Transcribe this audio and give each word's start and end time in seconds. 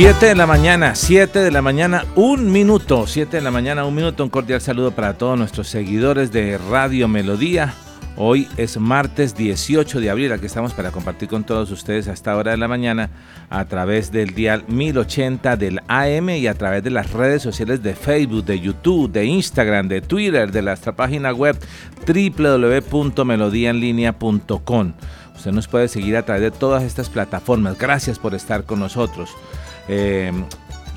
Siete 0.00 0.26
de 0.26 0.36
la 0.36 0.46
mañana, 0.46 0.94
7 0.94 1.40
de 1.40 1.50
la 1.50 1.60
mañana, 1.60 2.04
un 2.14 2.52
minuto, 2.52 3.08
7 3.08 3.38
de 3.38 3.42
la 3.42 3.50
mañana, 3.50 3.84
un 3.84 3.96
minuto, 3.96 4.22
un 4.22 4.30
cordial 4.30 4.60
saludo 4.60 4.92
para 4.92 5.18
todos 5.18 5.36
nuestros 5.36 5.66
seguidores 5.66 6.30
de 6.30 6.56
Radio 6.56 7.08
Melodía. 7.08 7.74
Hoy 8.16 8.46
es 8.56 8.78
martes 8.78 9.34
18 9.34 10.00
de 10.00 10.08
abril, 10.08 10.30
aquí 10.30 10.46
estamos 10.46 10.72
para 10.72 10.92
compartir 10.92 11.28
con 11.28 11.42
todos 11.42 11.72
ustedes 11.72 12.06
a 12.06 12.12
esta 12.12 12.36
hora 12.36 12.52
de 12.52 12.58
la 12.58 12.68
mañana 12.68 13.10
a 13.50 13.64
través 13.64 14.12
del 14.12 14.36
dial 14.36 14.62
1080 14.68 15.56
del 15.56 15.80
AM 15.88 16.30
y 16.30 16.46
a 16.46 16.54
través 16.54 16.84
de 16.84 16.90
las 16.90 17.12
redes 17.12 17.42
sociales 17.42 17.82
de 17.82 17.96
Facebook, 17.96 18.44
de 18.44 18.60
YouTube, 18.60 19.10
de 19.10 19.24
Instagram, 19.24 19.88
de 19.88 20.00
Twitter, 20.00 20.52
de 20.52 20.62
nuestra 20.62 20.94
página 20.94 21.32
web 21.32 21.58
www.melodiaenlinea.com. 22.06 24.92
Usted 25.34 25.50
nos 25.50 25.66
puede 25.66 25.88
seguir 25.88 26.16
a 26.16 26.22
través 26.22 26.42
de 26.42 26.52
todas 26.52 26.84
estas 26.84 27.08
plataformas. 27.08 27.76
Gracias 27.76 28.20
por 28.20 28.36
estar 28.36 28.62
con 28.62 28.78
nosotros. 28.78 29.30
Eh, 29.88 30.32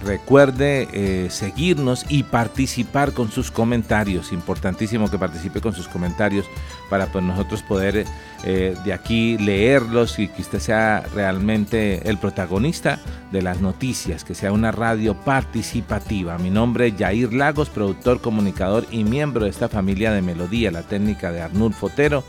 recuerde 0.04 0.88
eh, 0.94 1.30
seguirnos 1.30 2.06
y 2.10 2.24
participar 2.24 3.14
con 3.14 3.32
sus 3.32 3.52
comentarios. 3.52 4.32
Importantísimo 4.32 5.10
que 5.10 5.18
participe 5.18 5.62
con 5.62 5.74
sus 5.74 5.88
comentarios 5.88 6.46
para 6.90 7.08
pues, 7.08 7.24
nosotros 7.24 7.62
poder 7.62 8.06
eh, 8.44 8.76
de 8.84 8.94
aquí 8.94 9.38
leerlos 9.38 10.20
y 10.20 10.28
que 10.28 10.42
usted 10.42 10.60
sea 10.60 11.04
realmente 11.14 12.10
el 12.10 12.18
protagonista 12.18 13.00
de 13.32 13.42
las 13.42 13.62
noticias, 13.62 14.24
que 14.24 14.36
sea 14.36 14.52
una 14.52 14.72
radio 14.72 15.14
participativa. 15.16 16.38
Mi 16.38 16.50
nombre 16.50 16.88
es 16.88 16.96
Jair 16.98 17.34
Lagos, 17.34 17.70
productor, 17.70 18.22
comunicador 18.22 18.86
y 18.92 19.04
miembro 19.04 19.46
de 19.46 19.52
esta 19.52 19.70
familia 19.70 20.12
de 20.12 20.22
Melodía, 20.22 20.72
la 20.72 20.84
técnica 20.84 21.32
de 21.32 21.42
Arnulfo 21.42 21.88
Fotero. 21.88 22.24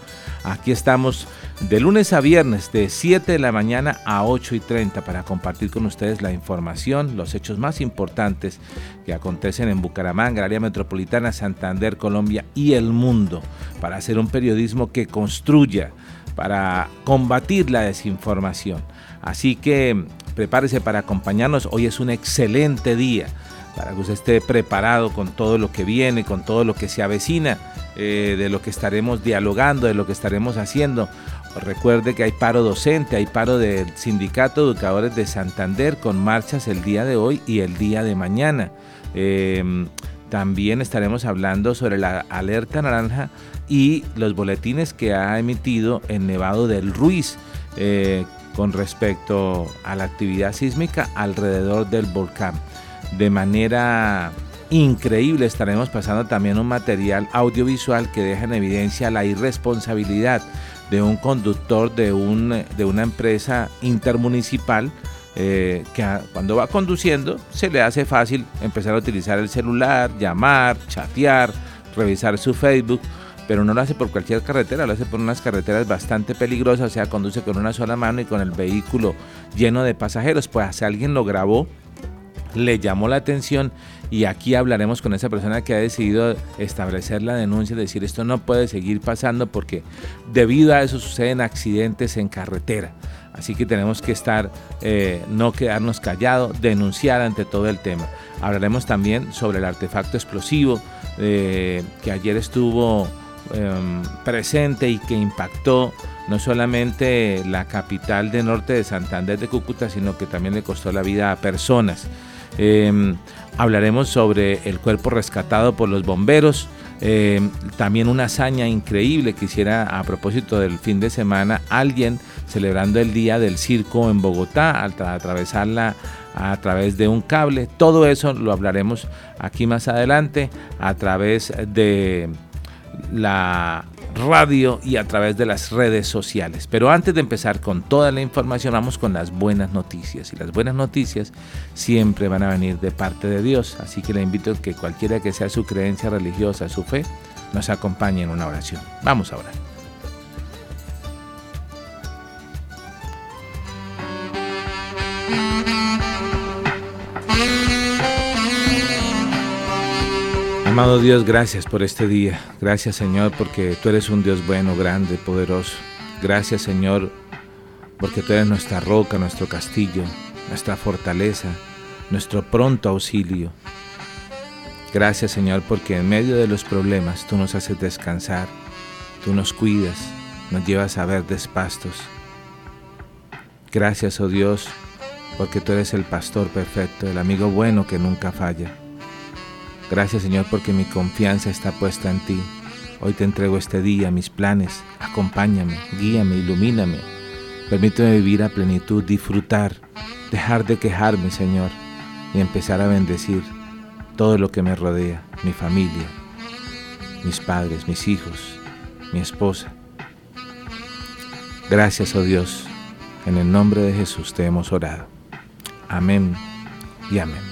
Aquí 0.45 0.73
estamos 0.73 1.29
de 1.61 1.79
lunes 1.79 2.13
a 2.13 2.21
viernes 2.21 2.73
de 2.73 2.89
7 2.89 3.31
de 3.31 3.39
la 3.39 3.53
mañana 3.53 4.01
a 4.05 4.25
8 4.25 4.57
y 4.57 4.61
30 4.61 5.03
para 5.03 5.23
compartir 5.23 5.71
con 5.71 5.87
ustedes 5.87 6.21
la 6.21 6.33
información, 6.33 7.17
los 7.17 7.35
hechos 7.37 7.59
más 7.59 7.81
importantes 7.81 8.59
que 9.07 9.15
acontecen 9.15 9.69
en 9.69 9.81
Bucaramanga, 9.81 10.45
área 10.45 10.59
metropolitana, 10.59 11.33
Santander, 11.33 11.97
Colombia 11.97 12.45
y 12.57 12.73
el 12.73 12.87
mundo, 12.87 13.41
para 13.81 13.97
hacer 13.97 14.19
un 14.19 14.27
periodismo 14.27 14.91
que 14.91 15.07
construya, 15.07 15.93
para 16.35 16.89
combatir 17.05 17.71
la 17.71 17.83
desinformación. 17.83 18.83
Así 19.21 19.55
que 19.55 20.05
prepárese 20.35 20.81
para 20.81 21.01
acompañarnos, 21.01 21.69
hoy 21.71 21.87
es 21.87 22.01
un 22.01 22.11
excelente 22.11 22.97
día 22.97 23.29
para 23.77 23.93
que 23.93 24.01
usted 24.01 24.15
esté 24.15 24.41
preparado 24.41 25.13
con 25.13 25.29
todo 25.29 25.59
lo 25.59 25.73
que 25.73 25.85
viene, 25.85 26.25
con 26.25 26.45
todo 26.45 26.65
lo 26.65 26.75
que 26.75 26.89
se 26.89 27.03
avecina, 27.03 27.59
eh, 27.97 28.37
de 28.39 28.49
lo 28.49 28.63
que 28.63 28.71
estaremos 28.71 29.23
dialogando, 29.25 29.87
de 29.87 29.95
lo 29.95 30.07
que 30.07 30.13
estaremos 30.13 30.57
haciendo. 30.57 31.09
Recuerde 31.61 32.15
que 32.15 32.25
hay 32.25 32.33
paro 32.33 32.63
docente, 32.63 33.17
hay 33.17 33.27
paro 33.27 33.59
del 33.59 33.87
Sindicato 33.97 34.65
de 34.65 34.73
Educadores 34.73 35.15
de 35.15 35.27
Santander 35.27 35.99
con 35.99 36.17
marchas 36.17 36.67
el 36.69 36.83
día 36.83 37.05
de 37.05 37.17
hoy 37.17 37.43
y 37.47 37.61
el 37.61 37.77
día 37.77 38.03
de 38.03 38.15
mañana. 38.15 38.71
Em, 39.15 39.89
también 40.31 40.81
estaremos 40.81 41.27
hablando 41.27 41.75
sobre 41.75 41.99
la 41.99 42.25
alerta 42.31 42.81
naranja 42.81 43.29
y 43.69 44.03
los 44.17 44.35
boletines 44.35 44.95
que 44.95 45.13
ha 45.13 45.39
emitido 45.39 46.01
el 46.09 46.27
Nevado 46.27 46.69
del 46.69 46.95
Ruiz 46.95 47.37
eh, 47.77 48.25
con 48.57 48.73
respecto 48.73 49.67
a 49.85 49.95
la 49.95 50.05
actividad 50.05 50.55
sísmica 50.55 51.11
alrededor 51.15 51.91
del 51.91 52.07
volcán. 52.07 52.55
De 53.19 53.31
manera 53.31 54.33
increíble 54.71 55.47
estaremos 55.47 55.91
pasando 55.91 56.27
también 56.27 56.59
un 56.59 56.67
material 56.67 57.29
audiovisual 57.33 58.11
que 58.11 58.23
deja 58.23 58.45
en 58.45 58.55
evidencia 58.55 59.11
la 59.11 59.25
irresponsabilidad 59.25 60.43
de 60.91 61.03
un 61.03 61.17
conductor 61.17 61.95
de, 61.95 62.13
un, 62.13 62.65
de 62.77 62.85
una 62.85 63.03
empresa 63.03 63.69
intermunicipal 63.83 64.91
eh, 65.35 65.85
que 65.95 66.07
cuando 66.33 66.57
va 66.57 66.67
conduciendo 66.67 67.39
se 67.51 67.71
le 67.71 67.81
hace 67.81 68.05
fácil 68.05 68.45
empezar 68.61 68.95
a 68.95 68.99
utilizar 68.99 69.39
el 69.39 69.49
celular, 69.49 70.11
llamar, 70.19 70.77
chatear, 70.89 71.51
revisar 71.97 72.37
su 72.37 72.53
Facebook, 72.53 73.01
pero 73.49 73.65
no 73.65 73.73
lo 73.73 73.81
hace 73.81 73.95
por 73.95 74.11
cualquier 74.11 74.43
carretera, 74.43 74.87
lo 74.87 74.93
hace 74.93 75.07
por 75.07 75.21
unas 75.21 75.41
carreteras 75.41 75.89
bastante 75.89 76.35
peligrosas, 76.35 76.91
o 76.91 76.93
sea, 76.93 77.07
conduce 77.07 77.41
con 77.43 77.57
una 77.57 77.73
sola 77.73 77.97
mano 77.97 78.21
y 78.21 78.25
con 78.27 78.41
el 78.41 78.51
vehículo 78.51 79.15
lleno 79.57 79.83
de 79.83 79.95
pasajeros, 79.95 80.49
pues 80.49 80.83
alguien 80.83 81.15
lo 81.15 81.25
grabó, 81.25 81.67
le 82.55 82.79
llamó 82.79 83.09
la 83.09 83.17
atención 83.17 83.73
y 84.11 84.25
aquí 84.25 84.55
hablaremos 84.55 85.01
con 85.01 85.15
esa 85.15 85.31
persona 85.31 85.63
que 85.63 85.75
ha 85.75 85.79
decidido 85.79 86.37
establecer 86.59 87.23
la 87.23 87.35
denuncia, 87.35 87.75
decir 87.75 88.05
esto 88.05 88.25
no 88.25 88.39
puede 88.39 88.69
seguir 88.69 89.01
pasando 89.01 89.47
porque 89.47 89.83
debido 90.33 90.75
a 90.75 90.83
eso 90.83 90.99
suceden 90.99 91.41
accidentes 91.41 92.17
en 92.17 92.29
carretera. 92.29 92.93
Así 93.33 93.55
que 93.55 93.65
tenemos 93.65 94.03
que 94.03 94.13
estar, 94.13 94.51
eh, 94.83 95.23
no 95.31 95.53
quedarnos 95.53 96.01
callados, 96.01 96.61
denunciar 96.61 97.23
ante 97.23 97.47
todo 97.47 97.69
el 97.69 97.79
tema. 97.79 98.07
Hablaremos 98.43 98.85
también 98.85 99.33
sobre 99.33 99.59
el 99.59 99.65
artefacto 99.65 100.19
explosivo 100.19 100.81
eh, 101.19 101.83
que 102.03 102.13
ayer 102.13 102.37
estuvo 102.37 103.09
em, 103.55 104.03
presente 104.25 104.91
y 104.91 104.99
que 104.99 105.15
impactó 105.15 105.93
no 106.29 106.39
solamente 106.39 107.43
la 107.47 107.65
capital 107.65 108.31
de 108.31 108.43
norte 108.43 108.75
de 108.75 108.85
Santander 108.85 109.39
de 109.39 109.49
Cúcuta, 109.49 109.89
sino 109.89 110.19
que 110.19 110.27
también 110.27 110.55
le 110.55 110.63
costó 110.63 110.93
la 110.93 111.03
vida 111.03 111.33
a 111.33 111.37
personas. 111.37 112.09
Em, 112.59 113.17
hablaremos 113.59 114.09
sobre 114.09 114.61
el 114.69 114.79
cuerpo 114.79 115.11
rescatado 115.11 115.75
por 115.75 115.89
los 115.89 116.05
bomberos. 116.05 116.69
Em, 117.01 117.51
también 117.77 118.07
una 118.07 118.25
hazaña 118.25 118.69
increíble 118.69 119.33
que 119.33 119.47
hiciera 119.47 119.99
a 119.99 120.05
propósito 120.05 120.61
del 120.61 120.79
fin 120.79 121.01
de 121.01 121.11
semana 121.11 121.61
alguien 121.69 122.21
celebrando 122.47 123.01
el 123.01 123.13
día 123.13 123.41
del 123.41 123.59
circo 123.59 124.09
en 124.09 124.23
Bogotá 124.23 124.83
al 124.83 124.93
atravesarla 124.93 125.97
a 126.35 126.57
través 126.59 126.97
de 126.97 127.09
un 127.09 127.21
cable. 127.21 127.69
Todo 127.77 128.07
eso 128.07 128.33
lo 128.33 128.53
hablaremos 128.53 129.09
aquí 129.39 129.67
más 129.67 129.89
adelante 129.89 130.49
a 130.79 130.95
través 130.95 131.53
de 131.67 132.31
la 133.13 133.85
radio 134.15 134.81
y 134.83 134.97
a 134.97 135.07
través 135.07 135.37
de 135.37 135.47
las 135.47 135.71
redes 135.71 136.07
sociales. 136.07 136.67
Pero 136.67 136.91
antes 136.91 137.15
de 137.15 137.21
empezar 137.21 137.61
con 137.61 137.83
toda 137.83 138.13
la 138.13 138.21
información, 138.21 138.73
vamos 138.73 138.99
con 138.99 139.13
las 139.13 139.31
buenas 139.31 139.73
noticias. 139.73 140.33
Y 140.33 140.37
las 140.37 140.53
buenas 140.53 140.75
noticias 140.75 141.33
siempre 141.75 142.29
van 142.29 142.43
a 142.43 142.51
venir 142.51 142.79
de 142.79 142.91
parte 142.91 143.29
de 143.29 143.43
Dios. 143.43 143.77
Así 143.81 144.03
que 144.03 144.15
le 144.15 144.23
invito 144.23 144.53
a 144.53 144.55
que 144.55 144.75
cualquiera 144.75 145.21
que 145.21 145.33
sea 145.33 145.49
su 145.49 145.65
creencia 145.65 146.11
religiosa, 146.11 146.69
su 146.69 146.83
fe, 146.85 147.05
nos 147.53 147.69
acompañe 147.69 148.23
en 148.23 148.31
una 148.31 148.47
oración. 148.47 148.81
Vamos 149.03 149.33
a 149.33 149.39
orar. 149.39 149.73
Amado 160.73 161.01
Dios, 161.01 161.27
gracias 161.27 161.67
por 161.67 161.83
este 161.83 162.09
día. 162.09 162.41
Gracias 162.59 162.97
Señor 162.97 163.31
porque 163.37 163.77
tú 163.83 163.91
eres 163.91 164.09
un 164.09 164.23
Dios 164.23 164.47
bueno, 164.47 164.75
grande, 164.75 165.17
poderoso. 165.17 165.77
Gracias 166.23 166.63
Señor 166.63 167.13
porque 167.99 168.23
tú 168.23 168.33
eres 168.33 168.47
nuestra 168.47 168.81
roca, 168.81 169.19
nuestro 169.19 169.47
castillo, 169.47 170.03
nuestra 170.49 170.79
fortaleza, 170.79 171.51
nuestro 172.11 172.43
pronto 172.43 172.89
auxilio. 172.89 173.53
Gracias 174.95 175.33
Señor 175.33 175.61
porque 175.69 175.99
en 175.99 176.09
medio 176.09 176.37
de 176.37 176.47
los 176.47 176.65
problemas 176.65 177.27
tú 177.27 177.37
nos 177.37 177.55
haces 177.55 177.79
descansar, 177.79 178.49
tú 179.27 179.35
nos 179.35 179.53
cuidas, 179.53 179.99
nos 180.51 180.65
llevas 180.65 180.97
a 180.97 181.05
ver 181.05 181.27
despastos. 181.27 182.01
Gracias, 183.71 184.21
oh 184.21 184.29
Dios, 184.29 184.69
porque 185.37 185.61
tú 185.61 185.73
eres 185.73 185.93
el 185.93 186.05
pastor 186.05 186.49
perfecto, 186.49 187.07
el 187.07 187.19
amigo 187.19 187.51
bueno 187.51 187.87
que 187.87 187.99
nunca 187.99 188.33
falla. 188.33 188.82
Gracias 189.91 190.23
Señor 190.23 190.47
porque 190.51 190.73
mi 190.73 190.85
confianza 190.85 191.51
está 191.51 191.73
puesta 191.73 192.11
en 192.11 192.21
ti. 192.21 192.41
Hoy 193.01 193.15
te 193.15 193.25
entrego 193.25 193.59
este 193.59 193.83
día, 193.83 194.11
mis 194.11 194.31
planes. 194.31 194.83
Acompáñame, 195.01 195.77
guíame, 195.99 196.37
ilumíname. 196.37 196.99
Permíteme 197.69 198.13
vivir 198.17 198.43
a 198.43 198.49
plenitud, 198.49 199.03
disfrutar, 199.03 199.75
dejar 200.31 200.65
de 200.65 200.79
quejarme, 200.79 201.31
Señor, 201.31 201.71
y 202.33 202.41
empezar 202.41 202.81
a 202.81 202.87
bendecir 202.87 203.43
todo 204.17 204.39
lo 204.39 204.53
que 204.53 204.63
me 204.63 204.77
rodea, 204.77 205.23
mi 205.43 205.53
familia, 205.53 206.07
mis 207.25 207.41
padres, 207.41 207.89
mis 207.89 208.07
hijos, 208.09 208.59
mi 209.13 209.21
esposa. 209.21 209.73
Gracias, 211.71 212.15
oh 212.15 212.23
Dios. 212.23 212.67
En 213.27 213.39
el 213.39 213.51
nombre 213.51 213.83
de 213.83 213.93
Jesús 213.93 214.35
te 214.35 214.45
hemos 214.45 214.73
orado. 214.73 215.07
Amén 215.89 216.35
y 217.11 217.19
amén. 217.19 217.52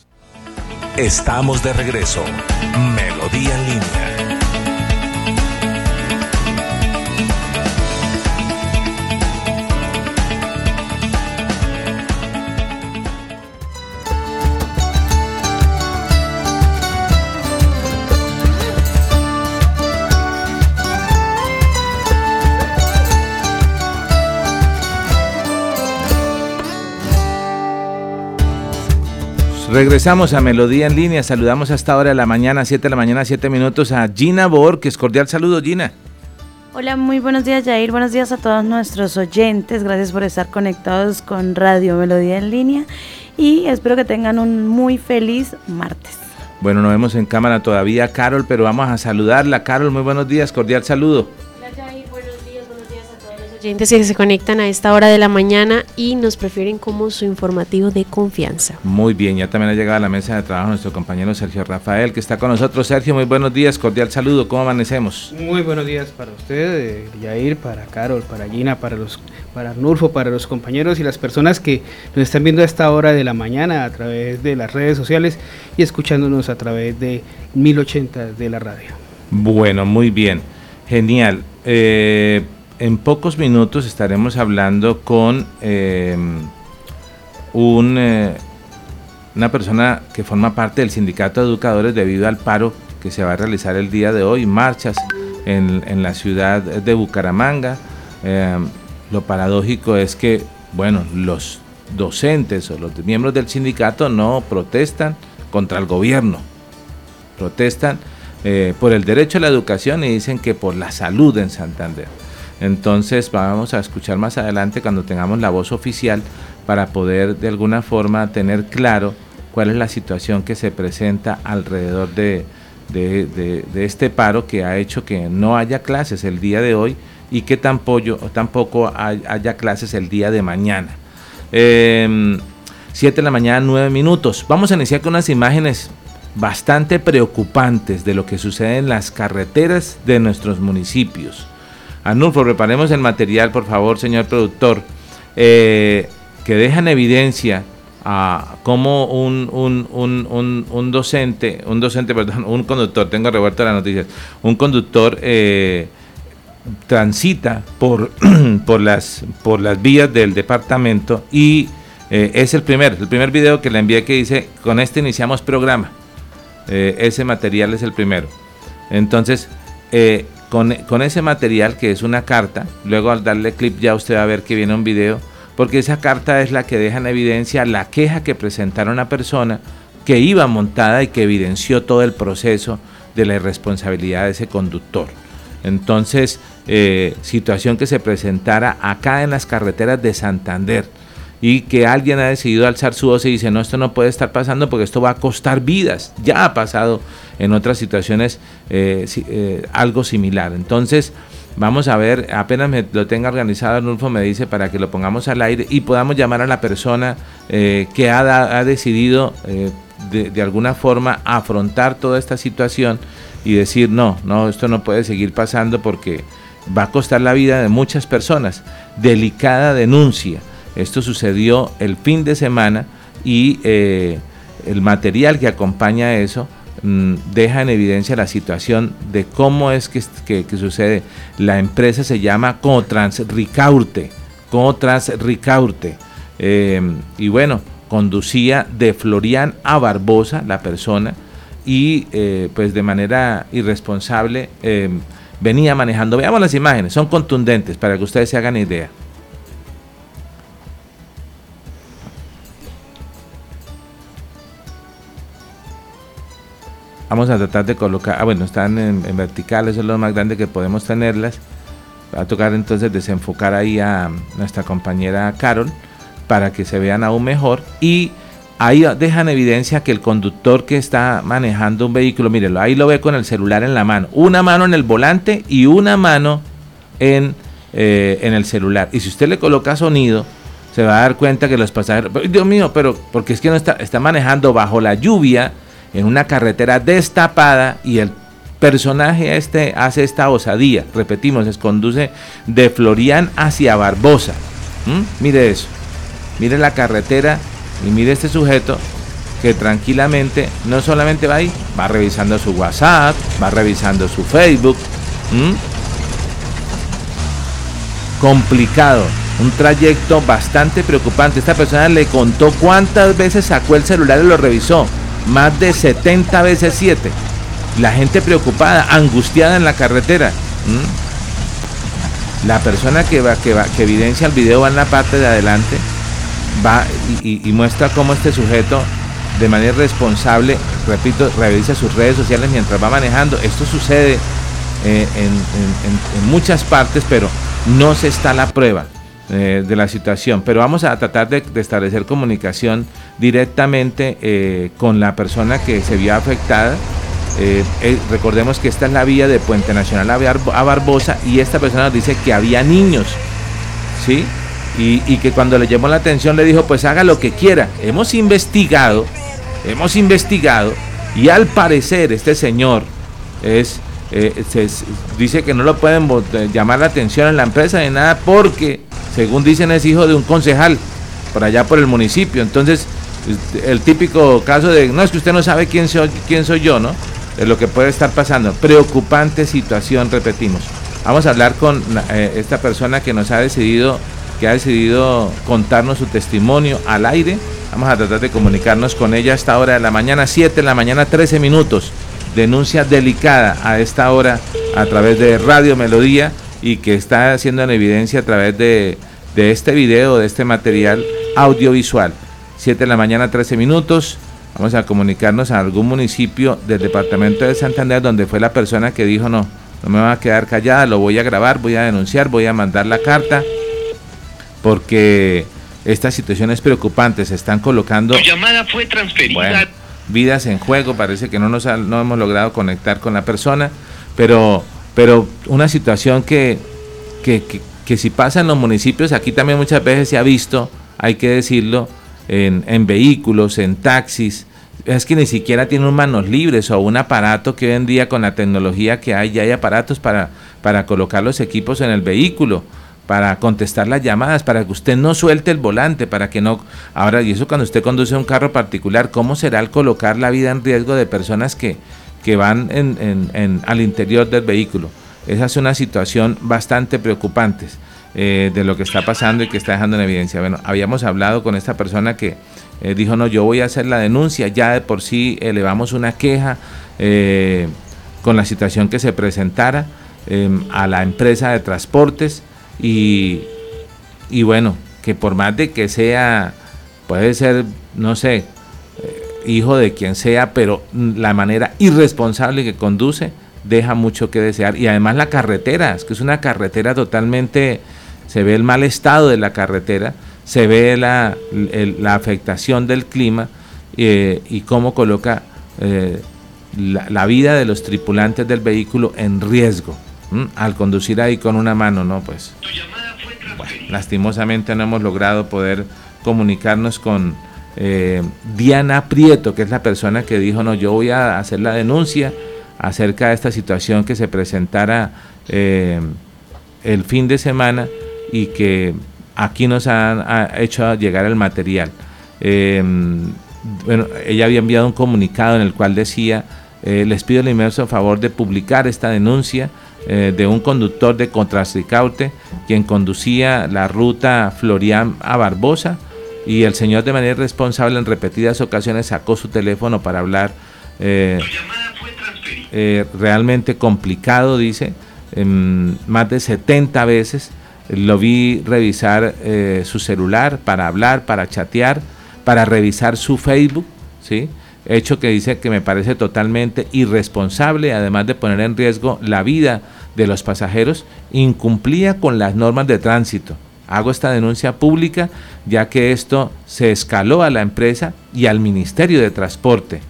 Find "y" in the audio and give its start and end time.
43.37-43.65, 55.95-56.15, 70.99-71.03, 75.77-75.83, 110.03-110.07, 127.31-127.41, 161.31-161.69, 181.03-181.07, 191.41-191.61, 193.25-193.31, 205.69-205.81, 213.43-213.53, 223.23-223.59, 237.17-237.27, 241.65-242.07, 267.81-268.11, 275.49-275.65, 278.93-279.01, 287.83-287.99, 297.85-297.89, 314.23-314.27, 327.23-327.51, 351.25-351.39, 354.77-355.17, 361.15-361.29, 396.61-396.77, 447.21-447.31, 459.43-459.49, 472.79-473.43, 484.77-484.87, 494.49-494.61, 518.31-518.47, 536.45-536.63, 568.33-568.45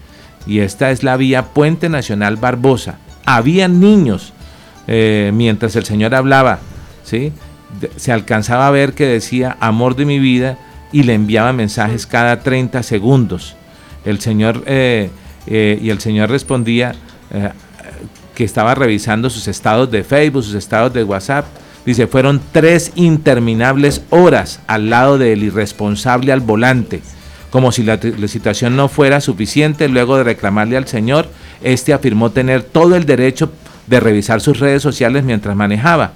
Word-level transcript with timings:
Y 0.46 0.60
esta 0.60 0.92
es 0.92 1.04
la 1.04 1.18
vía 1.18 1.54
Puente 1.54 1.90
Nacional 1.90 2.38
Barbosa. 2.38 2.98
Había 3.26 3.68
niños 3.68 4.34
eh, 4.88 5.32
mientras 5.34 5.76
el 5.76 5.86
Señor 5.86 6.16
hablaba, 6.16 6.60
¿sí? 7.04 7.32
se 7.96 8.12
alcanzaba 8.12 8.68
a 8.68 8.72
ver 8.72 8.94
que 8.94 9.06
decía 9.06 9.58
amor 9.60 9.96
de 9.96 10.06
mi 10.06 10.20
vida 10.20 10.58
y 10.92 11.04
le 11.04 11.14
enviaba 11.14 11.54
mensajes 11.54 12.06
cada 12.06 12.42
30 12.42 12.84
segundos. 12.84 13.56
El 14.06 14.20
Señor 14.20 14.64
eh, 14.66 15.10
eh, 15.48 15.80
y 15.82 15.90
el 15.90 16.00
Señor 16.00 16.30
respondía 16.30 16.96
que 18.36 18.44
estaba 18.44 18.76
revisando 18.76 19.30
sus 19.30 19.48
estados 19.48 19.90
de 19.90 20.04
Facebook, 20.04 20.44
sus 20.44 20.56
estados 20.56 20.94
de 20.94 21.04
WhatsApp 21.04 21.46
Dice, 21.86 22.06
fueron 22.06 22.42
tres 22.52 22.92
interminables 22.96 24.04
horas 24.12 24.60
al 24.68 24.90
lado 24.90 25.18
del 25.18 25.44
irresponsable 25.44 26.32
al 26.32 26.40
volante. 26.40 27.02
Como 27.50 27.72
si 27.72 27.84
la, 27.84 28.00
situación 28.28 28.76
no 28.76 28.88
fuera 28.88 29.20
suficiente, 29.20 29.90
luego 29.90 30.18
de 30.18 30.24
reclamarle 30.24 30.78
al 30.78 30.88
Señor, 30.88 31.28
este 31.64 31.94
afirmó 31.94 32.30
tener 32.30 32.64
todo 32.64 32.96
el 32.96 33.06
derecho 33.06 33.52
de 33.88 34.00
revisar 34.00 34.42
sus 34.42 34.60
redes 34.60 34.84
sociales 34.84 35.24
mientras 35.24 35.56
manejaba. 35.56 36.14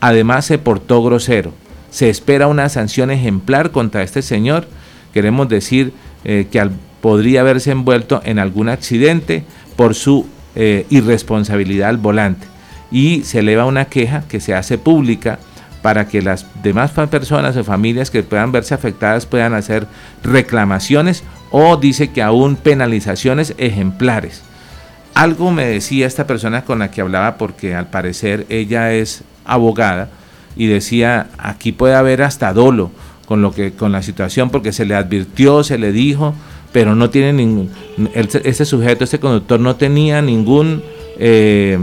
Además 0.00 0.46
se 0.46 0.58
portó 0.58 1.02
grosero. 1.02 1.52
Se 1.90 2.08
espera 2.08 2.46
una 2.48 2.68
sanción 2.70 3.10
ejemplar 3.10 3.70
contra 3.70 4.02
este 4.02 4.22
señor. 4.22 4.66
Queremos 5.12 5.48
decir 5.48 5.92
eh, 6.24 6.48
que 6.50 6.58
podría 7.02 7.42
haberse 7.42 7.72
envuelto 7.72 8.22
en 8.24 8.38
algún 8.38 8.70
accidente 8.70 9.44
por 9.76 9.94
su 9.94 10.26
eh, 10.54 10.86
irresponsabilidad 10.88 11.90
al 11.90 11.98
volante 11.98 12.46
y 12.90 13.24
se 13.24 13.40
eleva 13.40 13.66
una 13.66 13.86
queja 13.86 14.22
que 14.28 14.40
se 14.40 14.54
hace 14.54 14.78
pública 14.78 15.38
para 15.82 16.06
que 16.06 16.22
las 16.22 16.46
demás 16.62 16.92
personas 16.92 17.56
o 17.56 17.64
familias 17.64 18.10
que 18.10 18.22
puedan 18.22 18.52
verse 18.52 18.72
afectadas 18.72 19.26
puedan 19.26 19.52
hacer 19.52 19.86
reclamaciones 20.22 21.24
o 21.50 21.76
dice 21.76 22.12
que 22.12 22.22
aún 22.22 22.54
penalizaciones 22.56 23.54
ejemplares. 23.58 24.42
Algo 25.14 25.50
me 25.50 25.66
decía 25.66 26.06
esta 26.06 26.26
persona 26.26 26.64
con 26.64 26.78
la 26.78 26.90
que 26.90 27.00
hablaba 27.00 27.36
porque 27.36 27.74
al 27.74 27.88
parecer 27.88 28.46
ella 28.48 28.92
es 28.92 29.24
abogada 29.44 30.08
y 30.54 30.66
decía 30.66 31.28
aquí 31.36 31.72
puede 31.72 31.94
haber 31.94 32.22
hasta 32.22 32.52
dolo 32.52 32.92
con 33.26 33.42
lo 33.42 33.52
que 33.52 33.72
con 33.72 33.90
la 33.90 34.02
situación 34.02 34.50
porque 34.50 34.72
se 34.72 34.84
le 34.84 34.94
advirtió, 34.94 35.64
se 35.64 35.78
le 35.78 35.90
dijo, 35.92 36.34
pero 36.72 36.94
no 36.94 37.10
tiene 37.10 37.32
ningún 37.32 37.70
este 38.14 38.64
sujeto, 38.64 39.04
este 39.04 39.20
conductor 39.20 39.60
no 39.60 39.76
tenía 39.76 40.22
ningún 40.22 40.82
eh, 41.18 41.78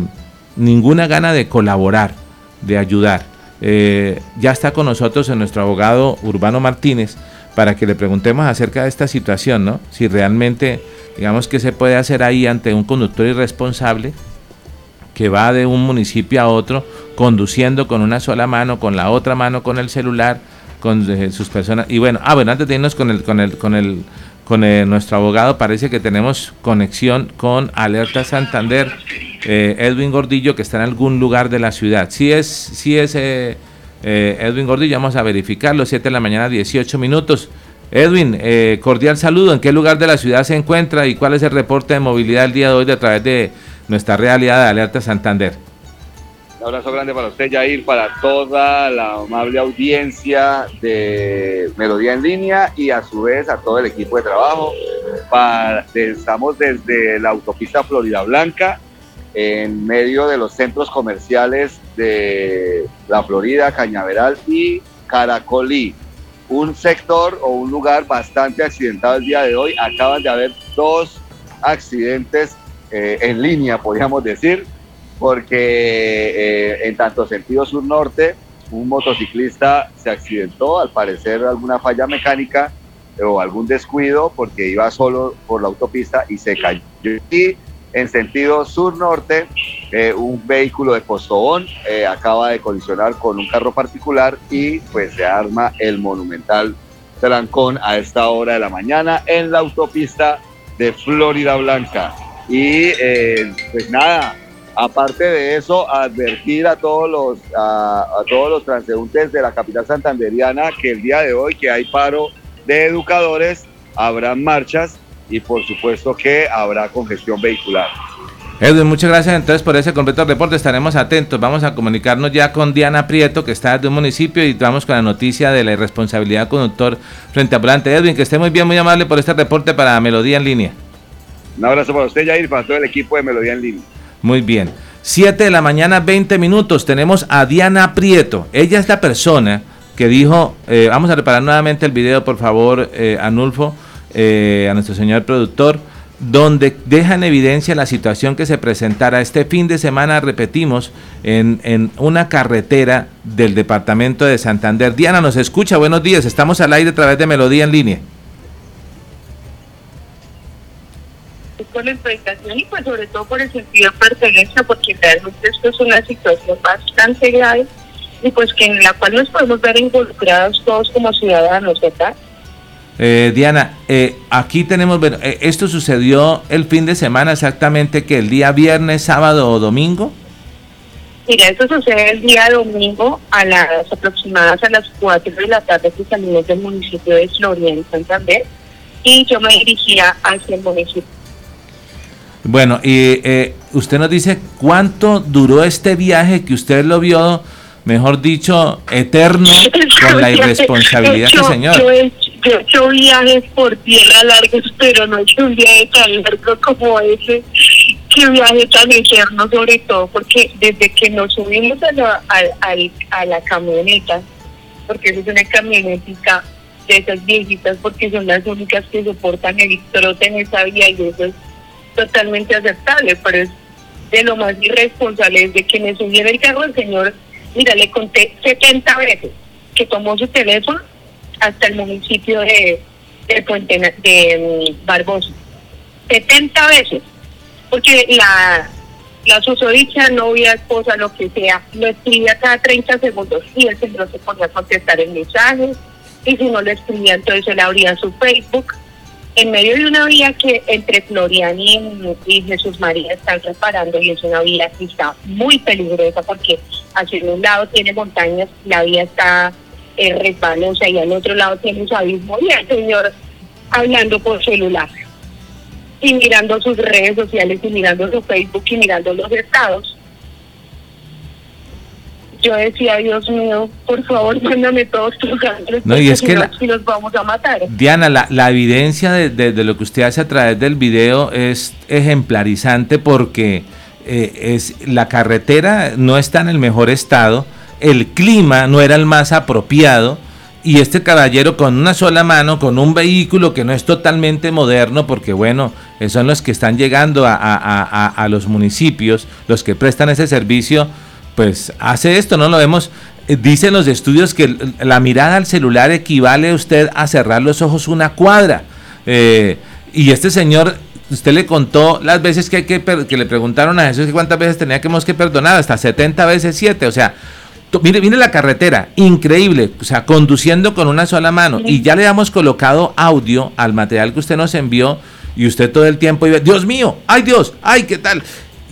ninguna 0.55 1.07
gana 1.07 1.31
de 1.33 1.47
colaborar, 1.47 2.13
de 2.61 2.77
ayudar. 2.77 3.23
Eh, 3.61 4.21
ya 4.39 4.51
está 4.51 4.71
con 4.71 4.85
nosotros 4.85 5.29
en 5.29 5.39
nuestro 5.39 5.61
abogado 5.61 6.17
Urbano 6.23 6.59
Martínez 6.59 7.17
para 7.55 7.75
que 7.75 7.85
le 7.85 7.95
preguntemos 7.95 8.45
acerca 8.45 8.83
de 8.83 8.89
esta 8.89 9.07
situación, 9.07 9.65
¿no? 9.65 9.79
Si 9.91 10.07
realmente, 10.07 10.81
digamos, 11.17 11.47
que 11.47 11.59
se 11.59 11.73
puede 11.73 11.95
hacer 11.95 12.23
ahí 12.23 12.47
ante 12.47 12.73
un 12.73 12.83
conductor 12.83 13.25
irresponsable 13.25 14.13
que 15.13 15.27
va 15.27 15.51
de 15.51 15.65
un 15.65 15.83
municipio 15.83 16.41
a 16.41 16.47
otro 16.47 16.85
conduciendo 17.15 17.87
con 17.87 18.01
una 18.01 18.21
sola 18.21 18.47
mano, 18.47 18.79
con 18.79 18.95
la 18.95 19.09
otra 19.09 19.35
mano 19.35 19.61
con 19.61 19.77
el 19.77 19.89
celular, 19.89 20.39
con 20.79 21.09
eh, 21.11 21.31
sus 21.31 21.49
personas. 21.49 21.87
Y 21.89 21.97
bueno, 21.97 22.19
ah, 22.23 22.35
bueno, 22.35 22.53
antes 22.53 22.67
de 22.67 22.75
irnos 22.75 22.95
con 22.95 23.09
el, 23.11 23.23
con 23.23 23.41
el, 23.41 23.57
con 23.57 23.75
el, 23.75 24.03
con 24.49 24.61
nuestro 24.89 25.17
abogado, 25.17 25.59
parece 25.59 25.91
que 25.91 25.99
tenemos 25.99 26.53
conexión 26.63 27.31
con 27.37 27.69
Alerta 27.75 28.23
Santander 28.23 28.91
eh, 29.45 29.75
Edwin 29.77 30.09
Gordillo 30.09 30.55
que 30.55 30.63
está 30.63 30.77
en 30.77 30.83
algún 30.85 31.19
lugar 31.19 31.49
de 31.49 31.59
la 31.59 31.71
ciudad. 31.71 32.09
Si 32.09 32.31
es, 32.31 32.47
si 32.47 32.97
es 32.97 33.13
eh, 33.13 33.57
eh, 34.01 34.37
Edwin 34.41 34.65
Gordillo, 34.65 34.95
vamos 34.95 35.15
a 35.15 35.21
verificarlo, 35.21 35.85
7 35.85 36.03
de 36.03 36.09
la 36.09 36.19
mañana, 36.19 36.49
18 36.49 36.97
minutos. 36.97 37.49
Edwin, 37.91 38.39
cordial 38.81 39.17
saludo. 39.17 39.53
¿En 39.53 39.59
qué 39.59 39.71
lugar 39.71 39.99
de 39.99 40.07
la 40.07 40.17
ciudad 40.17 40.43
se 40.43 40.55
encuentra 40.55 41.05
y 41.05 41.13
cuál 41.13 41.35
es 41.35 41.43
el 41.43 41.51
reporte 41.51 41.93
de 41.93 41.99
movilidad 41.99 42.45
el 42.45 42.53
día 42.53 42.69
de 42.69 42.73
hoy 42.73 42.89
a 42.89 42.99
través 42.99 43.23
de 43.23 43.51
nuestra 43.87 44.17
realidad 44.17 44.63
de 44.63 44.69
Alerta 44.69 44.99
Santander? 44.99 45.68
Un 46.59 46.65
abrazo 46.65 46.91
grande 46.91 47.13
para 47.13 47.29
usted, 47.29 47.49
Jair, 47.49 47.85
para 47.85 48.19
toda 48.19 48.89
la 48.89 49.13
amable 49.13 49.57
audiencia 49.59 50.67
de 50.81 51.71
Melodía 51.77 52.13
en 52.13 52.21
Línea 52.21 52.73
y 52.75 52.89
a 52.89 53.01
su 53.01 53.21
vez 53.21 53.47
a 53.47 53.55
todo 53.61 53.79
el 53.79 53.85
equipo 53.85 54.17
de 54.17 54.23
trabajo. 54.23 54.73
estamos 55.93 56.57
desde 56.57 57.17
la 57.17 57.29
autopista 57.29 57.81
Florida 57.81 58.23
Blanca, 58.23 58.77
en 59.33 59.87
medio 59.87 60.27
de 60.27 60.37
los 60.37 60.51
centros 60.51 60.91
comerciales 60.91 61.79
de 61.95 62.89
la 63.07 63.23
Florida, 63.23 63.73
Cañaveral 63.73 64.37
y 64.45 64.81
Caracolí. 65.07 65.95
Un 66.49 66.75
sector 66.75 67.39
o 67.41 67.51
un 67.51 67.71
lugar 67.71 68.05
bastante 68.05 68.65
accidentado 68.65 69.15
el 69.15 69.23
día 69.23 69.43
de 69.43 69.55
hoy. 69.55 69.75
Acaban 69.79 70.23
de 70.23 70.29
haber 70.29 70.51
dos 70.75 71.21
accidentes 71.61 72.57
eh, 72.91 73.17
en 73.21 73.41
línea, 73.41 73.77
podríamos 73.77 74.21
decir, 74.25 74.65
porque 75.19 75.57
eh, 75.57 76.87
en 76.87 76.95
tanto 76.95 77.27
sentido 77.27 77.65
sur-norte, 77.65 78.35
un 78.71 78.87
motociclista 78.87 79.91
se 80.01 80.09
accidentó, 80.09 80.79
al 80.79 80.91
parecer 80.91 81.43
alguna 81.43 81.79
falla 81.79 82.07
mecánica 82.07 82.71
o 83.21 83.39
algún 83.41 83.67
descuido, 83.67 84.31
porque 84.35 84.69
iba 84.69 84.89
solo 84.91 85.35
por 85.45 85.61
la 85.61 85.67
autopista 85.67 86.25
y 86.29 86.37
se 86.37 86.57
cayó. 86.57 86.81
Y 87.29 87.57
en 87.91 88.07
sentido 88.07 88.63
sur-norte, 88.65 89.47
eh, 89.91 90.13
un 90.13 90.45
vehículo 90.45 90.93
de 90.93 91.01
Postobón 91.01 91.65
eh, 91.87 92.05
acaba 92.05 92.49
de 92.49 92.59
colisionar 92.59 93.15
con 93.15 93.39
un 93.39 93.47
carro 93.47 93.73
particular 93.73 94.37
y 94.49 94.79
pues 94.79 95.15
se 95.15 95.25
arma 95.25 95.73
el 95.79 95.97
monumental 95.97 96.75
trancón 97.19 97.79
a 97.81 97.97
esta 97.97 98.29
hora 98.29 98.53
de 98.53 98.59
la 98.59 98.69
mañana 98.69 99.23
en 99.25 99.51
la 99.51 99.59
autopista 99.59 100.39
de 100.77 100.93
Florida 100.93 101.55
Blanca. 101.55 102.15
Y 102.47 102.91
eh, 102.99 103.53
pues 103.71 103.89
nada, 103.89 104.35
aparte 104.79 105.23
de 105.23 105.55
eso, 105.57 105.89
advertir 105.89 106.65
a 106.65 106.75
todos 106.75 107.09
los 107.09 107.39
a, 107.55 108.05
a, 108.19 108.23
todos 108.29 108.49
los 108.49 108.65
transeúntes 108.65 109.31
de 109.31 109.41
la 109.41 109.51
capital 109.51 109.85
santanderiana 109.85 110.69
que 110.81 110.91
el 110.91 111.01
día 111.01 111.19
de 111.21 111.33
hoy 111.33 111.53
que 111.55 111.69
hay 111.69 111.85
paro 111.85 112.27
de 112.65 112.85
educadores, 112.85 113.65
habrá 113.95 114.35
marchas 114.35 114.97
y 115.29 115.39
por 115.39 115.63
supuesto 115.65 116.15
que 116.15 116.47
habrá 116.47 116.87
congestión 116.89 117.41
vehicular. 117.41 117.87
Edwin, 118.61 118.87
muchas 118.87 119.09
gracias 119.09 119.35
entonces 119.35 119.63
por 119.63 119.75
ese 119.77 119.93
completo 119.93 120.25
reporte. 120.25 120.55
Estaremos 120.55 120.95
atentos. 120.97 121.39
Vamos 121.39 121.63
a 121.63 121.73
comunicarnos 121.73 122.31
ya 122.31 122.51
con 122.51 122.73
Diana 122.73 123.07
Prieto, 123.07 123.45
que 123.45 123.53
está 123.53 123.77
de 123.77 123.87
un 123.87 123.93
municipio, 123.93 124.43
y 124.43 124.53
vamos 124.53 124.85
con 124.85 124.95
la 124.95 125.01
noticia 125.01 125.51
de 125.51 125.63
la 125.63 125.71
irresponsabilidad 125.71 126.49
conductor 126.49 126.97
frente 127.31 127.55
a 127.55 127.59
volante. 127.59 127.93
Edwin, 127.93 128.15
que 128.15 128.23
esté 128.23 128.37
muy 128.37 128.49
bien, 128.49 128.67
muy 128.67 128.77
amable 128.77 129.05
por 129.05 129.17
este 129.17 129.33
reporte 129.33 129.73
para 129.73 129.99
Melodía 130.01 130.37
en 130.37 130.43
Línea. 130.43 130.71
Un 131.57 131.65
abrazo 131.65 131.93
para 131.93 132.05
usted, 132.05 132.25
Jair, 132.25 132.49
para 132.49 132.67
todo 132.67 132.77
el 132.77 132.83
equipo 132.83 133.15
de 133.15 133.23
Melodía 133.23 133.53
en 133.53 133.61
Línea. 133.61 133.83
Muy 134.21 134.41
bien. 134.41 134.69
7 135.01 135.43
de 135.43 135.49
la 135.49 135.61
mañana, 135.61 135.99
20 135.99 136.37
minutos. 136.37 136.85
Tenemos 136.85 137.25
a 137.29 137.45
Diana 137.45 137.93
Prieto. 137.93 138.47
Ella 138.53 138.79
es 138.79 138.87
la 138.87 139.01
persona 139.01 139.61
que 139.95 140.07
dijo, 140.07 140.55
eh, 140.67 140.87
vamos 140.89 141.09
a 141.09 141.15
reparar 141.15 141.43
nuevamente 141.43 141.85
el 141.85 141.91
video, 141.91 142.23
por 142.23 142.37
favor, 142.37 142.89
eh, 142.93 143.17
Anulfo 143.19 143.75
eh, 144.13 144.67
a 144.69 144.73
nuestro 144.73 144.95
señor 144.95 145.23
productor. 145.23 145.79
donde 146.19 146.75
deja 146.85 147.15
en 147.15 147.23
evidencia 147.23 147.75
la 147.75 147.85
situación 147.85 148.35
que 148.35 148.45
se 148.45 148.57
presentara 148.57 149.21
este 149.21 149.45
fin 149.45 149.69
de 149.69 149.77
semana, 149.77 150.19
repetimos, 150.19 150.91
en, 151.23 151.61
en, 151.63 151.91
una 151.95 152.27
carretera 152.27 153.07
del 153.23 153.55
departamento 153.55 154.25
de 154.25 154.37
Santander. 154.37 154.95
Diana, 154.95 155.21
nos 155.21 155.37
escucha, 155.37 155.77
buenos 155.77 156.03
días, 156.03 156.25
estamos 156.25 156.59
al 156.59 156.73
aire 156.73 156.89
a 156.89 156.95
través 156.95 157.17
de 157.17 157.25
Melodía 157.25 157.63
en 157.63 157.71
línea. 157.71 157.99
Con 161.73 161.85
la 161.85 161.91
expectación 161.91 162.59
y 162.59 162.65
pues 162.65 162.83
sobre 162.83 163.07
todo 163.07 163.25
por 163.25 163.41
el 163.41 163.51
sentido 163.51 163.91
de 163.91 163.97
pertenencia, 163.97 164.63
porque 164.63 164.97
realmente 164.99 165.49
esto 165.49 165.69
es 165.69 165.79
una 165.79 166.03
situación 166.05 166.57
bastante 166.63 167.31
grave 167.31 167.65
y 168.21 168.31
pues 168.31 168.53
que 168.53 168.65
en 168.65 168.79
la 168.83 168.93
cual 168.93 169.13
nos 169.13 169.29
podemos 169.29 169.61
ver 169.61 169.79
involucrados 169.79 170.61
todos 170.65 170.89
como 170.89 171.13
ciudadanos, 171.13 171.79
¿verdad? 171.79 172.15
Eh, 173.01 173.31
Diana, 173.33 173.77
eh, 173.87 174.17
aquí 174.29 174.65
tenemos, 174.65 174.99
bueno, 174.99 175.17
eh, 175.21 175.37
esto 175.41 175.69
sucedió 175.69 176.43
el 176.49 176.65
fin 176.65 176.85
de 176.85 176.95
semana 176.95 177.31
exactamente 177.31 178.03
que 178.03 178.17
el 178.19 178.29
día 178.29 178.51
viernes, 178.51 179.03
sábado 179.03 179.49
o 179.49 179.59
domingo. 179.59 180.11
Mira, 181.25 181.47
esto 181.47 181.65
sucede 181.67 182.11
el 182.11 182.21
día 182.21 182.49
domingo 182.51 183.21
a 183.31 183.45
las 183.45 183.91
aproximadas 183.91 184.61
a 184.63 184.69
las 184.69 184.89
4 184.99 185.33
de 185.33 185.47
la 185.47 185.61
tarde 185.61 185.93
que 185.95 186.03
salimos 186.03 186.45
del 186.45 186.59
municipio 186.59 187.15
de 187.15 187.29
Floria 187.29 187.69
en 187.69 187.85
Santander 187.89 188.45
y 189.03 189.25
yo 189.25 189.39
me 189.39 189.53
dirigía 189.53 190.17
hacia 190.23 190.55
el 190.55 190.61
municipio. 190.61 191.18
Bueno, 192.43 192.79
y 192.83 193.19
eh, 193.23 193.53
usted 193.73 193.99
nos 193.99 194.09
dice 194.09 194.39
cuánto 194.59 195.19
duró 195.19 195.63
este 195.63 195.95
viaje 195.95 196.43
que 196.45 196.53
usted 196.53 196.85
lo 196.85 196.99
vio, 196.99 197.43
mejor 197.85 198.21
dicho, 198.21 198.81
eterno 198.91 199.49
con 200.01 200.21
la 200.21 200.31
irresponsabilidad 200.45 201.29
del 201.31 201.43
señor. 201.43 201.77
Yo 201.79 201.91
he, 201.91 202.05
hecho- 202.05 202.31
yo 202.41 202.51
he 202.57 202.61
hecho 202.61 202.87
viajes 202.89 203.43
por 203.53 203.75
tierra 203.77 204.23
largos, 204.23 204.73
pero 204.77 205.05
no 205.07 205.17
he 205.17 205.21
hecho 205.23 205.45
un 205.45 205.55
viaje 205.55 205.89
tan 205.93 206.13
largo 206.23 206.57
como 206.61 206.99
ese. 207.01 207.43
Qué 208.15 208.29
viaje 208.31 208.65
tan 208.67 208.89
eterno, 208.91 209.47
sobre 209.51 209.77
todo 209.79 210.07
porque 210.07 210.49
desde 210.59 210.89
que 210.93 211.09
nos 211.11 211.33
subimos 211.33 211.81
a 211.83 211.91
la, 211.91 212.21
al- 212.29 212.51
al- 212.61 212.91
a 213.11 213.25
la 213.25 213.41
camioneta, 213.41 214.21
porque 214.87 215.09
eso 215.09 215.19
es 215.19 215.27
una 215.27 215.43
camionetica 215.43 216.43
de 216.87 216.97
esas 216.97 217.23
viejitas, 217.25 217.77
porque 217.81 218.09
son 218.09 218.25
las 218.25 218.43
únicas 218.47 218.83
que 218.91 219.03
soportan 219.03 219.59
el 219.59 219.79
trote 219.91 220.27
en 220.27 220.39
esa 220.39 220.63
vía 220.63 220.89
y 220.89 220.93
eso 221.09 221.25
es 221.25 221.33
totalmente 221.95 222.55
aceptable, 222.55 223.15
pero 223.23 223.37
es 223.37 223.49
de 224.11 224.23
lo 224.23 224.35
más 224.35 224.55
irresponsable 224.59 225.47
desde 225.47 225.63
que 225.65 225.79
me 225.79 225.95
subiera 225.95 226.29
el 226.29 226.39
carro 226.39 226.63
el 226.63 226.73
señor, 226.73 227.13
mira, 227.55 227.75
le 227.75 227.89
conté 227.91 228.35
70 228.43 228.97
veces 228.97 229.31
que 229.75 229.85
tomó 229.85 230.17
su 230.17 230.27
teléfono 230.27 230.79
hasta 231.39 231.67
el 231.67 231.75
municipio 231.75 232.41
de, 232.41 232.81
de 233.27 233.41
Puente 233.43 233.77
de 233.77 234.73
mm, 234.81 234.85
Barbosa. 234.85 235.29
70 236.09 236.67
veces. 236.67 237.01
Porque 237.69 238.07
la, 238.09 238.67
la 239.25 239.41
susodicha, 239.41 240.09
novia, 240.09 240.53
esposa, 240.53 240.97
lo 240.97 241.13
que 241.13 241.29
sea, 241.29 241.61
lo 241.73 241.87
escribía 241.87 242.39
cada 242.39 242.57
30 242.57 242.97
segundos 242.99 243.43
y 243.55 243.67
el 243.67 243.79
señor 243.79 244.09
se 244.11 244.17
ponía 244.19 244.45
a 244.45 244.49
contestar 244.49 244.99
el 244.99 245.11
mensaje 245.11 245.71
y 246.25 246.35
si 246.35 246.49
no 246.49 246.61
lo 246.61 246.71
escribía 246.71 247.13
entonces 247.13 247.47
él 247.47 247.59
abría 247.59 247.95
su 247.95 248.11
Facebook 248.13 248.73
en 249.41 249.51
medio 249.51 249.75
de 249.75 249.87
una 249.87 250.05
vía 250.05 250.33
que 250.33 250.61
entre 250.67 251.01
Florian 251.01 251.57
y, 251.59 252.41
Jesús 252.45 252.79
María 252.79 253.13
están 253.13 253.41
reparando 253.41 254.01
y 254.01 254.11
es 254.11 254.23
una 254.23 254.41
vía 254.41 254.69
que 254.77 254.85
está 254.85 255.15
muy 255.25 255.57
peligrosa 255.59 256.21
porque 256.23 256.59
hacia 256.93 257.23
un 257.23 257.41
lado 257.41 257.67
tiene 257.69 257.93
montañas, 257.93 258.49
la 258.65 258.83
vía 258.83 259.03
está 259.03 259.53
eh, 259.95 260.13
resbalosa 260.15 260.89
y 260.89 260.97
al 260.97 261.11
otro 261.11 261.35
lado 261.35 261.55
tiene 261.57 261.83
un 261.83 261.93
abismo 261.93 262.37
y 262.41 262.51
el 262.51 262.67
señor 262.67 263.13
hablando 263.71 264.19
por 264.19 264.43
celular 264.43 264.89
y 266.01 266.13
mirando 266.13 266.61
sus 266.61 266.77
redes 266.77 267.15
sociales 267.15 267.59
y 267.63 267.69
mirando 267.69 268.11
su 268.11 268.21
Facebook 268.21 268.63
y 268.69 268.77
mirando 268.77 269.13
los 269.13 269.31
estados. 269.31 269.95
Yo 272.41 272.55
decía, 272.55 272.95
Dios 272.97 273.29
mío, 273.29 273.69
por 273.85 274.03
favor, 274.05 274.41
mándame 274.43 274.85
todos 274.85 275.17
tus 275.17 275.43
ángeles 275.43 275.85
No, 275.85 275.97
y 275.97 276.09
es 276.09 276.21
que 276.21 276.35
la- 276.37 276.49
nos 276.61 276.83
vamos 276.85 277.13
a 277.15 277.23
matar. 277.23 277.59
Diana, 277.69 278.09
la, 278.09 278.27
la 278.29 278.49
evidencia 278.49 279.11
de, 279.11 279.29
de- 279.29 279.51
de 279.51 279.63
lo 279.63 279.77
que 279.77 279.83
usted 279.83 280.03
hace 280.03 280.21
a 280.21 280.27
través 280.27 280.59
del 280.59 280.75
video 280.75 281.31
es 281.31 281.73
ejemplarizante 281.89 282.99
porque 282.99 283.63
eh, 284.05 284.53
es, 284.55 284.75
la 284.87 285.07
carretera 285.07 285.93
no 285.97 286.17
está 286.17 286.41
en 286.41 286.49
el 286.49 286.59
mejor 286.59 286.89
estado, 286.89 287.45
el 287.79 288.07
clima 288.07 288.67
no 288.67 288.81
era 288.81 288.95
el 288.95 289.05
más 289.05 289.31
apropiado 289.31 290.17
y 290.63 290.79
este 290.81 291.01
caballero 291.03 291.55
con 291.55 291.77
una 291.77 291.93
sola 291.93 292.23
mano, 292.25 292.59
con 292.59 292.77
un 292.79 292.93
vehículo 292.93 293.53
que 293.53 293.63
no 293.63 293.71
es 293.71 293.85
totalmente 293.85 294.51
moderno, 294.51 295.07
porque 295.07 295.31
bueno, 295.31 295.71
son 296.09 296.27
los 296.27 296.41
que 296.41 296.51
están 296.51 296.77
llegando 296.77 297.25
a, 297.25 297.33
a- 297.35 297.55
a- 297.55 297.83
a- 297.83 298.07
a 298.07 298.27
los 298.27 298.47
municipios, 298.47 299.27
los 299.47 299.63
que 299.63 299.75
prestan 299.75 300.09
ese 300.09 300.27
servicio, 300.27 300.87
pues 301.39 301.71
hace 301.79 302.17
esto, 302.17 302.35
¿no? 302.35 302.49
Lo 302.49 302.57
vemos, 302.57 302.89
eh, 303.29 303.37
dicen 303.41 303.71
los 303.71 303.87
estudios 303.87 304.33
que 304.33 304.57
la 304.81 304.99
mirada 304.99 305.37
al 305.37 305.45
celular 305.45 305.89
equivale 305.89 306.49
a 306.49 306.53
usted 306.53 306.89
a 306.93 307.07
cerrar 307.07 307.41
los 307.41 307.61
ojos 307.61 307.87
una 307.87 308.09
cuadra. 308.09 308.63
Eh, 309.05 309.57
y 309.93 310.11
este 310.11 310.31
señor, 310.31 310.75
usted 311.09 311.31
le 311.31 311.45
contó 311.45 312.01
las 312.03 312.21
veces 312.21 312.49
que, 312.49 312.57
hay 312.57 312.63
que, 312.63 312.83
que 312.83 313.15
le 313.15 313.25
preguntaron 313.25 313.79
a 313.79 313.85
Jesús 313.85 314.09
cuántas 314.11 314.37
veces 314.37 314.57
teníamos 314.57 315.05
que 315.05 315.13
perdonar, 315.13 315.55
hasta 315.55 315.77
70 315.77 316.25
veces 316.25 316.57
7, 316.57 316.85
o 316.87 316.91
sea, 316.91 317.13
mire, 317.81 318.01
mire 318.01 318.17
la 318.17 318.31
carretera, 318.31 318.89
increíble, 318.97 319.71
o 319.79 319.85
sea, 319.85 320.05
conduciendo 320.05 320.73
con 320.73 320.89
una 320.89 321.05
sola 321.05 321.31
mano. 321.31 321.61
Y 321.65 321.81
ya 321.81 321.95
le 321.95 322.03
hemos 322.03 322.31
colocado 322.31 322.93
audio 322.97 323.53
al 323.55 323.71
material 323.71 324.11
que 324.11 324.19
usted 324.19 324.35
nos 324.35 324.55
envió 324.55 324.99
y 325.37 325.47
usted 325.47 325.71
todo 325.71 325.85
el 325.85 325.99
tiempo 325.99 326.27
iba, 326.27 326.39
Dios 326.39 326.65
mío, 326.65 326.97
ay 327.07 327.21
Dios, 327.21 327.53
ay, 327.61 327.83
¿qué 327.83 327.97
tal? 327.97 328.23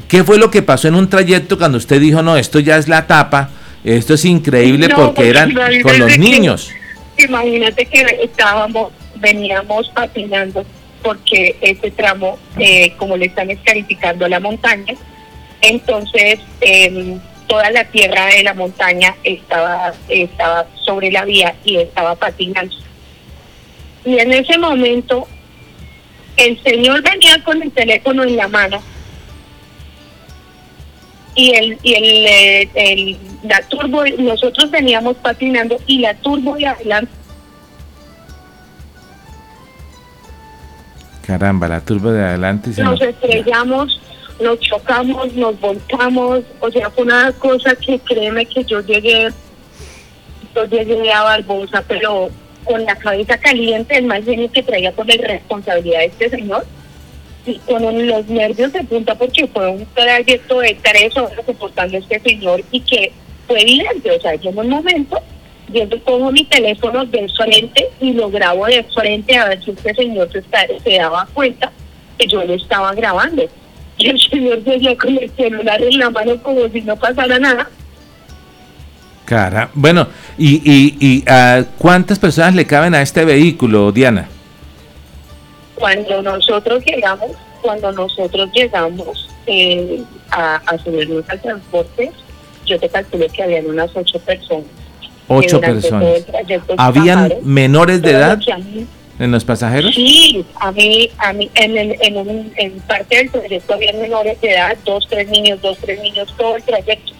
¿Qué 0.08 0.24
fue 0.24 0.38
lo 0.38 0.50
que 0.50 0.62
pasó 0.62 0.88
en 0.88 0.96
un 0.96 1.10
trayecto 1.10 1.58
cuando 1.58 1.78
usted 1.78 2.00
dijo, 2.00 2.22
no, 2.22 2.38
esto 2.38 2.60
ya 2.60 2.78
es 2.78 2.88
la 2.88 3.08
tapa, 3.08 3.50
esto 3.84 4.14
es 4.14 4.26
increíble 4.26 4.88
No, 4.88 4.96
porque 4.96 5.30
eran 5.30 5.52
imagínate 5.52 5.82
con 5.84 6.00
los 6.00 6.12
que- 6.14 6.18
niños? 6.18 6.72
Imagínate 7.18 7.86
que 7.86 8.02
estábamos, 8.24 8.92
veníamos 9.16 9.90
patinando 9.90 10.66
porque 11.02 11.56
este 11.62 11.92
tramo, 11.92 12.38
eh, 12.60 12.94
como 12.98 13.18
le 13.18 13.26
están 13.26 13.50
escarificando 13.50 14.28
la 14.28 14.40
montaña, 14.40 14.94
entonces 15.62 16.40
em, 16.62 17.20
toda 17.48 17.72
la 17.72 17.86
tierra 17.86 18.28
de 18.28 18.44
la 18.44 18.54
montaña 18.54 19.16
estaba, 19.24 19.94
estaba 20.10 20.68
sobre 20.86 21.12
la 21.12 21.26
vía 21.26 21.56
y 21.66 21.78
estaba 21.78 22.16
patinando. 22.16 22.76
Y 24.06 24.20
en 24.20 24.32
ese 24.34 24.58
momento, 24.58 25.28
el 26.38 26.62
señor 26.64 27.02
venía 27.02 27.44
con 27.44 27.62
el 27.62 27.72
teléfono 27.72 28.24
en 28.24 28.36
la 28.38 28.48
mano 28.48 28.82
y 31.38 31.52
el 31.56 31.78
y 31.84 31.94
el, 31.94 32.26
eh, 32.26 32.70
el- 32.76 33.18
la 33.44 33.62
turbo 33.70 34.04
nosotros 34.18 34.70
veníamos 34.72 35.16
patinando 35.18 35.78
y 35.88 36.00
la 36.00 36.14
turbo 36.16 36.56
de 36.56 36.66
adelante. 36.68 37.12
Caramba, 41.26 41.68
la 41.68 41.82
turba 41.82 42.12
de 42.14 42.24
adelante 42.24 42.72
se 42.74 42.82
nos 42.84 43.00
nos- 43.00 43.10
estrellamos 43.10 44.02
nos 44.40 44.60
chocamos 44.60 45.34
nos 45.34 45.60
volcamos 45.60 46.42
o 46.60 46.72
sea 46.72 46.90
fue 46.92 47.04
una 47.06 47.32
cosa 47.34 47.76
que 47.76 47.98
créeme 48.00 48.46
que 48.46 48.64
yo 48.64 48.82
llegué 48.82 49.30
yo 50.56 50.66
llegué 50.66 51.12
a 51.12 51.24
Barbosa 51.24 51.84
pero 51.88 52.30
con 52.64 52.84
la 52.86 52.96
cabeza 52.96 53.36
caliente 53.40 53.98
el 53.98 54.06
mal 54.06 54.24
genio 54.24 54.52
que 54.52 54.62
traía 54.62 54.92
por 54.92 55.08
la 55.08 55.16
irresponsabilidad 55.16 56.00
de 56.00 56.06
este 56.06 56.30
señor 56.30 56.66
con 57.68 58.08
los 58.08 58.28
nervios 58.28 58.74
de 58.74 58.84
punta 58.84 59.16
porque 59.16 59.48
fue 59.48 59.68
un 59.70 59.86
trayecto 59.94 60.60
de 60.60 60.78
tres 60.82 61.16
horas 61.18 61.40
soportando 61.46 61.98
a 61.98 62.00
este 62.00 62.20
señor 62.20 62.62
y 62.72 62.80
que 62.82 63.12
fue 63.48 63.62
evidente, 63.62 64.12
o 64.12 64.22
sea, 64.22 64.36
yo 64.36 64.50
en 64.50 64.60
un 64.60 64.70
momento 64.70 65.20
yo 65.74 65.88
pongo 66.06 66.32
mi 66.32 66.44
teléfono 66.46 67.06
de 67.06 67.28
frente 67.30 67.90
y 68.00 68.14
lo 68.14 68.30
grabo 68.30 68.66
de 68.66 68.84
frente 68.86 69.38
a 69.38 69.50
ver 69.50 69.64
si 69.64 69.72
este 69.72 69.94
señor 69.96 70.32
se, 70.32 70.40
está- 70.40 70.66
se 70.84 70.98
daba 70.98 71.28
cuenta 71.34 71.72
que 72.18 72.28
yo 72.28 72.44
lo 72.44 72.54
estaba 72.54 72.94
grabando. 72.94 73.44
Y 73.98 74.08
el 74.10 74.20
señor 74.20 74.64
seguía 74.64 74.96
con 74.98 75.18
el 75.18 75.30
celular 75.36 75.82
en 75.82 75.98
la 76.00 76.10
mano 76.10 76.42
como 76.44 76.68
si 76.70 76.82
no 76.82 76.96
pasara 76.96 77.40
nada. 77.40 77.70
Cara, 79.26 79.70
bueno, 79.74 80.08
¿y, 80.38 80.62
y, 80.64 80.98
y 81.06 81.24
ah, 81.28 81.64
cuántas 81.78 82.18
personas 82.18 82.56
le 82.56 82.66
caben 82.66 82.96
a 82.96 83.02
este 83.02 83.26
vehículo, 83.26 83.92
Diana? 83.92 84.30
Cuando 85.80 86.22
nosotros 86.22 86.84
llegamos, 86.86 87.32
cuando 87.62 87.92
nosotros 87.92 88.50
llegamos 88.54 89.30
eh, 89.46 90.02
a, 90.32 90.56
a 90.66 90.78
subirnos 90.80 91.24
al 91.30 91.42
transporte, 91.42 92.12
yo 92.66 92.80
te 92.80 92.90
calculé 92.90 93.28
que 93.30 93.44
habían 93.44 93.68
unas 93.68 93.90
ocho 93.96 94.20
personas. 94.20 94.66
Ocho 95.28 95.60
personas. 95.60 96.26
trayecto 96.26 96.74
¿Habían 96.78 97.24
bajaron. 97.30 97.38
menores 97.54 98.02
de 98.02 98.12
edad 98.12 98.40
en 99.20 99.32
los 99.32 99.44
pasajeros? 99.46 99.94
Sí, 99.94 100.46
a 100.60 100.72
mí, 100.72 101.10
a 101.18 101.34
mí 101.34 101.50
en, 101.56 101.78
el- 101.78 101.98
en, 102.02 102.18
un- 102.18 102.52
en 102.56 102.72
parte 102.82 103.18
del 103.18 103.30
proyecto 103.30 103.74
había 103.74 103.94
menores 103.94 104.40
de 104.42 104.52
edad, 104.52 104.76
dos, 104.86 105.06
tres 105.10 105.28
niños, 105.30 105.62
dos, 105.62 105.78
tres 105.80 106.02
niños, 106.02 106.34
todo 106.38 106.56
el 106.56 106.64
trayecto. 106.64 107.14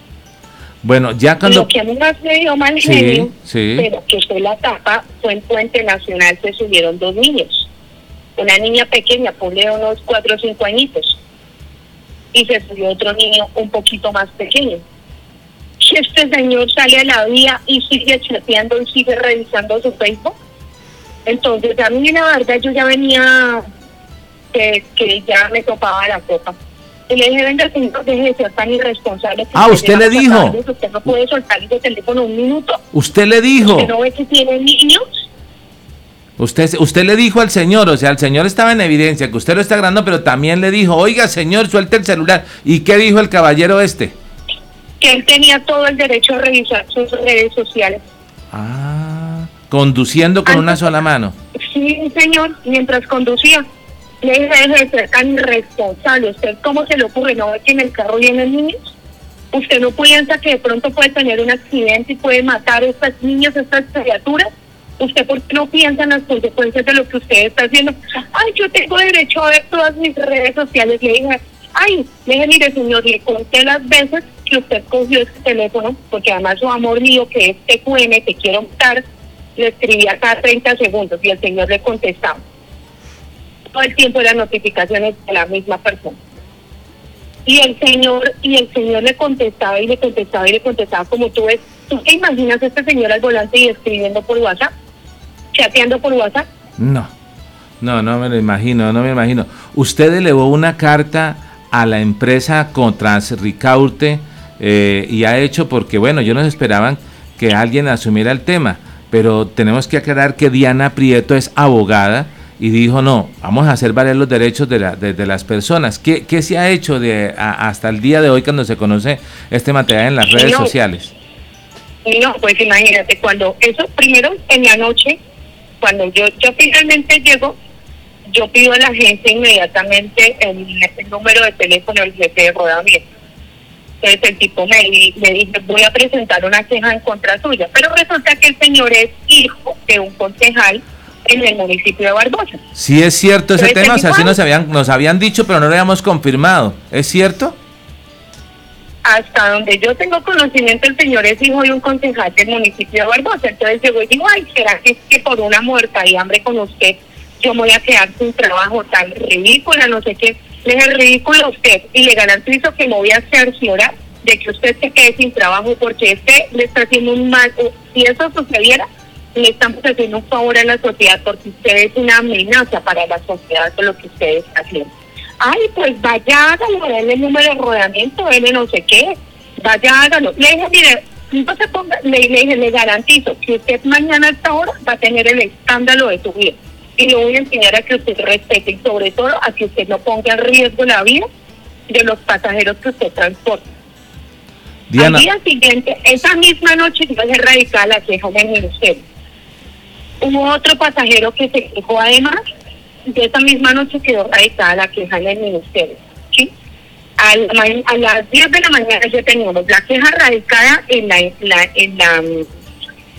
Bueno, 0.82 1.10
ya 1.12 1.38
cuando... 1.38 1.60
Lo 1.62 1.68
que 1.68 1.80
a 1.80 1.84
mí 1.84 1.94
más 1.96 2.20
me 2.22 2.38
dio 2.38 2.56
mal 2.56 2.80
Sí, 2.80 2.92
genio, 2.92 3.30
sí. 3.44 3.74
pero 3.78 4.02
que 4.06 4.18
fue 4.26 4.40
la 4.40 4.56
tapa, 4.56 5.04
fue 5.20 5.32
en 5.34 5.40
Puente 5.42 5.82
Nacional, 5.82 6.38
se 6.40 6.52
subieron 6.52 6.98
dos 6.98 7.14
niños. 7.14 7.68
Una 8.38 8.56
niña 8.58 8.84
pequeña, 8.86 9.32
ponle 9.32 9.70
unos 9.70 9.98
cuatro 10.04 10.34
o 10.34 10.38
cinco 10.38 10.64
añitos, 10.64 11.18
y 12.32 12.44
se 12.44 12.60
subió 12.68 12.88
otro 12.90 13.12
niño 13.14 13.46
un 13.54 13.68
poquito 13.70 14.12
más 14.12 14.28
pequeño. 14.30 14.78
Si 15.80 15.96
este 15.96 16.28
señor 16.28 16.70
sale 16.72 16.98
a 16.98 17.04
la 17.04 17.24
vía 17.26 17.60
y 17.66 17.80
sigue 17.82 18.20
chateando 18.20 18.80
y 18.82 18.86
sigue 18.86 19.14
revisando 19.16 19.80
su 19.80 19.90
Facebook, 19.92 20.34
entonces 21.24 21.78
a 21.78 21.90
mí 21.90 22.10
la 22.12 22.24
verdad 22.24 22.56
yo 22.60 22.70
ya 22.72 22.84
venía 22.84 23.62
que, 24.52 24.84
que 24.94 25.22
ya 25.26 25.48
me 25.50 25.62
topaba 25.62 26.06
la 26.08 26.20
copa. 26.20 26.54
Y 27.10 27.16
le 27.16 27.30
dije, 27.30 27.42
venga, 27.42 27.70
señor, 27.70 28.04
deje 28.04 28.22
de 28.22 28.34
ser 28.34 28.52
tan 28.52 28.70
irresponsable. 28.70 29.44
que 29.44 29.50
Ah, 29.54 29.68
usted 29.68 29.96
le 29.96 30.10
dijo. 30.10 30.52
Usted 30.68 30.90
no 30.90 31.00
puede 31.00 31.26
soltar 31.26 31.62
ese 31.62 31.80
teléfono 31.80 32.24
un 32.24 32.36
minuto. 32.36 32.74
Usted 32.92 33.24
le 33.26 33.40
dijo, 33.40 33.76
¿Usted 33.76 33.88
no 33.88 34.00
ve 34.00 34.10
que 34.10 34.24
tiene 34.26 34.58
niños? 34.58 35.02
Usted, 36.38 36.74
usted 36.78 37.04
le 37.04 37.16
dijo 37.16 37.40
al 37.40 37.50
señor, 37.50 37.88
o 37.88 37.96
sea, 37.96 38.10
el 38.10 38.18
señor 38.18 38.46
estaba 38.46 38.72
en 38.72 38.80
evidencia 38.80 39.30
que 39.30 39.36
usted 39.36 39.54
lo 39.54 39.60
está 39.60 39.76
grabando, 39.76 40.04
pero 40.04 40.22
también 40.22 40.60
le 40.60 40.70
dijo, 40.70 40.96
oiga, 40.96 41.28
señor, 41.28 41.68
suelte 41.68 41.96
el 41.96 42.04
celular. 42.04 42.44
¿Y 42.64 42.80
qué 42.80 42.96
dijo 42.96 43.20
el 43.20 43.28
caballero 43.28 43.80
este? 43.80 44.12
Que 45.00 45.12
él 45.12 45.24
tenía 45.24 45.64
todo 45.64 45.86
el 45.86 45.96
derecho 45.96 46.34
a 46.34 46.38
revisar 46.38 46.86
sus 46.88 47.10
redes 47.10 47.52
sociales. 47.54 48.00
Ah, 48.52 49.46
conduciendo 49.68 50.44
con 50.44 50.58
una 50.58 50.76
sola 50.76 51.00
mano. 51.00 51.32
Sí, 51.72 52.10
señor, 52.16 52.56
mientras 52.64 53.06
conducía. 53.06 53.64
Le 54.20 54.32
dije, 54.32 54.68
de 54.68 54.90
ser 54.90 55.08
tan 55.10 55.28
irresponsable. 55.28 56.30
¿Usted 56.30 56.56
cómo 56.62 56.84
se 56.86 56.96
le 56.96 57.04
ocurre? 57.04 57.34
¿No 57.36 57.52
ve 57.52 57.60
que 57.64 57.72
en 57.72 57.80
el 57.80 57.92
carro 57.92 58.16
vienen 58.16 58.50
niños? 58.50 58.96
¿Usted 59.52 59.80
no 59.80 59.90
piensa 59.92 60.38
que 60.38 60.50
de 60.50 60.58
pronto 60.58 60.90
puede 60.90 61.10
tener 61.10 61.40
un 61.40 61.50
accidente 61.50 62.12
y 62.12 62.16
puede 62.16 62.42
matar 62.42 62.82
a 62.82 62.86
estos 62.86 63.10
niños, 63.22 63.56
a 63.56 63.60
estas 63.60 63.84
criaturas? 63.92 64.48
¿Usted 64.98 65.26
por 65.26 65.40
qué 65.42 65.54
no 65.54 65.66
piensa 65.66 66.02
en 66.02 66.10
las 66.10 66.22
consecuencias 66.22 66.84
de 66.84 66.94
lo 66.94 67.08
que 67.08 67.18
usted 67.18 67.46
está 67.46 67.64
haciendo? 67.64 67.94
Ay, 68.32 68.52
yo 68.54 68.68
tengo 68.70 68.96
derecho 68.96 69.42
a 69.44 69.50
ver 69.50 69.64
todas 69.70 69.94
mis 69.96 70.14
redes 70.14 70.54
sociales. 70.54 71.00
Le 71.00 71.12
dije, 71.12 71.40
ay, 71.72 72.04
le 72.26 72.34
dije, 72.34 72.46
mire, 72.48 72.72
señor, 72.72 73.04
le 73.04 73.20
conté 73.20 73.64
las 73.64 73.86
veces 73.88 74.24
que 74.44 74.58
usted 74.58 74.82
cogió 74.88 75.20
ese 75.20 75.40
teléfono, 75.44 75.94
porque 76.10 76.32
además 76.32 76.58
su 76.58 76.68
amor 76.68 77.00
mío, 77.00 77.28
que 77.28 77.50
es 77.50 77.56
TQM, 77.66 78.24
te 78.24 78.34
quiero 78.34 78.62
matar, 78.62 79.04
le 79.56 79.68
escribía 79.68 80.18
cada 80.18 80.40
30 80.40 80.76
segundos 80.76 81.20
y 81.22 81.30
el 81.30 81.40
señor 81.40 81.68
le 81.68 81.80
contestaba. 81.80 82.38
Todo 83.72 83.82
el 83.82 83.94
tiempo 83.94 84.20
las 84.20 84.34
notificaciones 84.34 85.14
de 85.26 85.32
la 85.32 85.46
misma 85.46 85.78
persona. 85.78 86.16
Y 87.44 87.60
el 87.60 87.78
señor, 87.78 88.34
y 88.42 88.56
el 88.56 88.72
señor 88.72 89.02
le 89.04 89.14
contestaba 89.14 89.80
y 89.80 89.86
le 89.86 89.96
contestaba 89.96 90.48
y 90.48 90.52
le 90.52 90.60
contestaba 90.60 91.04
como 91.04 91.30
tú 91.30 91.44
ves. 91.44 91.60
¿Tú 91.88 91.98
te 92.02 92.14
imaginas 92.14 92.62
a 92.62 92.66
este 92.66 92.84
señor 92.84 93.12
al 93.12 93.20
volante 93.20 93.58
y 93.58 93.68
escribiendo 93.68 94.20
por 94.22 94.38
WhatsApp? 94.38 94.72
Chateando 95.58 95.98
por 95.98 96.12
WhatsApp. 96.12 96.46
No, 96.78 97.06
no, 97.80 98.02
no 98.02 98.18
me 98.18 98.28
lo 98.28 98.36
imagino, 98.38 98.92
no 98.92 99.02
me 99.02 99.10
imagino. 99.10 99.46
Usted 99.74 100.14
elevó 100.14 100.48
una 100.48 100.76
carta 100.76 101.36
a 101.70 101.84
la 101.84 102.00
empresa 102.00 102.68
contra 102.72 103.18
Ricaurte 103.20 104.20
eh, 104.60 105.06
y 105.10 105.24
ha 105.24 105.38
hecho 105.38 105.68
porque, 105.68 105.98
bueno, 105.98 106.20
yo 106.20 106.32
no 106.34 106.40
esperaban 106.40 106.96
que 107.38 107.52
alguien 107.52 107.88
asumiera 107.88 108.32
el 108.32 108.40
tema, 108.40 108.78
pero 109.10 109.46
tenemos 109.46 109.86
que 109.88 109.96
aclarar 109.98 110.36
que 110.36 110.50
Diana 110.50 110.90
Prieto 110.90 111.34
es 111.34 111.50
abogada 111.54 112.26
y 112.60 112.70
dijo, 112.70 113.02
no, 113.02 113.28
vamos 113.42 113.66
a 113.68 113.72
hacer 113.72 113.92
valer 113.92 114.16
los 114.16 114.28
derechos 114.28 114.68
de, 114.68 114.78
la- 114.80 114.96
de- 114.96 115.12
de 115.14 115.26
las 115.26 115.44
personas. 115.44 115.98
¿Qué, 115.98 116.24
qué 116.24 116.42
se 116.42 116.58
ha 116.58 116.68
hecho 116.70 116.98
de, 116.98 117.34
a- 117.36 117.68
hasta 117.68 117.88
el 117.88 118.00
día 118.00 118.20
de 118.20 118.30
hoy 118.30 118.42
cuando 118.42 118.64
se 118.64 118.76
conoce 118.76 119.18
este 119.50 119.72
material 119.72 120.08
en 120.08 120.16
las 120.16 120.30
redes 120.32 120.52
No. 120.52 120.58
sociales? 120.58 121.12
No, 122.22 122.34
pues 122.40 122.58
imagínate, 122.60 123.18
cuando 123.20 123.54
eso, 123.60 123.86
primero 123.94 124.30
en 124.48 124.62
la 124.64 124.76
noche, 124.76 125.18
cuando 125.80 126.04
yo, 126.12 126.26
yo 126.38 126.52
finalmente 126.58 127.20
llego, 127.20 127.56
yo 128.32 128.48
pido 128.48 128.72
a 128.72 128.78
la 128.78 128.92
gente 128.92 129.32
inmediatamente 129.32 130.36
el, 130.40 130.66
el 130.96 131.10
número 131.10 131.44
de 131.44 131.52
teléfono 131.52 132.00
del 132.00 132.14
jefe 132.14 132.42
de 132.42 132.52
rodamiento. 132.52 133.08
Entonces 134.00 134.30
el 134.30 134.38
tipo 134.38 134.66
me, 134.66 134.80
me 135.16 135.30
dice, 135.32 135.58
voy 135.66 135.82
a 135.82 135.90
presentar 135.90 136.44
una 136.44 136.62
queja 136.62 136.92
en 136.92 137.00
contra 137.00 137.40
suya. 137.40 137.68
Pero 137.72 137.88
resulta 137.94 138.36
que 138.36 138.48
el 138.48 138.58
señor 138.58 138.92
es 138.92 139.10
hijo 139.26 139.76
de 139.86 139.98
un 139.98 140.10
concejal 140.10 140.82
en 141.24 141.44
el 141.44 141.56
municipio 141.56 142.06
de 142.06 142.12
Barbosa. 142.12 142.58
Sí 142.72 143.02
es 143.02 143.14
cierto 143.14 143.54
ese 143.54 143.68
tema, 143.68 143.94
o 143.94 143.98
sea, 143.98 144.14
sí 144.14 144.24
nos 144.24 144.38
habían, 144.38 144.70
nos 144.70 144.88
habían 144.88 145.18
dicho, 145.18 145.46
pero 145.46 145.60
no 145.60 145.66
lo 145.66 145.72
habíamos 145.72 146.00
confirmado. 146.00 146.74
¿Es 146.90 147.08
cierto? 147.08 147.54
Hasta 149.02 149.50
donde 149.50 149.78
yo 149.78 149.94
tengo 149.96 150.22
conocimiento, 150.22 150.88
el 150.88 150.96
señor 150.96 151.24
es 151.26 151.40
hijo 151.40 151.62
de 151.62 151.72
un 151.72 151.80
concejal 151.80 152.34
del 152.34 152.48
municipio 152.48 153.02
de 153.02 153.08
Barbosa. 153.08 153.48
Entonces 153.48 153.80
yo 153.82 153.98
digo, 154.00 154.26
ay, 154.28 154.46
¿será 154.54 154.78
que 154.80 154.92
es 154.92 154.98
que 155.08 155.20
por 155.20 155.40
una 155.40 155.60
muerta 155.60 156.06
y 156.06 156.16
hambre 156.16 156.42
con 156.42 156.58
usted 156.58 156.96
yo 157.40 157.54
voy 157.54 157.70
a 157.70 157.80
quedar 157.80 158.08
sin 158.18 158.32
trabajo 158.32 158.82
tan 158.84 159.10
ridícula, 159.12 159.86
no 159.86 160.02
sé 160.02 160.14
qué? 160.14 160.36
Le 160.64 160.74
dije, 160.74 160.94
ridículo 160.94 161.46
a 161.46 161.48
usted 161.48 161.82
y 161.92 162.02
le 162.02 162.14
garantizo 162.14 162.74
que 162.74 162.88
me 162.88 162.96
voy 162.96 163.10
a 163.10 163.22
cerciorar 163.30 163.94
de 164.24 164.38
que 164.38 164.50
usted 164.50 164.76
se 164.80 164.90
quede 164.90 165.16
sin 165.16 165.32
trabajo 165.32 165.74
porque 165.78 166.12
este 166.12 166.48
le 166.52 166.64
está 166.64 166.82
haciendo 166.82 167.12
un 167.12 167.30
mal, 167.30 167.52
si 167.94 168.02
eso 168.02 168.30
sucediera, 168.34 168.86
le 169.34 169.50
estamos 169.50 169.80
haciendo 169.84 170.18
un 170.18 170.24
favor 170.24 170.58
a 170.58 170.64
la 170.64 170.78
sociedad 170.78 171.20
porque 171.24 171.50
usted 171.50 171.76
es 171.76 171.92
una 171.94 172.18
amenaza 172.18 172.80
para 172.80 173.06
la 173.06 173.18
sociedad 173.24 173.72
con 173.74 173.86
lo 173.86 173.96
que 173.96 174.08
usted 174.08 174.38
está 174.38 174.60
haciendo. 174.60 174.90
Ay, 175.38 175.60
pues 175.74 176.00
vaya, 176.00 176.52
hágalo, 176.52 176.86
denle 176.86 177.14
el 177.14 177.20
número 177.20 177.54
de 177.54 177.60
rodamiento, 177.60 178.24
denle 178.24 178.52
no 178.52 178.66
sé 178.66 178.82
qué, 178.82 179.16
vaya, 179.62 180.02
hágalo. 180.02 180.32
Le 180.36 180.48
dije, 180.48 180.66
mire, 180.70 181.04
no 181.32 181.56
se 181.56 181.68
ponga, 181.68 181.98
le, 182.02 182.28
le 182.28 182.40
dije, 182.40 182.56
le 182.56 182.70
garantizo 182.70 183.36
que 183.40 183.54
usted 183.56 183.82
mañana 183.84 184.28
a 184.28 184.30
esta 184.30 184.52
hora 184.52 184.72
va 184.86 184.94
a 184.94 184.96
tener 184.96 185.28
el 185.28 185.40
escándalo 185.40 186.08
de 186.08 186.22
su 186.22 186.32
vida. 186.32 186.56
Y 186.96 187.06
le 187.08 187.14
voy 187.14 187.36
a 187.36 187.38
enseñar 187.38 187.76
a 187.76 187.82
que 187.82 187.94
usted 187.94 188.18
respete 188.18 188.72
y 188.72 188.78
sobre 188.78 189.12
todo 189.12 189.30
a 189.42 189.52
que 189.52 189.66
usted 189.66 189.86
no 189.86 189.98
ponga 189.98 190.32
en 190.32 190.38
riesgo 190.38 190.84
la 190.84 191.02
vida 191.04 191.26
de 191.88 192.04
los 192.04 192.18
pasajeros 192.20 192.76
que 192.78 192.88
usted 192.88 193.12
transporta. 193.12 193.68
Diana, 194.90 195.18
Al 195.18 195.24
día 195.24 195.38
siguiente, 195.44 195.96
esa 196.04 196.34
misma 196.34 196.74
noche, 196.74 197.06
yo 197.06 197.14
dejé 197.14 197.34
radical 197.34 197.88
la 197.88 198.00
queja 198.00 198.28
en 198.28 198.36
el 198.36 198.48
ministerio. 198.48 199.02
Hubo 200.20 200.50
otro 200.50 200.76
pasajero 200.76 201.32
que 201.32 201.48
se 201.48 201.68
quejó 201.68 202.00
además, 202.00 202.40
de 203.14 203.24
esa 203.24 203.38
misma 203.40 203.72
noche 203.72 204.00
quedó 204.00 204.28
radicada 204.28 204.76
la 204.76 204.88
queja 204.88 205.18
en 205.18 205.26
el 205.28 205.38
ministerio. 205.38 205.96
¿sí? 206.36 206.50
A, 207.16 207.32
a 207.32 207.96
las 207.98 208.30
10 208.30 208.50
de 208.50 208.60
la 208.60 208.70
mañana 208.70 209.00
ya 209.12 209.22
teníamos 209.22 209.64
la 209.68 209.80
queja 209.82 210.10
radicada 210.10 210.84
en 210.88 211.08
la, 211.08 211.16
la- 211.40 211.70
en 211.74 211.98
la 211.98 212.22
mm, 212.22 212.46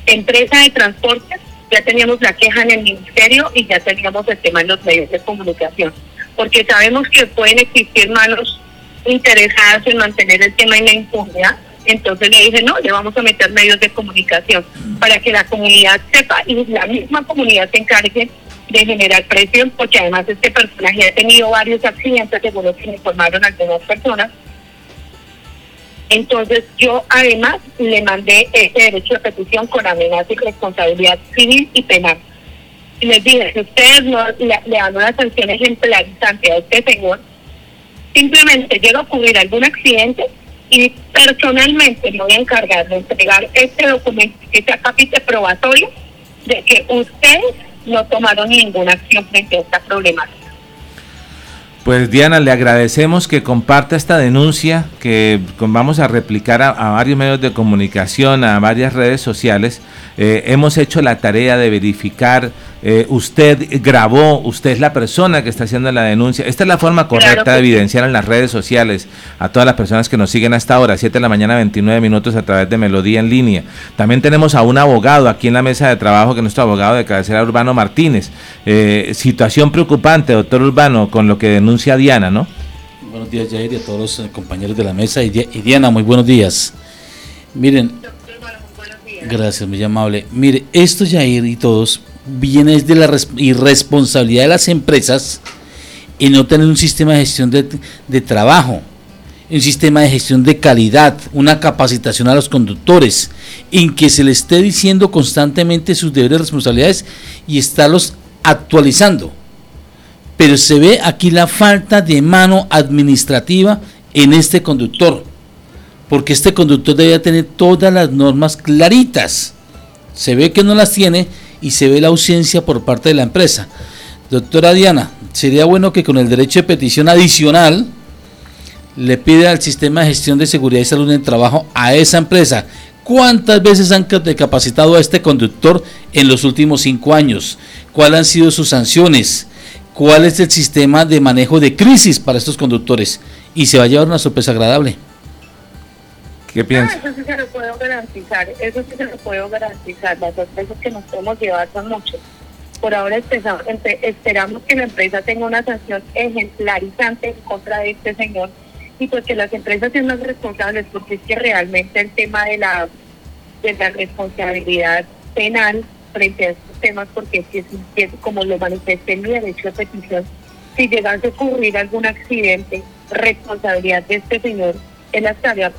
empresa 0.05 0.57
de 0.59 0.69
transporte, 0.69 1.35
ya 1.71 1.81
teníamos 1.83 2.19
la 2.21 2.33
queja 2.33 2.61
en 2.63 2.71
el 2.71 2.81
ministerio 2.83 3.51
y 3.53 3.65
ya 3.67 3.79
teníamos 3.79 4.27
el 4.27 4.37
tema 4.37 4.61
en 4.61 4.67
los 4.69 4.83
medios 4.83 5.09
de 5.11 5.19
comunicación. 5.19 5.93
Porque 6.35 6.65
sabemos 6.65 7.07
que 7.09 7.27
pueden 7.27 7.59
existir 7.59 8.09
manos 8.09 8.59
interesadas 9.05 9.85
en 9.85 9.97
mantener 9.97 10.41
el 10.41 10.53
tema 10.55 10.77
en 10.77 10.85
la 10.85 10.93
impunidad. 10.93 11.57
Entonces 11.85 12.29
le 12.29 12.37
dije, 12.45 12.61
no, 12.63 12.77
le 12.79 12.91
vamos 12.91 13.15
a 13.17 13.21
meter 13.21 13.49
medios 13.51 13.79
de 13.79 13.89
comunicación 13.89 14.65
para 14.99 15.19
que 15.19 15.31
la 15.31 15.43
comunidad 15.45 15.99
sepa 16.11 16.41
y 16.45 16.65
la 16.65 16.85
misma 16.85 17.25
comunidad 17.25 17.69
se 17.71 17.77
encargue 17.79 18.29
de 18.69 18.85
generar 18.85 19.23
presión, 19.25 19.71
porque 19.71 19.99
además 19.99 20.25
este 20.27 20.51
personaje 20.51 21.07
ha 21.07 21.15
tenido 21.15 21.49
varios 21.49 21.83
accidentes, 21.83 22.41
según 22.41 22.65
lo 22.65 22.75
que 22.75 22.87
me 22.87 22.93
informaron 22.93 23.43
algunas 23.43 23.81
personas. 23.81 24.29
Entonces 26.09 26.63
yo 26.77 27.03
además 27.09 27.57
le 27.77 28.01
mandé 28.01 28.47
ese 28.53 28.81
derecho 28.81 29.13
de 29.15 29.19
petición 29.19 29.67
con 29.67 29.85
amenaza 29.85 30.33
y 30.33 30.35
responsabilidad 30.35 31.19
civil 31.35 31.69
y 31.73 31.83
penal. 31.83 32.17
Les 33.01 33.23
dije, 33.23 33.53
si 33.53 33.59
ustedes 33.59 34.03
no 34.05 34.27
le, 34.39 34.59
le 34.65 34.77
dan 34.77 34.95
una 34.95 35.15
sanción 35.15 35.49
ejemplarizante 35.49 36.51
a 36.51 36.57
este 36.57 36.93
señor, 36.93 37.21
simplemente 38.13 38.79
llega 38.79 38.99
a 38.99 39.03
ocurrir 39.03 39.37
algún 39.37 39.63
accidente 39.63 40.25
y 40.69 40.89
personalmente 41.13 42.11
me 42.11 42.19
voy 42.19 42.31
a 42.31 42.35
encargar 42.35 42.87
de 42.87 42.97
entregar 42.97 43.47
este 43.53 43.87
documento, 43.87 44.37
que 44.51 44.63
sea 44.63 44.77
capítulo 44.77 45.25
probatorio, 45.25 45.89
de 46.45 46.61
que 46.63 46.85
ustedes 46.89 47.55
no 47.85 48.03
tomaron 48.05 48.49
ninguna 48.49 48.93
acción 48.93 49.25
frente 49.27 49.57
a 49.57 49.61
esta 49.61 49.79
problemática. 49.79 50.39
Pues 51.83 52.11
Diana, 52.11 52.39
le 52.39 52.51
agradecemos 52.51 53.27
que 53.27 53.41
comparta 53.41 53.95
esta 53.95 54.17
denuncia 54.17 54.85
que 54.99 55.39
vamos 55.59 55.99
a 55.99 56.07
replicar 56.07 56.61
a, 56.61 56.69
a 56.69 56.91
varios 56.91 57.17
medios 57.17 57.41
de 57.41 57.53
comunicación, 57.53 58.43
a 58.43 58.59
varias 58.59 58.93
redes 58.93 59.21
sociales. 59.21 59.81
Eh, 60.17 60.43
hemos 60.47 60.77
hecho 60.77 61.01
la 61.01 61.19
tarea 61.19 61.57
de 61.57 61.69
verificar, 61.69 62.51
eh, 62.81 63.05
usted 63.09 63.81
grabó, 63.81 64.39
usted 64.39 64.69
es 64.69 64.79
la 64.79 64.93
persona 64.93 65.43
que 65.43 65.49
está 65.49 65.65
haciendo 65.65 65.91
la 65.91 66.03
denuncia. 66.03 66.45
Esta 66.45 66.63
es 66.63 66.67
la 66.67 66.77
forma 66.77 67.07
correcta 67.07 67.53
de 67.53 67.59
sí. 67.59 67.65
evidenciar 67.65 68.05
en 68.05 68.13
las 68.13 68.25
redes 68.25 68.51
sociales 68.51 69.07
a 69.37 69.49
todas 69.49 69.65
las 69.65 69.75
personas 69.75 70.07
que 70.07 70.17
nos 70.17 70.29
siguen 70.29 70.53
hasta 70.53 70.75
ahora, 70.75 70.97
7 70.97 71.13
de 71.13 71.19
la 71.19 71.29
mañana, 71.29 71.55
29 71.55 71.99
minutos 72.01 72.35
a 72.35 72.43
través 72.43 72.69
de 72.69 72.77
Melodía 72.77 73.19
en 73.19 73.29
línea. 73.29 73.63
También 73.95 74.21
tenemos 74.21 74.55
a 74.55 74.61
un 74.61 74.77
abogado 74.77 75.27
aquí 75.27 75.47
en 75.47 75.53
la 75.53 75.61
mesa 75.61 75.89
de 75.89 75.95
trabajo, 75.95 76.33
que 76.33 76.39
es 76.39 76.43
nuestro 76.43 76.63
abogado 76.63 76.95
de 76.95 77.05
cabecera, 77.05 77.43
Urbano 77.43 77.73
Martínez. 77.73 78.29
Eh, 78.65 79.11
situación 79.13 79.71
preocupante, 79.71 80.33
doctor 80.33 80.61
Urbano, 80.61 81.09
con 81.09 81.27
lo 81.27 81.37
que 81.37 81.49
denuncia 81.49 81.97
Diana, 81.97 82.31
¿no? 82.31 82.47
Buenos 83.11 83.31
días, 83.31 83.49
Jair, 83.49 83.73
y 83.73 83.75
a 83.77 83.79
todos 83.79 83.99
los 83.99 84.19
eh, 84.19 84.29
compañeros 84.31 84.77
de 84.77 84.83
la 84.83 84.93
mesa. 84.93 85.23
Y 85.23 85.29
Diana, 85.29 85.89
muy 85.89 86.03
buenos 86.03 86.25
días. 86.25 86.73
Miren, 87.55 87.91
gracias, 89.27 89.67
muy 89.67 89.81
amable. 89.83 90.25
Mire, 90.31 90.63
esto, 90.71 91.05
Jair, 91.09 91.43
y 91.45 91.55
todos, 91.55 92.01
viene 92.39 92.73
desde 92.73 92.95
la 92.95 93.09
irresponsabilidad 93.37 94.43
de 94.43 94.49
las 94.49 94.67
empresas 94.67 95.41
en 96.19 96.33
no 96.33 96.45
tener 96.45 96.67
un 96.67 96.77
sistema 96.77 97.13
de 97.13 97.19
gestión 97.19 97.49
de, 97.49 97.67
de 98.07 98.21
trabajo, 98.21 98.81
un 99.49 99.61
sistema 99.61 100.01
de 100.01 100.09
gestión 100.09 100.43
de 100.43 100.59
calidad, 100.59 101.17
una 101.33 101.59
capacitación 101.59 102.27
a 102.27 102.35
los 102.35 102.49
conductores, 102.49 103.31
en 103.71 103.95
que 103.95 104.09
se 104.09 104.23
les 104.23 104.39
esté 104.39 104.61
diciendo 104.61 105.09
constantemente 105.09 105.95
sus 105.95 106.13
deberes 106.13 106.37
y 106.37 106.41
responsabilidades 106.41 107.05
y 107.47 107.57
estarlos 107.57 108.13
actualizando. 108.43 109.31
Pero 110.37 110.57
se 110.57 110.79
ve 110.79 110.99
aquí 111.03 111.31
la 111.31 111.47
falta 111.47 112.01
de 112.01 112.21
mano 112.21 112.67
administrativa 112.69 113.81
en 114.13 114.33
este 114.33 114.61
conductor, 114.61 115.23
porque 116.07 116.33
este 116.33 116.53
conductor 116.53 116.95
debe 116.95 117.19
tener 117.19 117.45
todas 117.45 117.93
las 117.93 118.11
normas 118.11 118.55
claritas. 118.55 119.53
Se 120.13 120.35
ve 120.35 120.51
que 120.51 120.63
no 120.63 120.75
las 120.75 120.91
tiene 120.91 121.27
y 121.61 121.71
se 121.71 121.89
ve 121.89 122.01
la 122.01 122.07
ausencia 122.09 122.65
por 122.65 122.83
parte 122.83 123.09
de 123.09 123.15
la 123.15 123.23
empresa. 123.23 123.67
Doctora 124.29 124.73
Diana, 124.73 125.11
sería 125.33 125.65
bueno 125.65 125.91
que 125.91 126.03
con 126.03 126.17
el 126.17 126.29
derecho 126.29 126.59
de 126.59 126.63
petición 126.63 127.09
adicional 127.09 127.87
le 128.95 129.17
pide 129.17 129.47
al 129.47 129.61
sistema 129.61 130.01
de 130.01 130.07
gestión 130.07 130.37
de 130.37 130.47
seguridad 130.47 130.81
y 130.81 130.85
salud 130.85 131.09
en 131.09 131.19
el 131.19 131.25
trabajo 131.25 131.65
a 131.73 131.93
esa 131.93 132.17
empresa 132.17 132.65
¿Cuántas 133.09 133.63
veces 133.63 133.91
han 133.91 134.03
capacitado 134.03 134.95
a 134.95 134.99
este 134.99 135.19
conductor 135.19 135.83
en 136.13 136.27
los 136.27 136.43
últimos 136.43 136.81
cinco 136.81 137.15
años? 137.15 137.57
¿Cuáles 137.91 138.19
han 138.19 138.25
sido 138.25 138.51
sus 138.51 138.69
sanciones? 138.69 139.47
¿Cuál 139.95 140.25
es 140.25 140.39
el 140.39 140.51
sistema 140.51 141.05
de 141.05 141.19
manejo 141.19 141.59
de 141.59 141.75
crisis 141.75 142.19
para 142.19 142.37
estos 142.37 142.55
conductores? 142.55 143.19
Y 143.55 143.65
se 143.65 143.79
va 143.79 143.85
a 143.85 143.87
llevar 143.87 144.05
una 144.05 144.19
sorpresa 144.19 144.51
agradable. 144.51 144.95
¿Qué 146.53 146.63
piensa? 146.63 146.97
eso 146.97 147.13
sí 147.13 147.23
se 147.23 147.37
lo 147.37 147.47
puedo 147.47 147.77
garantizar, 147.77 148.49
eso 148.59 148.83
sí 148.89 148.95
se 148.97 149.05
lo 149.05 149.17
puedo 149.17 149.49
garantizar. 149.49 150.17
Las 150.19 150.35
sorpresas 150.35 150.77
que 150.79 150.91
nos 150.91 151.03
podemos 151.05 151.39
llevar 151.39 151.67
son 151.71 151.89
muchas. 151.89 152.19
Por 152.81 152.95
ahora 152.95 153.17
esperamos 153.17 154.63
que 154.63 154.75
la 154.75 154.83
empresa 154.83 155.21
tenga 155.21 155.45
una 155.45 155.63
sanción 155.63 156.01
ejemplarizante 156.13 157.29
en 157.29 157.41
contra 157.41 157.79
de 157.79 157.91
este 157.91 158.15
señor 158.15 158.49
y 158.99 159.07
pues 159.07 159.23
que 159.25 159.35
las 159.35 159.51
empresas 159.53 159.91
sean 159.91 160.07
más 160.07 160.19
responsables, 160.19 160.85
porque 160.91 161.15
es 161.15 161.21
que 161.21 161.35
realmente 161.35 161.99
el 162.01 162.09
tema 162.11 162.45
de 162.45 162.57
la, 162.57 162.87
de 163.63 163.73
la 163.73 163.89
responsabilidad 163.91 165.05
penal 165.33 165.83
frente 166.13 166.47
a 166.47 166.49
estos 166.51 166.79
temas, 166.81 167.07
porque 167.13 167.45
es 167.53 167.65
que, 167.95 168.09
como 168.19 168.43
lo 168.43 168.57
manifesté 168.57 169.13
en 169.13 169.21
mi 169.21 169.29
derecho 169.29 169.71
de 169.71 169.85
petición, 169.85 170.25
si 170.75 170.87
llegase 170.87 171.27
a 171.27 171.29
ocurrir 171.29 171.77
algún 171.77 172.05
accidente, 172.05 172.83
responsabilidad 173.09 174.03
de 174.03 174.15
este 174.15 174.39
señor, 174.39 174.75
él 175.11 175.25
estaría 175.25 175.69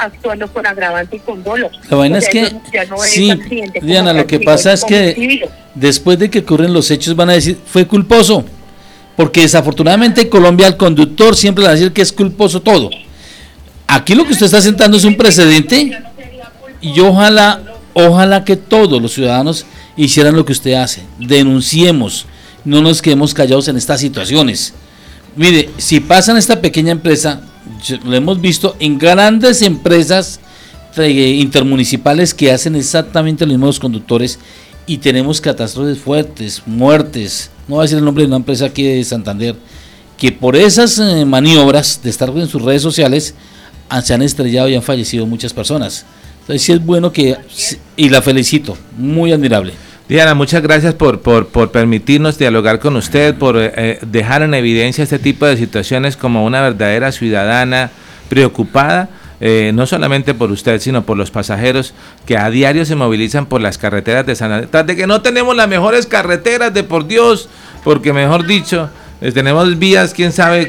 actuando 0.00 0.48
con 0.52 0.66
agravante 0.66 1.16
y 1.16 1.20
con 1.20 1.42
dolor. 1.42 1.70
La 1.88 1.96
vaina 1.96 2.18
es 2.18 2.28
que, 2.28 2.52
sí, 3.04 3.32
Diana, 3.82 4.12
lo 4.12 4.26
que 4.26 4.40
pasa 4.40 4.72
es 4.72 4.84
que 4.84 5.48
después 5.74 6.18
de 6.18 6.30
que 6.30 6.40
ocurren 6.40 6.72
los 6.72 6.90
hechos 6.90 7.14
van 7.14 7.30
a 7.30 7.34
decir, 7.34 7.58
fue 7.64 7.86
culposo 7.86 8.44
porque 9.20 9.42
desafortunadamente 9.42 10.22
en 10.22 10.30
Colombia 10.30 10.66
el 10.66 10.78
conductor 10.78 11.36
siempre 11.36 11.60
le 11.60 11.66
va 11.68 11.72
a 11.72 11.74
decir 11.74 11.92
que 11.92 12.00
es 12.00 12.10
culposo 12.10 12.62
todo. 12.62 12.88
Aquí 13.86 14.14
lo 14.14 14.24
que 14.24 14.32
usted 14.32 14.46
está 14.46 14.62
sentando 14.62 14.96
es 14.96 15.04
un 15.04 15.14
precedente 15.14 15.92
y 16.80 17.00
ojalá, 17.00 17.60
ojalá 17.92 18.44
que 18.46 18.56
todos 18.56 19.02
los 19.02 19.12
ciudadanos 19.12 19.66
hicieran 19.94 20.36
lo 20.36 20.46
que 20.46 20.52
usted 20.52 20.72
hace. 20.72 21.02
Denunciemos, 21.18 22.24
no 22.64 22.80
nos 22.80 23.02
quedemos 23.02 23.34
callados 23.34 23.68
en 23.68 23.76
estas 23.76 24.00
situaciones. 24.00 24.72
Mire, 25.36 25.68
si 25.76 26.00
pasa 26.00 26.32
en 26.32 26.38
esta 26.38 26.62
pequeña 26.62 26.92
empresa, 26.92 27.42
lo 28.04 28.14
hemos 28.14 28.40
visto 28.40 28.76
en 28.78 28.98
grandes 28.98 29.62
empresas 29.62 30.40
eh, 30.96 31.10
intermunicipales 31.10 32.34
que 32.34 32.50
hacen 32.50 32.76
exactamente 32.76 33.46
los 33.46 33.56
mismos 33.56 33.80
conductores 33.80 34.38
y 34.86 34.98
tenemos 34.98 35.40
catástrofes 35.40 35.98
fuertes, 35.98 36.62
muertes, 36.66 37.50
no 37.68 37.76
voy 37.76 37.82
a 37.82 37.84
decir 37.84 37.98
el 37.98 38.04
nombre 38.04 38.24
de 38.24 38.28
una 38.28 38.36
empresa 38.36 38.66
aquí 38.66 38.82
de 38.82 39.04
Santander, 39.04 39.54
que 40.18 40.32
por 40.32 40.56
esas 40.56 40.98
eh, 40.98 41.24
maniobras 41.24 42.02
de 42.02 42.10
estar 42.10 42.28
en 42.30 42.48
sus 42.48 42.62
redes 42.62 42.82
sociales 42.82 43.34
se 44.02 44.14
han 44.14 44.22
estrellado 44.22 44.68
y 44.68 44.74
han 44.74 44.82
fallecido 44.82 45.26
muchas 45.26 45.52
personas. 45.52 46.04
Entonces 46.40 46.62
sí 46.62 46.72
es 46.72 46.84
bueno 46.84 47.12
que, 47.12 47.36
y 47.96 48.08
la 48.08 48.22
felicito, 48.22 48.76
muy 48.96 49.32
admirable. 49.32 49.74
Diana, 50.10 50.34
muchas 50.34 50.60
gracias 50.60 50.92
por, 50.92 51.20
por, 51.20 51.46
por 51.48 51.70
permitirnos 51.70 52.36
dialogar 52.36 52.80
con 52.80 52.96
usted, 52.96 53.34
por 53.36 53.56
eh, 53.56 53.72
eh, 53.76 53.98
dejar 54.02 54.42
en 54.42 54.54
evidencia 54.54 55.04
este 55.04 55.20
tipo 55.20 55.46
de 55.46 55.56
situaciones 55.56 56.16
como 56.16 56.44
una 56.44 56.60
verdadera 56.60 57.12
ciudadana 57.12 57.92
preocupada 58.28 59.08
eh, 59.42 59.70
no 59.72 59.86
solamente 59.86 60.34
por 60.34 60.50
usted, 60.50 60.80
sino 60.80 61.06
por 61.06 61.16
los 61.16 61.30
pasajeros 61.30 61.94
que 62.26 62.36
a 62.36 62.50
diario 62.50 62.84
se 62.84 62.94
movilizan 62.94 63.46
por 63.46 63.62
las 63.62 63.78
carreteras 63.78 64.26
de 64.26 64.34
San 64.34 64.52
Andrés. 64.52 64.86
De 64.86 64.96
que 64.96 65.06
no 65.06 65.22
tenemos 65.22 65.56
las 65.56 65.66
mejores 65.66 66.06
carreteras 66.06 66.74
de 66.74 66.84
por 66.84 67.06
Dios, 67.06 67.48
porque 67.82 68.12
mejor 68.12 68.46
dicho, 68.46 68.90
eh, 69.22 69.32
tenemos 69.32 69.78
vías, 69.78 70.12
quién 70.12 70.32
sabe. 70.32 70.68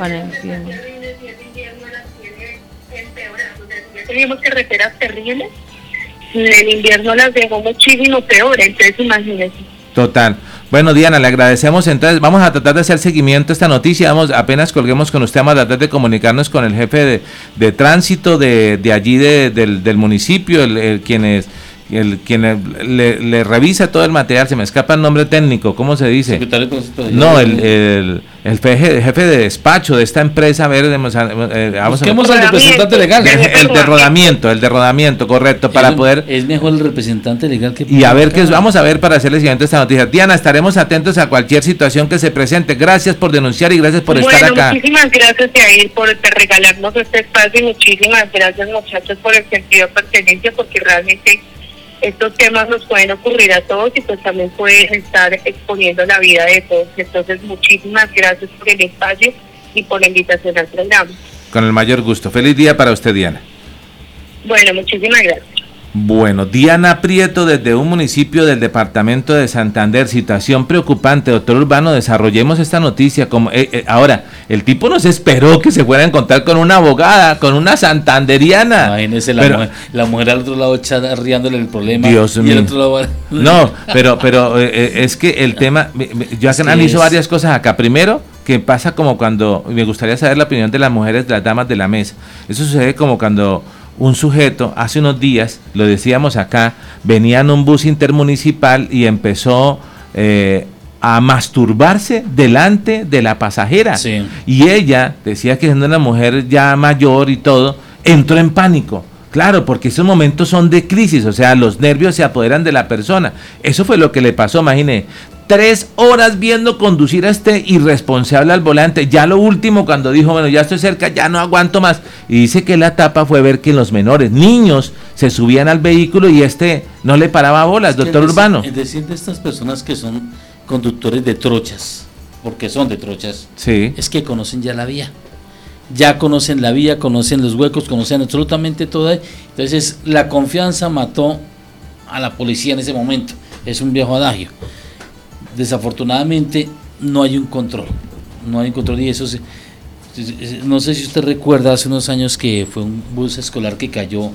Tenemos 4.07 4.39
carreteras 4.39 4.99
terribles. 4.99 5.49
El 6.33 6.69
invierno 6.69 7.15
las 7.15 7.33
dejó 7.33 7.61
muchísimo 7.61 8.21
peor, 8.21 8.59
entonces 8.59 8.95
imagínense. 8.99 9.57
Total. 9.93 10.37
Bueno, 10.69 10.93
Diana, 10.93 11.19
le 11.19 11.27
agradecemos. 11.27 11.85
Entonces, 11.87 12.21
vamos 12.21 12.41
a 12.41 12.51
tratar 12.53 12.73
de 12.75 12.81
hacer 12.81 12.97
seguimiento 12.97 13.51
a 13.51 13.53
esta 13.53 13.67
noticia. 13.67 14.13
Vamos, 14.13 14.31
apenas 14.31 14.71
colguemos 14.71 15.11
con 15.11 15.21
usted, 15.21 15.41
vamos 15.41 15.53
a 15.53 15.55
tratar 15.67 15.79
de 15.79 15.89
comunicarnos 15.89 16.49
con 16.49 16.63
el 16.63 16.73
jefe 16.73 17.21
de, 17.57 17.71
tránsito 17.73 18.37
de, 18.37 18.77
de 18.77 18.93
allí 18.93 19.17
del, 19.17 19.83
del, 19.83 19.97
municipio, 19.97 20.63
el, 20.63 20.77
el, 20.77 21.01
es 21.25 21.49
el 21.91 22.19
quien 22.19 22.41
le, 22.41 23.43
revisa 23.43 23.91
todo 23.91 24.05
el 24.05 24.11
material, 24.11 24.47
se 24.47 24.55
me 24.55 24.63
escapa 24.63 24.93
el 24.93 25.01
nombre 25.01 25.25
técnico, 25.25 25.75
¿cómo 25.75 25.97
se 25.97 26.07
dice? 26.07 26.39
no, 27.11 27.39
el, 27.39 27.59
el, 27.59 28.21
el 28.43 28.59
jefe, 28.59 29.25
de 29.25 29.37
despacho 29.37 29.95
de 29.95 30.03
esta 30.03 30.21
empresa, 30.21 30.65
a 30.65 30.67
ver, 30.67 30.89
vamos 30.89 31.15
a, 31.15 31.29
eh, 31.53 31.71
vamos 31.75 32.01
al 32.29 32.41
representante 32.41 32.97
legal. 32.97 33.27
El, 33.27 33.67
de 33.67 33.83
rodamiento, 33.83 34.49
el 34.49 34.59
de 34.59 34.69
rodamiento, 34.69 35.27
correcto, 35.27 35.71
para 35.71 35.95
poder... 35.95 36.23
Es 36.27 36.45
mejor 36.45 36.73
el 36.73 36.79
representante 36.79 37.47
legal 37.47 37.73
que... 37.73 37.85
Y 37.87 38.03
a 38.03 38.13
ver, 38.13 38.31
qué 38.31 38.43
vamos 38.45 38.75
a 38.75 38.81
ver 38.81 38.99
para 38.99 39.17
hacerle 39.17 39.39
siguiente 39.39 39.65
esta 39.65 39.77
noticia. 39.77 40.05
Diana, 40.05 40.33
estaremos 40.33 40.77
atentos 40.77 41.17
a 41.17 41.29
cualquier 41.29 41.63
situación 41.63 42.07
que 42.07 42.19
se 42.19 42.31
presente. 42.31 42.75
Gracias 42.75 43.15
por 43.15 43.31
denunciar 43.31 43.71
y 43.73 43.77
gracias 43.77 44.01
por 44.01 44.17
estar 44.17 44.43
acá. 44.43 44.73
muchísimas 44.73 45.11
gracias, 45.11 45.51
Jair, 45.53 45.91
por 45.91 46.09
regalarnos 46.09 46.95
este 46.95 47.19
espacio 47.21 47.59
y 47.61 47.63
muchísimas 47.63 48.31
gracias, 48.31 48.69
muchachos, 48.69 49.17
por 49.21 49.35
el 49.35 49.45
sentido 49.49 49.87
de 49.87 49.93
pertenencia, 49.93 50.51
porque 50.51 50.79
realmente 50.79 51.41
estos 52.01 52.33
temas 52.35 52.67
nos 52.67 52.85
pueden 52.85 53.11
ocurrir 53.11 53.53
a 53.53 53.61
todos 53.61 53.91
y 53.95 54.01
pues 54.01 54.21
también 54.23 54.49
pueden 54.51 54.93
estar 54.93 55.33
exponiendo 55.45 56.05
la 56.05 56.19
vida 56.19 56.45
de 56.45 56.61
todos. 56.61 56.87
Entonces, 56.97 57.41
muchísimas 57.43 58.11
gracias 58.11 58.49
por 58.57 58.69
el 58.69 58.81
espacio 58.81 59.33
y 59.73 59.83
por 59.83 60.01
la 60.01 60.07
invitación 60.07 60.57
al 60.57 60.67
programa. 60.67 61.11
Con 61.51 61.63
el 61.63 61.73
mayor 61.73 62.01
gusto. 62.01 62.31
Feliz 62.31 62.55
día 62.55 62.75
para 62.75 62.91
usted, 62.91 63.13
Diana. 63.13 63.41
Bueno, 64.45 64.73
muchísimas 64.73 65.21
gracias. 65.21 65.50
Bueno, 65.93 66.45
Diana 66.45 67.01
Prieto 67.01 67.45
desde 67.45 67.75
un 67.75 67.89
municipio 67.89 68.45
del 68.45 68.61
departamento 68.61 69.33
de 69.33 69.49
Santander, 69.49 70.07
situación 70.07 70.65
preocupante, 70.65 71.31
doctor 71.31 71.57
Urbano, 71.57 71.91
desarrollemos 71.91 72.59
esta 72.59 72.79
noticia. 72.79 73.27
Como, 73.27 73.51
eh, 73.51 73.69
eh, 73.73 73.83
ahora, 73.87 74.23
el 74.47 74.63
tipo 74.63 74.87
nos 74.87 75.03
esperó 75.03 75.59
que 75.59 75.69
se 75.69 75.83
fuera 75.83 76.03
a 76.03 76.07
encontrar 76.07 76.45
con 76.45 76.55
una 76.55 76.77
abogada, 76.77 77.39
con 77.39 77.55
una 77.55 77.75
santanderiana. 77.75 78.87
Imagínese 78.87 79.33
la, 79.33 79.49
mujer, 79.49 79.69
la 79.91 80.05
mujer 80.05 80.29
al 80.29 80.39
otro 80.39 80.55
lado 80.55 80.75
echada 80.75 81.13
riéndole 81.15 81.57
el 81.57 81.67
problema. 81.67 82.07
Dios 82.07 82.37
mío. 82.37 82.61
No, 83.31 83.71
pero, 83.93 84.19
pero 84.19 84.59
eh, 84.59 85.03
es 85.03 85.17
que 85.17 85.29
el 85.29 85.55
tema, 85.55 85.89
yo 86.39 86.51
analizo 86.59 86.99
varias 86.99 87.27
cosas 87.27 87.55
acá. 87.55 87.75
Primero, 87.75 88.21
que 88.45 88.59
pasa 88.59 88.93
como 88.93 89.17
cuando, 89.17 89.63
me 89.67 89.83
gustaría 89.83 90.17
saber 90.17 90.37
la 90.37 90.45
opinión 90.45 90.71
de 90.71 90.79
las 90.79 90.91
mujeres, 90.91 91.27
de 91.27 91.33
las 91.33 91.43
damas 91.43 91.67
de 91.67 91.75
la 91.75 91.87
mesa. 91.87 92.15
Eso 92.47 92.63
sucede 92.63 92.95
como 92.95 93.17
cuando 93.17 93.63
un 93.97 94.15
sujeto 94.15 94.73
hace 94.75 94.99
unos 94.99 95.19
días, 95.19 95.59
lo 95.73 95.85
decíamos 95.85 96.35
acá, 96.35 96.73
venía 97.03 97.41
en 97.41 97.49
un 97.49 97.65
bus 97.65 97.85
intermunicipal 97.85 98.87
y 98.91 99.05
empezó 99.05 99.79
eh, 100.13 100.67
a 101.01 101.19
masturbarse 101.21 102.23
delante 102.35 103.05
de 103.05 103.21
la 103.21 103.39
pasajera. 103.39 103.95
Y 104.45 104.69
ella, 104.69 105.15
decía 105.25 105.57
que 105.57 105.67
siendo 105.67 105.85
una 105.85 105.99
mujer 105.99 106.47
ya 106.47 106.75
mayor 106.75 107.29
y 107.29 107.37
todo, 107.37 107.75
entró 108.03 108.37
en 108.37 108.51
pánico. 108.51 109.05
Claro, 109.31 109.63
porque 109.65 109.87
esos 109.87 110.05
momentos 110.05 110.49
son 110.49 110.69
de 110.69 110.87
crisis, 110.87 111.25
o 111.25 111.31
sea, 111.31 111.55
los 111.55 111.79
nervios 111.79 112.15
se 112.15 112.23
apoderan 112.23 112.65
de 112.65 112.73
la 112.73 112.89
persona. 112.89 113.31
Eso 113.63 113.85
fue 113.85 113.97
lo 113.97 114.11
que 114.11 114.19
le 114.19 114.33
pasó, 114.33 114.59
imagínese 114.59 115.05
tres 115.51 115.87
horas 115.97 116.39
viendo 116.39 116.77
conducir 116.77 117.25
a 117.25 117.29
este 117.29 117.61
irresponsable 117.67 118.53
al 118.53 118.61
volante. 118.61 119.09
Ya 119.09 119.27
lo 119.27 119.37
último, 119.37 119.85
cuando 119.85 120.13
dijo, 120.13 120.31
bueno, 120.31 120.47
ya 120.47 120.61
estoy 120.61 120.79
cerca, 120.79 121.09
ya 121.09 121.27
no 121.27 121.39
aguanto 121.39 121.81
más. 121.81 121.99
Y 122.29 122.35
dice 122.35 122.63
que 122.63 122.77
la 122.77 122.87
etapa 122.87 123.25
fue 123.25 123.41
ver 123.41 123.59
que 123.59 123.73
los 123.73 123.91
menores, 123.91 124.31
niños, 124.31 124.93
se 125.13 125.29
subían 125.29 125.67
al 125.67 125.79
vehículo 125.79 126.29
y 126.29 126.41
este 126.41 126.85
no 127.03 127.17
le 127.17 127.27
paraba 127.27 127.65
bolas, 127.65 127.97
doctor 127.97 128.23
Urbano. 128.23 128.63
Es 128.63 128.73
decir, 128.73 129.05
de 129.05 129.13
estas 129.13 129.39
personas 129.39 129.83
que 129.83 129.97
son 129.97 130.31
conductores 130.65 131.25
de 131.25 131.35
trochas, 131.35 132.05
porque 132.43 132.69
son 132.69 132.87
de 132.87 132.95
trochas, 132.95 133.49
sí. 133.57 133.93
es 133.97 134.09
que 134.09 134.23
conocen 134.23 134.61
ya 134.61 134.73
la 134.73 134.85
vía. 134.85 135.11
Ya 135.93 136.17
conocen 136.17 136.61
la 136.61 136.71
vía, 136.71 136.97
conocen 136.97 137.41
los 137.41 137.55
huecos, 137.55 137.89
conocen 137.89 138.21
absolutamente 138.21 138.87
todo. 138.87 139.11
Entonces, 139.11 139.99
la 140.05 140.29
confianza 140.29 140.87
mató 140.87 141.41
a 142.09 142.21
la 142.21 142.37
policía 142.37 142.71
en 142.71 142.79
ese 142.79 142.93
momento. 142.93 143.33
Es 143.65 143.81
un 143.81 143.91
viejo 143.91 144.15
adagio 144.15 144.47
desafortunadamente 145.55 146.69
no 146.99 147.23
hay 147.23 147.37
un 147.37 147.45
control. 147.45 147.87
No 148.49 148.59
hay 148.59 148.67
un 148.67 148.73
control 148.73 148.99
y 149.01 149.09
eso 149.09 149.27
se, 149.27 149.39
no 150.63 150.79
sé 150.79 150.93
si 150.93 151.05
usted 151.05 151.21
recuerda 151.21 151.73
hace 151.73 151.87
unos 151.87 152.09
años 152.09 152.37
que 152.37 152.67
fue 152.69 152.83
un 152.83 153.01
bus 153.15 153.37
escolar 153.37 153.77
que 153.77 153.89
cayó 153.89 154.31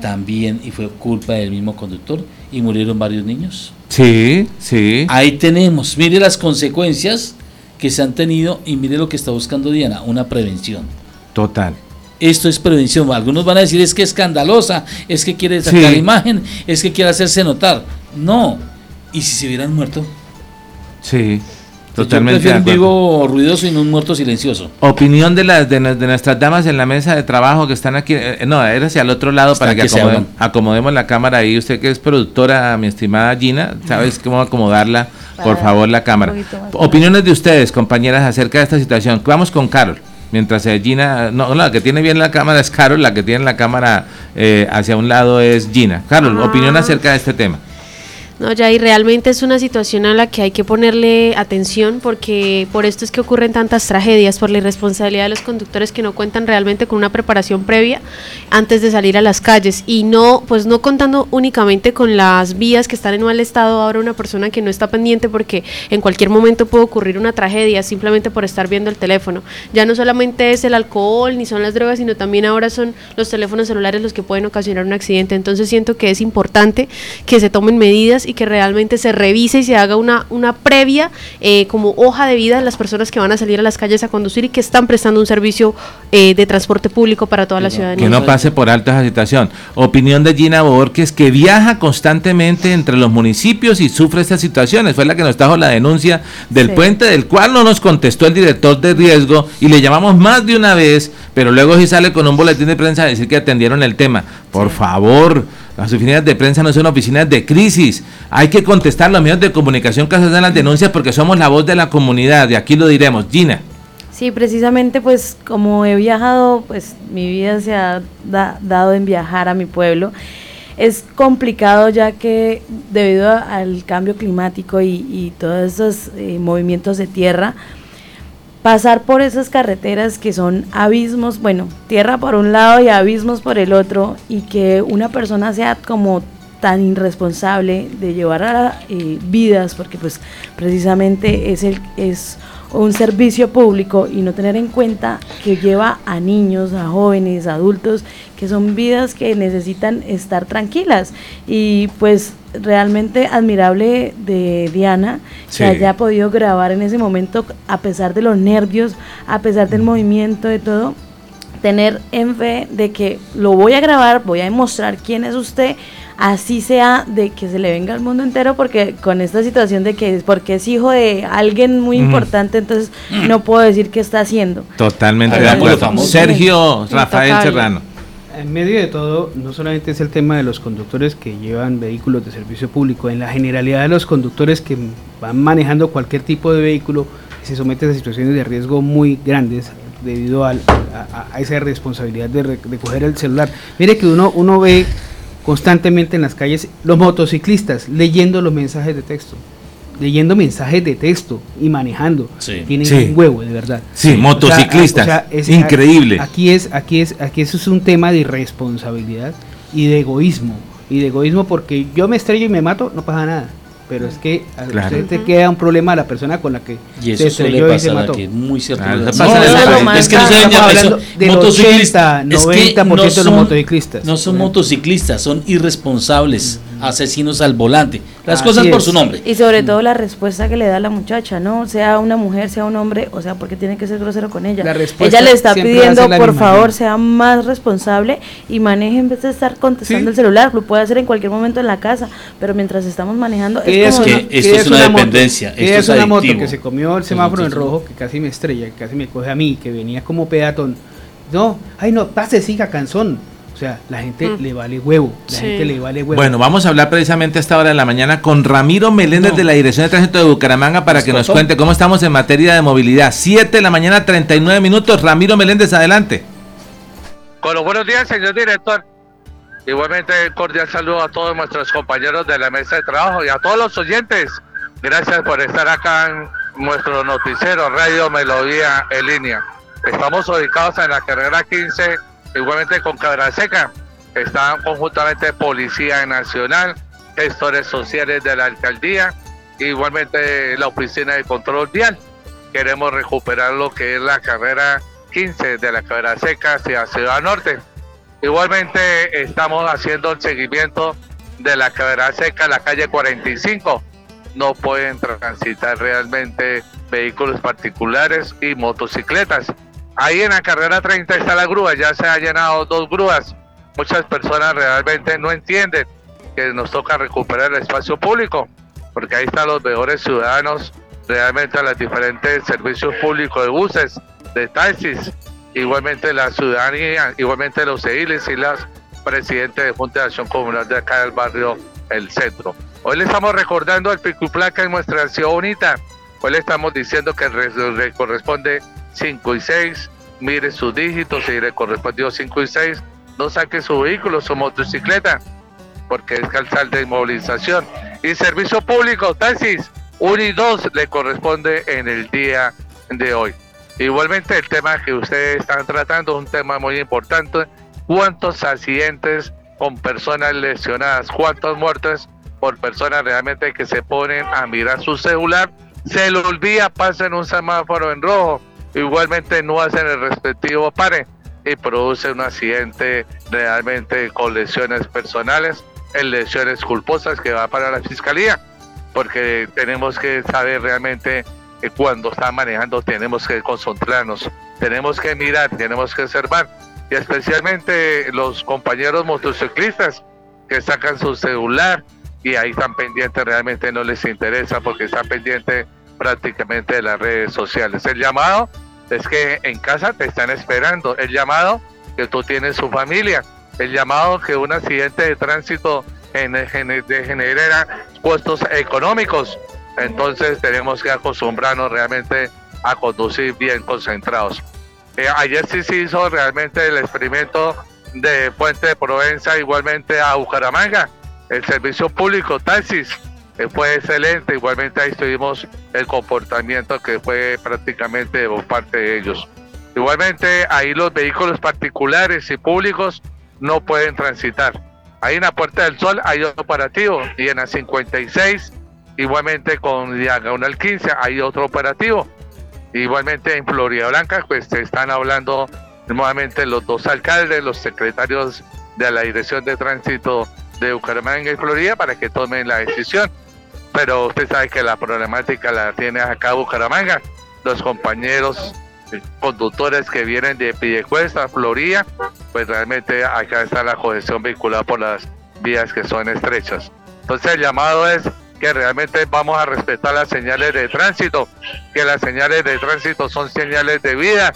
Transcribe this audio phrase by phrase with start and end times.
[0.00, 3.72] también y fue culpa del mismo conductor y murieron varios niños.
[3.88, 5.06] Sí, sí.
[5.08, 7.34] Ahí tenemos, mire las consecuencias
[7.78, 10.82] que se han tenido y mire lo que está buscando Diana, una prevención.
[11.32, 11.74] Total.
[12.20, 13.12] Esto es prevención.
[13.12, 16.92] Algunos van a decir es que es escandalosa, es que quiere sacar imagen, es que
[16.92, 17.84] quiere hacerse notar.
[18.16, 18.58] No.
[19.12, 20.04] ¿Y si se hubieran muerto?
[21.00, 21.40] Sí.
[21.98, 22.48] Totalmente.
[22.48, 24.70] Yo un vivo ruidoso y no un muerto silencioso.
[24.80, 28.14] Opinión de las de, nuestras damas en la mesa de trabajo que están aquí.
[28.14, 29.88] Eh, no, era hacia el otro lado para que,
[30.38, 31.58] acomodemos la cámara ahí.
[31.58, 35.08] Usted que es productora, mi estimada Gina, ¿sabes cómo acomodarla?
[35.42, 36.34] Por favor, la cámara.
[36.72, 39.20] Opiniones de ustedes, compañeras, acerca de esta situación.
[39.24, 39.98] Vamos con Carol.
[40.30, 43.44] Mientras eh, Gina, no, la que tiene bien la cámara es Carol, la que tiene
[43.44, 46.02] la cámara eh, hacia un lado es Gina.
[46.08, 46.80] Carol, opinión ah.
[46.80, 47.58] acerca de este tema.
[48.38, 52.68] No, ya y realmente es una situación a la que hay que ponerle atención porque
[52.70, 56.14] por esto es que ocurren tantas tragedias, por la irresponsabilidad de los conductores que no
[56.14, 58.00] cuentan realmente con una preparación previa
[58.50, 62.86] antes de salir a las calles y no, pues no contando únicamente con las vías
[62.86, 66.30] que están en mal estado, ahora una persona que no está pendiente porque en cualquier
[66.30, 69.42] momento puede ocurrir una tragedia simplemente por estar viendo el teléfono.
[69.72, 73.28] Ya no solamente es el alcohol ni son las drogas, sino también ahora son los
[73.30, 75.34] teléfonos celulares los que pueden ocasionar un accidente.
[75.34, 76.88] Entonces siento que es importante
[77.26, 81.10] que se tomen medidas y que realmente se revise y se haga una, una previa
[81.40, 84.02] eh, como hoja de vida de las personas que van a salir a las calles
[84.04, 85.74] a conducir y que están prestando un servicio
[86.12, 88.04] eh, de transporte público para toda la ciudadanía.
[88.04, 89.48] Que no pase por alto esa situación.
[89.74, 94.94] Opinión de Gina Borges, que viaja constantemente entre los municipios y sufre estas situaciones.
[94.94, 96.20] Fue la que nos trajo la denuncia
[96.50, 100.44] del puente, del cual no nos contestó el director de riesgo y le llamamos más
[100.44, 103.36] de una vez, pero luego sí sale con un boletín de prensa a decir que
[103.36, 104.22] atendieron el tema.
[104.50, 105.46] Por favor
[105.78, 108.02] las oficinas de prensa no son oficinas de crisis.
[108.30, 111.64] Hay que contestar los medios de comunicación que hacen las denuncias porque somos la voz
[111.66, 112.48] de la comunidad.
[112.48, 113.26] Y aquí lo diremos.
[113.30, 113.60] Gina.
[114.10, 119.54] Sí, precisamente pues como he viajado, pues mi vida se ha dado en viajar a
[119.54, 120.10] mi pueblo.
[120.76, 122.60] Es complicado ya que
[122.90, 127.54] debido al cambio climático y, todos esos eh, movimientos de tierra,
[128.62, 133.58] pasar por esas carreteras que son abismos, bueno, tierra por un lado y abismos por
[133.58, 136.22] el otro, y que una persona sea como
[136.60, 140.20] tan irresponsable de llevar a eh, vidas, porque pues
[140.56, 142.38] precisamente es el es
[142.72, 147.54] un servicio público y no tener en cuenta que lleva a niños, a jóvenes, a
[147.54, 148.04] adultos,
[148.36, 151.12] que son vidas que necesitan estar tranquilas.
[151.46, 155.20] Y pues realmente admirable de Diana
[155.56, 158.94] que haya podido grabar en ese momento, a pesar de los nervios,
[159.26, 160.94] a pesar del movimiento, de todo,
[161.62, 165.76] tener en fe de que lo voy a grabar, voy a demostrar quién es usted,
[166.18, 169.94] así sea de que se le venga al mundo entero, porque con esta situación de
[169.94, 172.90] que porque es hijo de alguien muy importante, entonces
[173.28, 174.64] no puedo decir qué está haciendo.
[174.76, 175.96] Totalmente de acuerdo.
[175.98, 177.80] Sergio Rafael Serrano.
[178.36, 182.24] En medio de todo, no solamente es el tema de los conductores que llevan vehículos
[182.24, 184.76] de servicio público, en la generalidad de los conductores que
[185.20, 187.06] van manejando cualquier tipo de vehículo
[187.42, 189.70] se someten a situaciones de riesgo muy grandes
[190.04, 190.54] debido a,
[191.38, 193.48] esa responsabilidad de, de, coger el celular.
[193.78, 194.84] Mire que uno, uno ve
[195.48, 199.34] constantemente en las calles los motociclistas leyendo los mensajes de texto
[199.98, 202.28] leyendo mensajes de texto y manejando.
[202.66, 203.82] Tienen un huevo, de verdad.
[203.94, 205.24] Sí, motociclistas.
[205.48, 206.20] increíble.
[206.20, 209.34] Aquí es, aquí es, aquí eso es un tema de irresponsabilidad
[209.72, 210.54] y de egoísmo.
[210.88, 213.48] Y de egoísmo porque yo me estrello y me mato, no pasa nada
[213.88, 216.78] pero es que a usted te queda un problema a la persona con la que
[217.02, 218.12] y eso se estrelló y se mató.
[218.12, 218.84] Aquí, muy cierto.
[218.84, 224.04] no, es que no se hablando del 80, 90% de los motociclistas.
[224.04, 228.00] No son motociclistas, son irresponsables, asesinos al volante.
[228.26, 229.22] Las cosas por su nombre.
[229.24, 231.66] Y sobre todo la respuesta que le da la muchacha, ¿no?
[231.66, 234.64] Sea una mujer, sea un hombre, o sea, porque tiene que ser grosero con ella.
[235.00, 239.56] ella le está pidiendo, por favor, sea más responsable y maneje en vez de estar
[239.56, 240.54] contestando el celular.
[240.54, 242.08] Lo puede hacer en cualquier momento en la casa,
[242.38, 243.62] pero mientras estamos manejando.
[243.62, 245.54] Es, que esto es una, dependencia.
[245.56, 248.66] Esto es, una moto que se comió el semáforo en rojo, que casi me estrella,
[248.66, 250.76] que casi me coge a mí, que venía como peatón.
[251.32, 253.18] No, ay, no, pase, siga, canzón
[253.58, 254.40] o sea, la gente mm.
[254.40, 256.14] le vale huevo, la gente le vale huevo.
[256.14, 259.42] Bueno, vamos a hablar precisamente a esta hora de la mañana con Ramiro Meléndez de
[259.42, 262.62] la Dirección de Tránsito de Bucaramanga para que nos cuente cómo estamos en materia de
[262.62, 263.10] movilidad.
[263.12, 265.02] 7 de la mañana, 39 minutos.
[265.02, 266.22] Ramiro Meléndez, adelante.
[267.40, 268.84] Con los buenos días, señor director.
[269.66, 273.58] Igualmente, cordial saludo a todos nuestros compañeros de la mesa de trabajo y a todos
[273.58, 274.30] los oyentes.
[274.82, 279.44] Gracias por estar acá en nuestro noticiero Radio Melodía en línea.
[279.84, 283.70] Estamos ubicados en la carrera 15 igualmente con Cabra Seca.
[284.14, 286.74] Están conjuntamente Policía Nacional,
[287.16, 289.14] gestores sociales de la alcaldía
[289.66, 291.98] igualmente la oficina de control vial.
[292.52, 294.80] Queremos recuperar lo que es la carrera
[295.12, 297.58] 15 de la carrera seca hacia Ciudad Norte.
[298.22, 300.96] Igualmente estamos haciendo el seguimiento
[301.38, 303.82] de la carrera seca, la calle 45.
[304.34, 309.52] No pueden transitar realmente vehículos particulares y motocicletas.
[310.00, 313.34] Ahí en la carrera 30 está la grúa, ya se han llenado dos grúas.
[313.76, 315.88] Muchas personas realmente no entienden
[316.36, 318.48] que nos toca recuperar el espacio público,
[318.94, 320.72] porque ahí están los mejores ciudadanos
[321.08, 324.00] realmente a los diferentes servicios públicos de buses,
[324.36, 325.10] de taxis,
[325.54, 328.68] igualmente la ciudadanía, igualmente los ediles y las
[329.02, 331.58] presidentes de Junta de Acción Comunal de acá del barrio
[331.90, 332.54] El Centro.
[332.84, 335.74] Hoy le estamos recordando el pico placa en nuestra ciudad bonita.
[336.20, 338.62] Hoy le estamos diciendo que le corresponde
[338.98, 339.90] 5 y 6,
[340.20, 342.82] mire sus dígitos, si le correspondió 5 y 6,
[343.18, 345.20] no saque su vehículo, su motocicleta,
[345.88, 347.66] porque es calzar de inmovilización.
[348.02, 352.52] Y servicio público, taxis, 1 y 2 le corresponde en el día
[352.90, 353.34] de hoy.
[353.78, 357.46] Igualmente el tema que ustedes están tratando es un tema muy importante.
[357.86, 361.08] ¿Cuántos accidentes con personas lesionadas?
[361.08, 362.08] ¿Cuántas muertes
[362.40, 365.50] por personas realmente que se ponen a mirar su celular?
[365.86, 368.40] Se le olvida, pasan un semáforo en rojo.
[368.74, 371.06] Igualmente no hacen el respectivo pare
[371.44, 375.64] y produce un accidente realmente con lesiones personales,
[375.94, 378.38] en lesiones culposas que va para la fiscalía,
[378.92, 381.24] porque tenemos que saber realmente
[381.60, 386.48] que cuando está manejando tenemos que concentrarnos, tenemos que mirar, tenemos que observar,
[386.90, 390.02] y especialmente los compañeros motociclistas
[390.48, 391.84] que sacan su celular
[392.22, 395.66] y ahí están pendientes, realmente no les interesa porque están pendientes
[395.98, 397.84] prácticamente de las redes sociales.
[397.84, 398.48] El llamado
[398.90, 400.96] es que en casa te están esperando.
[400.96, 401.60] El llamado
[401.96, 403.22] que tú tienes su familia.
[403.58, 407.66] El llamado que un accidente de tránsito genera
[408.00, 409.38] costos económicos.
[409.76, 412.30] Entonces tenemos que acostumbrarnos realmente
[412.62, 414.42] a conducir bien concentrados.
[414.96, 417.54] Eh, ayer sí se hizo realmente el experimento
[417.94, 420.88] de Puente de Provenza, igualmente a Bucaramanga,
[421.30, 422.98] el servicio público, taxis
[423.46, 424.34] fue excelente.
[424.34, 429.28] Igualmente ahí estuvimos el comportamiento que fue prácticamente por parte de ellos.
[429.76, 433.00] Igualmente ahí los vehículos particulares y públicos
[433.38, 434.60] no pueden transitar.
[435.00, 438.52] Ahí en la Puerta del Sol hay otro operativo y en la 56,
[438.96, 442.08] igualmente con Diagonal 15 hay otro operativo.
[442.74, 445.48] Igualmente en Florida Blanca, pues se están hablando
[445.86, 448.42] nuevamente los dos alcaldes, los secretarios
[448.76, 450.26] de la Dirección de Tránsito
[450.58, 453.08] de Bucaramanga y Florida para que tomen la decisión
[453.78, 457.00] pero usted sabe que la problemática la tiene acá Bucaramanga.
[457.44, 458.52] Los compañeros
[459.20, 461.86] conductores que vienen de Pillecuesta, Florida,
[462.32, 465.06] pues realmente acá está la congestión vehicular por las
[465.42, 466.72] vías que son estrechas.
[467.02, 468.02] Entonces el llamado es
[468.40, 471.28] que realmente vamos a respetar las señales de tránsito,
[471.72, 474.32] que las señales de tránsito son señales de vida,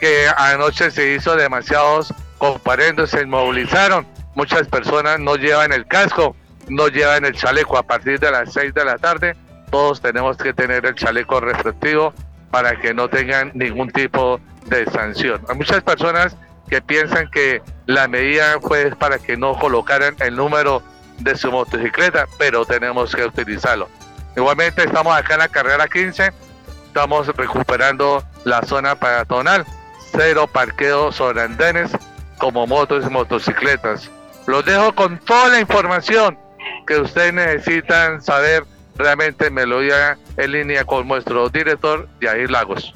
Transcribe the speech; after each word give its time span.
que 0.00 0.26
anoche 0.36 0.90
se 0.90 1.14
hizo 1.14 1.34
demasiados 1.34 2.12
comparendos, 2.36 3.08
se 3.08 3.22
inmovilizaron, 3.22 4.06
muchas 4.34 4.68
personas 4.68 5.18
no 5.18 5.36
llevan 5.36 5.72
el 5.72 5.86
casco, 5.86 6.36
no 6.68 6.88
llevan 6.88 7.24
el 7.24 7.34
chaleco 7.34 7.76
a 7.78 7.82
partir 7.82 8.18
de 8.18 8.30
las 8.30 8.52
6 8.52 8.74
de 8.74 8.84
la 8.84 8.98
tarde. 8.98 9.36
Todos 9.70 10.00
tenemos 10.00 10.36
que 10.36 10.52
tener 10.52 10.84
el 10.86 10.94
chaleco 10.94 11.40
reflectivo 11.40 12.12
para 12.50 12.78
que 12.78 12.92
no 12.92 13.08
tengan 13.08 13.50
ningún 13.54 13.90
tipo 13.90 14.40
de 14.66 14.84
sanción. 14.90 15.40
Hay 15.48 15.56
muchas 15.56 15.82
personas 15.82 16.36
que 16.68 16.80
piensan 16.80 17.30
que 17.30 17.62
la 17.86 18.08
medida 18.08 18.60
fue 18.60 18.94
para 18.96 19.18
que 19.18 19.36
no 19.36 19.58
colocaran 19.58 20.14
el 20.20 20.36
número 20.36 20.82
de 21.18 21.36
su 21.36 21.50
motocicleta, 21.50 22.26
pero 22.38 22.64
tenemos 22.64 23.14
que 23.14 23.24
utilizarlo. 23.24 23.88
Igualmente 24.36 24.84
estamos 24.84 25.16
acá 25.16 25.34
en 25.34 25.40
la 25.40 25.48
carrera 25.48 25.88
15, 25.88 26.32
estamos 26.86 27.26
recuperando 27.28 28.22
la 28.44 28.62
zona 28.62 28.94
peatonal, 28.94 29.66
cero 30.12 30.48
parqueo 30.50 31.12
sobre 31.12 31.42
andenes 31.42 31.90
como 32.38 32.66
motos 32.66 33.04
y 33.06 33.10
motocicletas. 33.10 34.10
Los 34.46 34.64
dejo 34.64 34.94
con 34.94 35.18
toda 35.18 35.48
la 35.48 35.60
información 35.60 36.38
que 36.86 36.98
ustedes 36.98 37.32
necesitan 37.32 38.22
saber 38.22 38.64
realmente 38.96 39.50
melodía 39.50 40.18
en 40.36 40.52
línea 40.52 40.84
con 40.84 41.08
nuestro 41.08 41.48
director 41.48 42.08
Yair 42.20 42.50
Lagos. 42.50 42.92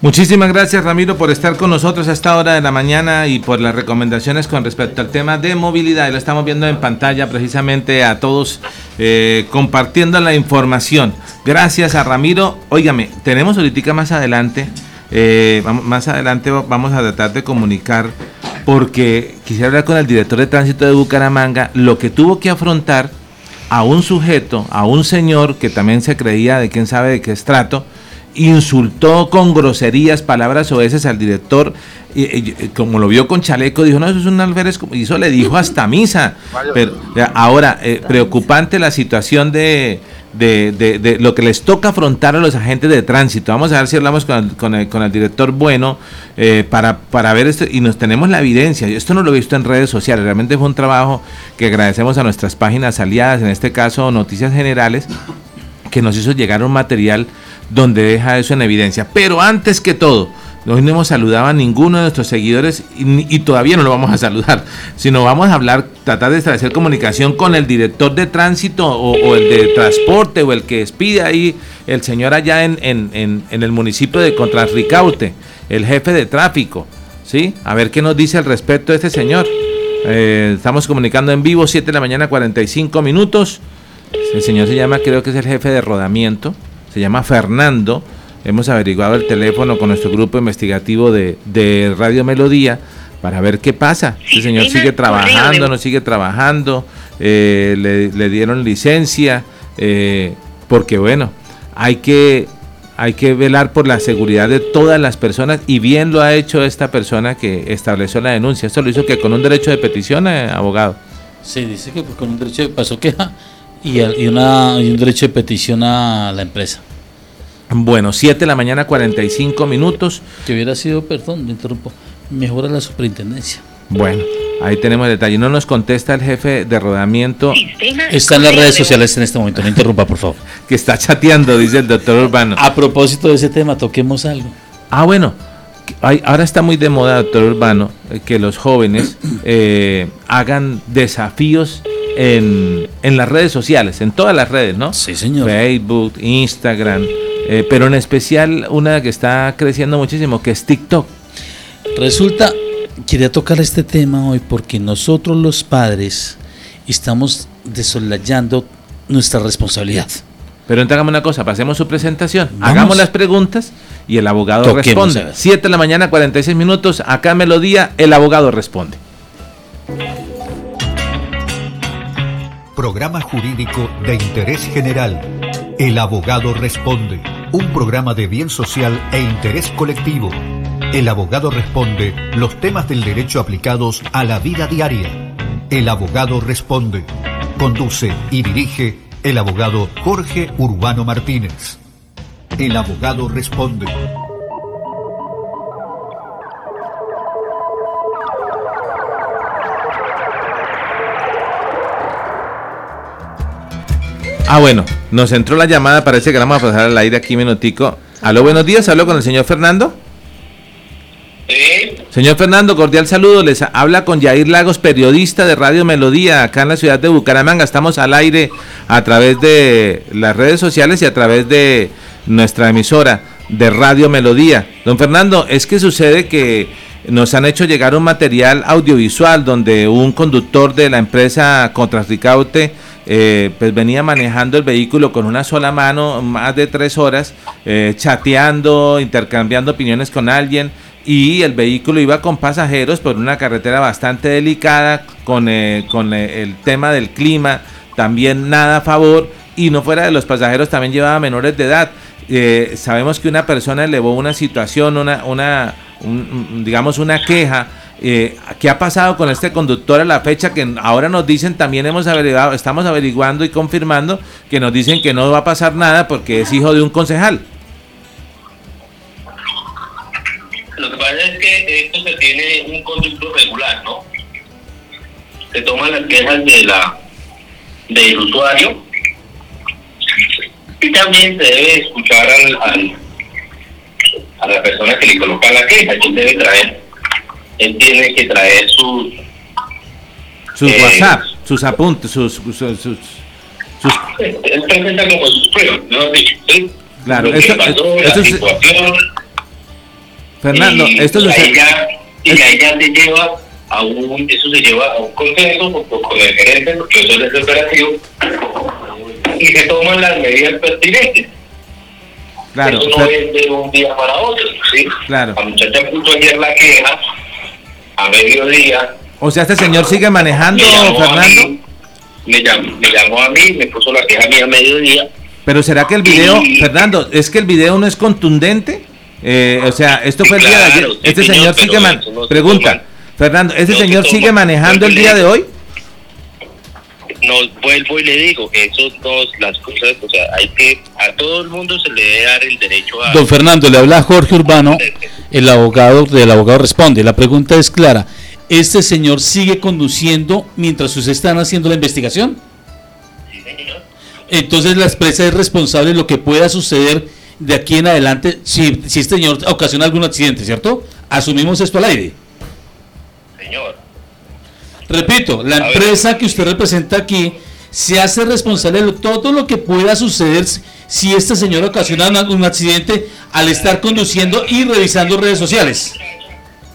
Muchísimas 0.00 0.52
gracias 0.52 0.84
Ramiro 0.84 1.16
por 1.16 1.28
estar 1.28 1.56
con 1.56 1.70
nosotros 1.70 2.06
a 2.06 2.12
esta 2.12 2.36
hora 2.36 2.54
de 2.54 2.60
la 2.60 2.70
mañana 2.70 3.26
y 3.26 3.40
por 3.40 3.60
las 3.60 3.74
recomendaciones 3.74 4.46
con 4.46 4.62
respecto 4.62 5.00
al 5.00 5.08
tema 5.08 5.38
de 5.38 5.56
movilidad. 5.56 6.08
Lo 6.12 6.18
estamos 6.18 6.44
viendo 6.44 6.68
en 6.68 6.76
pantalla 6.76 7.28
precisamente 7.28 8.04
a 8.04 8.20
todos 8.20 8.60
eh, 8.98 9.48
compartiendo 9.50 10.20
la 10.20 10.34
información. 10.34 11.12
Gracias 11.44 11.96
a 11.96 12.04
Ramiro. 12.04 12.56
Óigame, 12.68 13.10
tenemos 13.24 13.56
ahorita 13.56 13.92
más 13.92 14.12
adelante, 14.12 14.68
eh, 15.10 15.62
más 15.82 16.08
adelante 16.08 16.50
vamos 16.50 16.92
a 16.92 16.98
tratar 16.98 17.32
de 17.32 17.42
comunicar 17.42 18.10
porque 18.64 19.34
quisiera 19.44 19.68
hablar 19.68 19.84
con 19.84 19.96
el 19.96 20.06
director 20.06 20.38
de 20.38 20.46
tránsito 20.46 20.84
de 20.84 20.92
Bucaramanga, 20.92 21.70
lo 21.72 21.98
que 21.98 22.10
tuvo 22.10 22.38
que 22.38 22.50
afrontar 22.50 23.10
a 23.70 23.82
un 23.82 24.02
sujeto, 24.02 24.66
a 24.70 24.84
un 24.84 25.04
señor 25.04 25.56
que 25.56 25.70
también 25.70 26.02
se 26.02 26.16
creía 26.16 26.58
de 26.58 26.68
quién 26.68 26.86
sabe 26.86 27.10
de 27.10 27.20
qué 27.22 27.32
estrato, 27.32 27.84
insultó 28.34 29.30
con 29.30 29.54
groserías, 29.54 30.22
palabras 30.22 30.70
veces 30.70 31.06
al 31.06 31.18
director, 31.18 31.72
y, 32.14 32.52
como 32.68 32.98
lo 32.98 33.08
vio 33.08 33.28
con 33.28 33.40
chaleco, 33.40 33.84
dijo, 33.84 33.98
no, 33.98 34.08
eso 34.08 34.18
es 34.18 34.26
un 34.26 34.40
alférez, 34.40 34.78
y 34.92 35.02
eso 35.02 35.18
le 35.18 35.30
dijo 35.30 35.56
hasta 35.56 35.86
misa. 35.86 36.34
Pero 36.74 36.92
ahora, 37.34 37.78
eh, 37.82 38.02
preocupante 38.06 38.78
la 38.78 38.90
situación 38.90 39.52
de 39.52 40.00
de, 40.32 40.72
de, 40.72 40.98
de, 40.98 41.18
lo 41.18 41.34
que 41.34 41.42
les 41.42 41.62
toca 41.62 41.88
afrontar 41.88 42.36
a 42.36 42.40
los 42.40 42.54
agentes 42.54 42.90
de 42.90 43.02
tránsito. 43.02 43.52
Vamos 43.52 43.72
a 43.72 43.78
ver 43.78 43.88
si 43.88 43.96
hablamos 43.96 44.24
con 44.24 44.36
el, 44.36 44.56
con 44.56 44.74
el, 44.74 44.88
con 44.88 45.02
el 45.02 45.10
director 45.10 45.52
bueno 45.52 45.98
eh, 46.36 46.64
para, 46.68 46.98
para 46.98 47.32
ver 47.32 47.46
esto 47.46 47.64
y 47.70 47.80
nos 47.80 47.98
tenemos 47.98 48.28
la 48.28 48.40
evidencia. 48.40 48.86
Esto 48.88 49.14
no 49.14 49.22
lo 49.22 49.32
he 49.32 49.34
visto 49.34 49.56
en 49.56 49.64
redes 49.64 49.90
sociales, 49.90 50.24
realmente 50.24 50.58
fue 50.58 50.66
un 50.66 50.74
trabajo 50.74 51.22
que 51.56 51.66
agradecemos 51.66 52.18
a 52.18 52.22
nuestras 52.22 52.56
páginas 52.56 53.00
aliadas, 53.00 53.42
en 53.42 53.48
este 53.48 53.72
caso 53.72 54.10
Noticias 54.10 54.52
Generales, 54.52 55.06
que 55.90 56.02
nos 56.02 56.16
hizo 56.16 56.32
llegar 56.32 56.62
un 56.62 56.72
material 56.72 57.26
donde 57.70 58.02
deja 58.02 58.38
eso 58.38 58.54
en 58.54 58.62
evidencia. 58.62 59.08
Pero 59.12 59.40
antes 59.40 59.80
que 59.80 59.94
todo, 59.94 60.30
No 60.76 60.90
hemos 60.90 61.08
saludado 61.08 61.46
a 61.46 61.52
ninguno 61.52 61.98
de 61.98 62.02
nuestros 62.02 62.26
seguidores 62.26 62.84
y, 62.96 63.38
todavía 63.40 63.76
no 63.76 63.82
lo 63.82 63.90
vamos 63.90 64.10
a 64.10 64.18
saludar, 64.18 64.64
sino 64.96 65.24
vamos 65.24 65.48
a 65.48 65.54
hablar, 65.54 65.86
tratar 66.04 66.30
de 66.30 66.38
establecer 66.38 66.72
comunicación 66.72 67.34
con 67.34 67.54
el 67.54 67.66
director 67.66 68.14
de 68.14 68.26
tránsito 68.26 68.86
o, 68.86 69.34
el 69.34 69.48
de 69.48 69.68
transporte 69.74 70.42
o 70.42 70.52
el 70.52 70.64
que 70.64 70.78
despide 70.78 71.22
ahí, 71.22 71.56
el 71.86 72.02
señor 72.02 72.34
allá 72.34 72.64
en 72.64 73.42
el 73.50 73.72
municipio 73.72 74.20
de 74.20 74.34
Contrarricaute, 74.34 75.32
el 75.68 75.86
jefe 75.86 76.12
de 76.12 76.26
tráfico, 76.26 76.86
¿sí? 77.24 77.54
A 77.64 77.74
ver 77.74 77.90
qué 77.90 78.02
nos 78.02 78.16
dice 78.16 78.38
al 78.38 78.44
respecto 78.44 78.92
de 78.92 78.96
este 78.96 79.10
señor. 79.10 79.46
Eh, 80.04 80.54
estamos 80.56 80.86
comunicando 80.86 81.32
en 81.32 81.42
vivo, 81.42 81.66
7 81.66 81.86
de 81.86 81.92
la 81.92 82.00
mañana, 82.00 82.28
45 82.28 83.02
minutos. 83.02 83.60
El 84.34 84.42
señor 84.42 84.66
se 84.66 84.74
llama, 84.74 84.98
creo 85.00 85.22
que 85.22 85.30
es 85.30 85.36
el 85.36 85.44
jefe 85.44 85.68
de 85.68 85.80
rodamiento, 85.80 86.54
se 86.92 87.00
llama 87.00 87.22
Fernando. 87.22 88.02
Hemos 88.44 88.68
averiguado 88.68 89.16
el 89.16 89.26
teléfono 89.26 89.78
con 89.78 89.88
nuestro 89.88 90.10
grupo 90.10 90.38
investigativo 90.38 91.10
de, 91.10 91.36
de 91.44 91.94
Radio 91.98 92.24
Melodía 92.24 92.78
para 93.20 93.40
ver 93.40 93.58
qué 93.58 93.72
pasa. 93.72 94.16
Este 94.24 94.42
señor 94.42 94.66
sigue 94.66 94.92
trabajando, 94.92 95.68
no 95.68 95.78
sigue 95.78 96.00
trabajando, 96.00 96.84
eh, 97.18 97.74
le, 97.78 98.12
le, 98.12 98.28
dieron 98.28 98.64
licencia, 98.64 99.44
eh, 99.76 100.34
porque 100.68 100.98
bueno, 100.98 101.32
hay 101.74 101.96
que, 101.96 102.46
hay 102.96 103.14
que 103.14 103.34
velar 103.34 103.72
por 103.72 103.88
la 103.88 103.98
seguridad 103.98 104.48
de 104.48 104.60
todas 104.60 105.00
las 105.00 105.16
personas 105.16 105.60
y 105.66 105.80
bien 105.80 106.12
lo 106.12 106.20
ha 106.20 106.34
hecho 106.34 106.62
esta 106.64 106.90
persona 106.90 107.34
que 107.34 107.72
estableció 107.72 108.20
la 108.20 108.30
denuncia. 108.30 108.68
Esto 108.68 108.82
lo 108.82 108.90
hizo 108.90 109.04
que 109.04 109.18
con 109.18 109.32
un 109.32 109.42
derecho 109.42 109.70
de 109.70 109.78
petición, 109.78 110.28
eh, 110.28 110.48
abogado. 110.50 110.96
Sí, 111.42 111.64
dice 111.64 111.90
que 111.90 112.02
con 112.04 112.30
un 112.30 112.38
derecho 112.38 112.62
de 112.62 112.68
pasó 112.68 113.00
queja 113.00 113.32
y, 113.82 114.00
y, 114.00 114.28
una, 114.28 114.80
y 114.80 114.90
un 114.90 114.96
derecho 114.96 115.26
de 115.26 115.32
petición 115.32 115.82
a 115.82 116.32
la 116.32 116.42
empresa. 116.42 116.80
Bueno, 117.70 118.12
7 118.12 118.40
de 118.40 118.46
la 118.46 118.56
mañana, 118.56 118.86
45 118.86 119.66
minutos. 119.66 120.22
Que 120.46 120.54
hubiera 120.54 120.74
sido, 120.74 121.04
perdón, 121.04 121.44
me 121.44 121.52
interrumpo, 121.52 121.92
mejora 122.30 122.68
la 122.68 122.80
superintendencia. 122.80 123.60
Bueno, 123.90 124.22
ahí 124.62 124.76
tenemos 124.76 125.06
el 125.06 125.12
detalle. 125.12 125.38
No 125.38 125.48
nos 125.48 125.66
contesta 125.66 126.14
el 126.14 126.20
jefe 126.20 126.64
de 126.64 126.80
rodamiento. 126.80 127.52
Está 128.10 128.36
en 128.36 128.42
las 128.42 128.54
redes 128.54 128.74
sociales 128.74 129.16
en 129.16 129.22
este 129.22 129.38
momento, 129.38 129.62
no 129.62 129.68
interrumpa, 129.68 130.06
por 130.06 130.18
favor. 130.18 130.36
que 130.68 130.74
está 130.74 130.98
chateando, 130.98 131.56
dice 131.58 131.78
el 131.78 131.88
doctor 131.88 132.24
Urbano. 132.24 132.56
A 132.58 132.74
propósito 132.74 133.28
de 133.28 133.34
ese 133.34 133.48
tema, 133.48 133.76
toquemos 133.76 134.24
algo. 134.24 134.50
Ah, 134.90 135.04
bueno. 135.04 135.34
Ahora 136.02 136.44
está 136.44 136.60
muy 136.60 136.76
de 136.76 136.90
moda, 136.90 137.16
doctor 137.16 137.44
Urbano, 137.44 137.90
que 138.26 138.38
los 138.38 138.58
jóvenes 138.58 139.16
eh, 139.44 140.06
hagan 140.26 140.82
desafíos 140.86 141.82
en, 142.14 142.88
en, 143.02 143.16
las 143.16 143.26
redes 143.26 143.52
sociales, 143.52 144.02
en 144.02 144.10
todas 144.10 144.36
las 144.36 144.50
redes, 144.50 144.76
¿no? 144.76 144.92
Sí, 144.92 145.16
señor. 145.16 145.48
Facebook, 145.48 146.12
Instagram, 146.20 147.06
eh, 147.50 147.66
pero 147.68 147.86
en 147.86 147.94
especial 147.94 148.66
una 148.68 149.00
que 149.00 149.08
está 149.08 149.54
creciendo 149.56 149.96
muchísimo, 149.96 150.42
que 150.42 150.50
es 150.50 150.64
TikTok. 150.64 151.06
Resulta, 151.96 152.52
quería 153.06 153.32
tocar 153.32 153.58
este 153.58 153.82
tema 153.82 154.28
hoy 154.28 154.38
porque 154.38 154.78
nosotros 154.78 155.34
los 155.34 155.64
padres 155.64 156.36
estamos 156.86 157.48
desolayando 157.64 158.66
nuestra 159.08 159.40
responsabilidad. 159.40 160.06
Pero 160.66 160.82
entonces 160.82 160.96
hagamos 160.96 161.12
una 161.12 161.22
cosa, 161.22 161.42
pasemos 161.42 161.78
su 161.78 161.88
presentación, 161.88 162.50
Vamos. 162.52 162.68
hagamos 162.68 162.96
las 162.98 163.08
preguntas 163.08 163.72
y 164.06 164.18
el 164.18 164.26
abogado 164.26 164.64
Toquemos 164.64 165.14
responde. 165.14 165.32
7 165.34 165.62
de 165.62 165.68
la 165.70 165.78
mañana, 165.78 166.10
46 166.10 166.54
minutos, 166.54 167.02
acá 167.06 167.34
Melodía, 167.34 167.92
el 167.96 168.12
abogado 168.12 168.50
responde. 168.50 168.98
Programa 172.76 173.22
jurídico 173.22 173.88
de 174.04 174.14
interés 174.16 174.60
general. 174.74 175.47
El 175.78 175.96
abogado 175.98 176.54
responde. 176.54 177.20
Un 177.52 177.68
programa 177.68 178.12
de 178.12 178.26
bien 178.26 178.50
social 178.50 179.00
e 179.12 179.20
interés 179.20 179.70
colectivo. 179.70 180.28
El 180.92 181.06
abogado 181.06 181.52
responde 181.52 182.12
los 182.34 182.58
temas 182.58 182.88
del 182.88 183.04
derecho 183.04 183.38
aplicados 183.38 184.02
a 184.12 184.24
la 184.24 184.40
vida 184.40 184.66
diaria. 184.66 185.36
El 185.70 185.88
abogado 185.88 186.40
responde. 186.40 187.04
Conduce 187.60 188.12
y 188.32 188.42
dirige 188.42 188.98
el 189.22 189.38
abogado 189.38 189.88
Jorge 190.02 190.50
Urbano 190.58 191.04
Martínez. 191.04 191.78
El 192.58 192.76
abogado 192.76 193.28
responde. 193.28 193.86
Ah, 204.50 204.60
bueno, 204.60 204.86
nos 205.10 205.32
entró 205.32 205.56
la 205.56 205.66
llamada, 205.66 206.04
parece 206.04 206.32
que 206.32 206.38
la 206.38 206.46
vamos 206.46 206.62
a 206.62 206.68
pasar 206.68 206.86
al 206.86 206.96
aire 206.96 207.18
aquí 207.18 207.36
minutico. 207.36 207.98
Aló, 208.22 208.42
buenos 208.42 208.64
días, 208.64 208.88
hablo 208.88 209.04
con 209.04 209.18
el 209.18 209.22
señor 209.22 209.44
Fernando. 209.44 209.92
Señor 212.08 212.38
Fernando, 212.38 212.74
cordial 212.74 213.06
saludo. 213.06 213.42
Les 213.42 213.60
habla 213.60 214.06
con 214.06 214.22
Yair 214.22 214.48
Lagos, 214.48 214.78
periodista 214.78 215.44
de 215.44 215.54
Radio 215.54 215.84
Melodía, 215.84 216.44
acá 216.44 216.62
en 216.62 216.68
la 216.68 216.78
ciudad 216.78 216.98
de 216.98 217.08
Bucaramanga. 217.08 217.62
Estamos 217.62 217.98
al 217.98 218.14
aire 218.14 218.50
a 218.88 219.04
través 219.04 219.38
de 219.42 220.04
las 220.12 220.34
redes 220.34 220.58
sociales 220.58 221.02
y 221.02 221.04
a 221.04 221.12
través 221.12 221.46
de 221.46 221.90
nuestra 222.24 222.70
emisora 222.70 223.20
de 223.50 223.68
Radio 223.68 224.08
Melodía. 224.08 224.66
Don 224.86 224.96
Fernando, 224.96 225.46
es 225.46 225.66
que 225.66 225.78
sucede 225.78 226.26
que 226.26 226.68
nos 227.08 227.34
han 227.34 227.44
hecho 227.46 227.64
llegar 227.64 227.94
un 227.94 228.02
material 228.02 228.62
audiovisual 228.66 229.44
donde 229.44 229.88
un 229.88 230.12
conductor 230.12 230.74
de 230.74 230.90
la 230.90 230.98
empresa 230.98 231.70
Contrastricaute 231.72 232.72
eh, 233.06 233.50
pues 233.58 233.72
venía 233.72 234.02
manejando 234.02 234.58
el 234.58 234.64
vehículo 234.64 235.12
con 235.12 235.24
una 235.24 235.42
sola 235.42 235.72
mano 235.72 236.20
más 236.20 236.54
de 236.54 236.66
tres 236.66 236.98
horas, 236.98 237.32
eh, 237.64 237.94
chateando, 237.96 239.00
intercambiando 239.00 239.70
opiniones 239.70 240.10
con 240.10 240.28
alguien 240.28 240.70
y 241.06 241.40
el 241.40 241.54
vehículo 241.54 242.00
iba 242.00 242.20
con 242.20 242.36
pasajeros 242.36 243.00
por 243.00 243.16
una 243.16 243.38
carretera 243.38 243.80
bastante 243.80 244.28
delicada, 244.28 245.06
con, 245.24 245.48
eh, 245.48 245.86
eh, 245.88 246.42
el 246.42 246.56
tema 246.56 246.92
del 246.92 247.08
clima, 247.08 247.62
también 247.96 248.50
nada 248.50 248.78
a 248.78 248.80
favor, 248.82 249.30
y 249.56 249.70
no 249.70 249.82
fuera 249.82 250.04
de 250.04 250.10
los 250.10 250.26
pasajeros 250.26 250.68
también 250.68 250.92
llevaba 250.92 251.18
menores 251.18 251.56
de 251.56 251.64
edad. 251.64 251.90
Sabemos 252.76 253.20
que 253.20 253.28
una 253.30 253.46
persona 253.46 253.84
elevó 253.84 254.14
una 254.14 254.34
situación, 254.34 254.98
una 254.98 255.74
un, 256.00 256.62
digamos, 256.64 256.98
una 256.98 257.22
queja. 257.24 257.68
Eh, 258.00 258.36
¿Qué 258.60 258.70
ha 258.70 258.78
pasado 258.78 259.16
con 259.16 259.28
este 259.28 259.52
conductor 259.52 260.00
a 260.00 260.04
la 260.04 260.20
fecha? 260.20 260.54
Que 260.54 260.66
ahora 260.80 261.08
nos 261.08 261.26
dicen, 261.26 261.54
también 261.54 261.86
hemos 261.86 262.06
averiguado, 262.06 262.52
estamos 262.52 262.86
averiguando 262.86 263.44
y 263.44 263.48
confirmando 263.48 264.20
que 264.48 264.60
nos 264.60 264.72
dicen 264.72 265.02
que 265.02 265.12
no 265.12 265.30
va 265.30 265.38
a 265.38 265.44
pasar 265.44 265.74
nada 265.74 266.06
porque 266.06 266.42
es 266.42 266.52
hijo 266.52 266.72
de 266.72 266.82
un 266.82 266.90
concejal. 266.90 267.40
Lo 270.76 270.90
que 270.92 270.96
pasa 270.96 271.16
es 271.16 271.38
que 271.38 271.86
esto 271.86 272.02
se 272.04 272.14
tiene 272.14 272.76
un 272.76 272.82
conducto 272.84 273.34
regular, 273.34 273.82
¿no? 273.84 274.04
Se 275.52 275.62
toman 275.62 275.90
las 275.90 276.06
quejas 276.06 276.44
de 276.44 276.64
la 276.64 276.98
del 277.88 278.18
usuario 278.18 278.82
y 280.80 280.92
también 280.92 281.38
se 281.38 281.44
debe 281.44 281.80
escuchar 281.80 282.28
al, 282.28 282.58
al 282.62 282.96
a 284.40 284.46
la 284.48 284.62
persona 284.62 284.98
que 284.98 285.06
le 285.06 285.18
coloca 285.18 285.50
la 285.50 285.66
queja. 285.66 285.92
Él 285.92 286.14
debe 286.14 286.34
traer, 286.34 286.80
él 287.58 287.76
tiene 287.78 288.14
que 288.14 288.24
traer 288.26 288.68
sus 288.70 289.14
sus 290.58 290.72
eh, 290.72 290.82
WhatsApp, 290.82 291.22
sus 291.44 291.62
apuntes, 291.62 292.10
sus, 292.10 292.34
sus, 292.34 292.56
sus, 292.56 292.78
sus 292.78 292.98
él 294.18 294.62
presenta 294.66 295.08
como 295.08 295.26
sus 295.26 295.48
pruebas, 295.48 295.80
¿no? 295.88 296.00
¿Sí? 296.48 296.70
Claro, 297.04 297.30
Lo 297.30 297.38
esto, 297.38 297.56
pasó, 297.56 297.96
esto 297.96 298.20
es, 298.20 298.40
Fernando, 300.42 300.88
y, 300.88 300.98
esto 300.98 301.20
ahí 301.20 301.54
ya, 301.54 301.88
y 302.24 302.30
ahí 302.30 302.58
ya 302.58 302.78
se 302.78 302.88
lleva 302.88 303.30
a 303.68 303.82
un, 303.82 304.26
eso 304.28 304.50
se 304.50 304.60
lleva 304.60 304.86
a 304.92 304.98
un 304.98 305.12
consenso 305.12 305.72
con, 305.72 306.02
con 306.02 306.18
el 306.18 306.34
gerente, 306.34 306.72
porque 306.74 307.00
eso 307.00 307.12
es 307.12 307.34
el 307.34 307.42
operativo, 307.42 307.90
y 309.38 309.46
se 309.46 309.66
toman 309.66 310.00
las 310.00 310.18
medidas 310.18 310.60
pertinentes. 310.60 311.28
Claro, 312.64 312.78
eso 312.80 312.90
no 312.98 313.06
Fer- 313.06 313.10
es 313.12 313.32
de 313.44 313.50
un 313.50 313.70
día 313.70 313.96
para 313.96 314.14
otro, 314.16 314.44
¿sí? 314.72 314.86
Claro. 315.06 315.34
La 315.36 315.42
muchacha 315.42 315.90
puso 315.90 316.12
ayer 316.16 316.36
la 316.38 316.54
queja 316.54 317.00
a 317.96 318.08
mediodía. 318.10 318.94
o 319.20 319.30
sea, 319.30 319.42
este 319.42 319.56
señor 319.56 319.84
sigue 319.84 320.10
manejando, 320.10 320.64
Fernando, 320.64 321.48
mí, 321.48 321.60
me, 322.26 322.42
llamó, 322.42 322.76
me 322.78 322.90
llamó 322.90 323.22
a 323.22 323.28
mí, 323.30 323.52
me 323.56 323.66
puso 323.66 323.92
la 323.92 324.02
queja 324.06 324.24
a 324.24 324.28
mí 324.28 324.40
a 324.40 324.46
mediodía. 324.46 325.08
pero 325.44 325.62
¿será 325.62 325.86
que 325.86 325.94
el 325.94 326.02
video, 326.02 326.42
Y- 326.42 326.56
Fernando, 326.56 327.08
es 327.12 327.30
que 327.30 327.38
el 327.38 327.44
video 327.46 327.78
no 327.78 327.86
es 327.86 327.96
contundente? 327.96 328.84
Eh, 329.22 329.60
o 329.64 329.72
sea, 329.72 329.96
esto 330.04 330.24
fue 330.24 330.36
el 330.38 330.44
día 330.44 330.58
de 330.58 330.64
ayer. 330.64 330.78
Claro, 330.84 330.92
sí, 330.94 331.00
Este 331.02 331.24
señor, 331.24 331.54
sigue 331.54 331.80
man- 331.80 332.00
no 332.12 332.22
se 332.22 332.28
Pregunta, 332.28 332.70
toma. 332.72 332.82
Fernando, 333.16 333.54
¿este 333.54 333.72
No 333.72 333.78
señor 333.78 334.06
sigue 334.06 334.30
manejando 334.32 334.86
el 334.86 334.94
día 334.94 335.14
de 335.14 335.24
hoy? 335.24 335.44
No, 337.22 337.34
vuelvo 337.60 337.98
y 337.98 338.04
le 338.04 338.16
digo, 338.16 338.48
eso 338.52 338.88
no, 339.02 339.10
las 339.40 339.58
cosas, 339.58 339.96
o 340.00 340.08
sea, 340.08 340.24
hay 340.38 340.48
que, 340.50 340.80
a 340.96 341.12
todo 341.16 341.40
el 341.42 341.48
mundo 341.48 341.78
se 341.80 341.90
le 341.90 342.02
debe 342.02 342.24
dar 342.24 342.44
el 342.44 342.58
derecho 342.58 343.02
a... 343.02 343.12
Don 343.12 343.26
Fernando, 343.26 343.68
le 343.68 343.78
habla 343.78 344.02
Jorge 344.02 344.36
Urbano, 344.36 344.78
el 345.32 345.48
abogado 345.48 346.04
del 346.04 346.30
abogado 346.30 346.58
responde. 346.58 347.02
La 347.02 347.16
pregunta 347.16 347.56
es 347.56 347.70
clara. 347.70 348.06
¿Este 348.48 348.82
señor 348.82 349.20
sigue 349.20 349.58
conduciendo 349.58 350.46
mientras 350.56 350.96
ustedes 350.96 351.18
están 351.18 351.38
haciendo 351.38 351.68
la 351.68 351.74
investigación? 351.74 352.38
Entonces 354.30 354.76
la 354.76 354.86
empresa 354.86 355.26
es 355.26 355.34
responsable 355.34 355.90
de 355.90 355.96
lo 355.96 356.06
que 356.06 356.18
pueda 356.18 356.48
suceder 356.48 357.08
de 357.38 357.54
aquí 357.54 357.76
en 357.78 357.86
adelante, 357.86 358.38
si, 358.42 358.82
si 358.86 359.00
este 359.00 359.16
señor 359.16 359.38
ocasiona 359.46 359.84
algún 359.84 360.04
accidente, 360.04 360.44
¿cierto? 360.44 360.84
Asumimos 361.08 361.60
esto 361.60 361.78
al 361.78 361.84
aire. 361.84 362.12
Señor. 363.38 363.87
Repito, 364.88 365.42
la 365.42 365.68
empresa 365.68 366.16
que 366.16 366.26
usted 366.26 366.44
representa 366.44 366.96
aquí 366.96 367.34
se 367.70 368.00
hace 368.00 368.24
responsable 368.24 368.82
de 368.82 368.92
todo 368.92 369.32
lo 369.32 369.46
que 369.46 369.58
pueda 369.58 369.94
suceder 369.94 370.46
si 370.86 371.14
este 371.14 371.36
señor 371.36 371.64
ocasiona 371.64 372.08
un 372.22 372.44
accidente 372.44 373.08
al 373.32 373.48
estar 373.48 373.80
conduciendo 373.80 374.44
y 374.48 374.64
revisando 374.64 375.18
redes 375.18 375.38
sociales. 375.38 375.94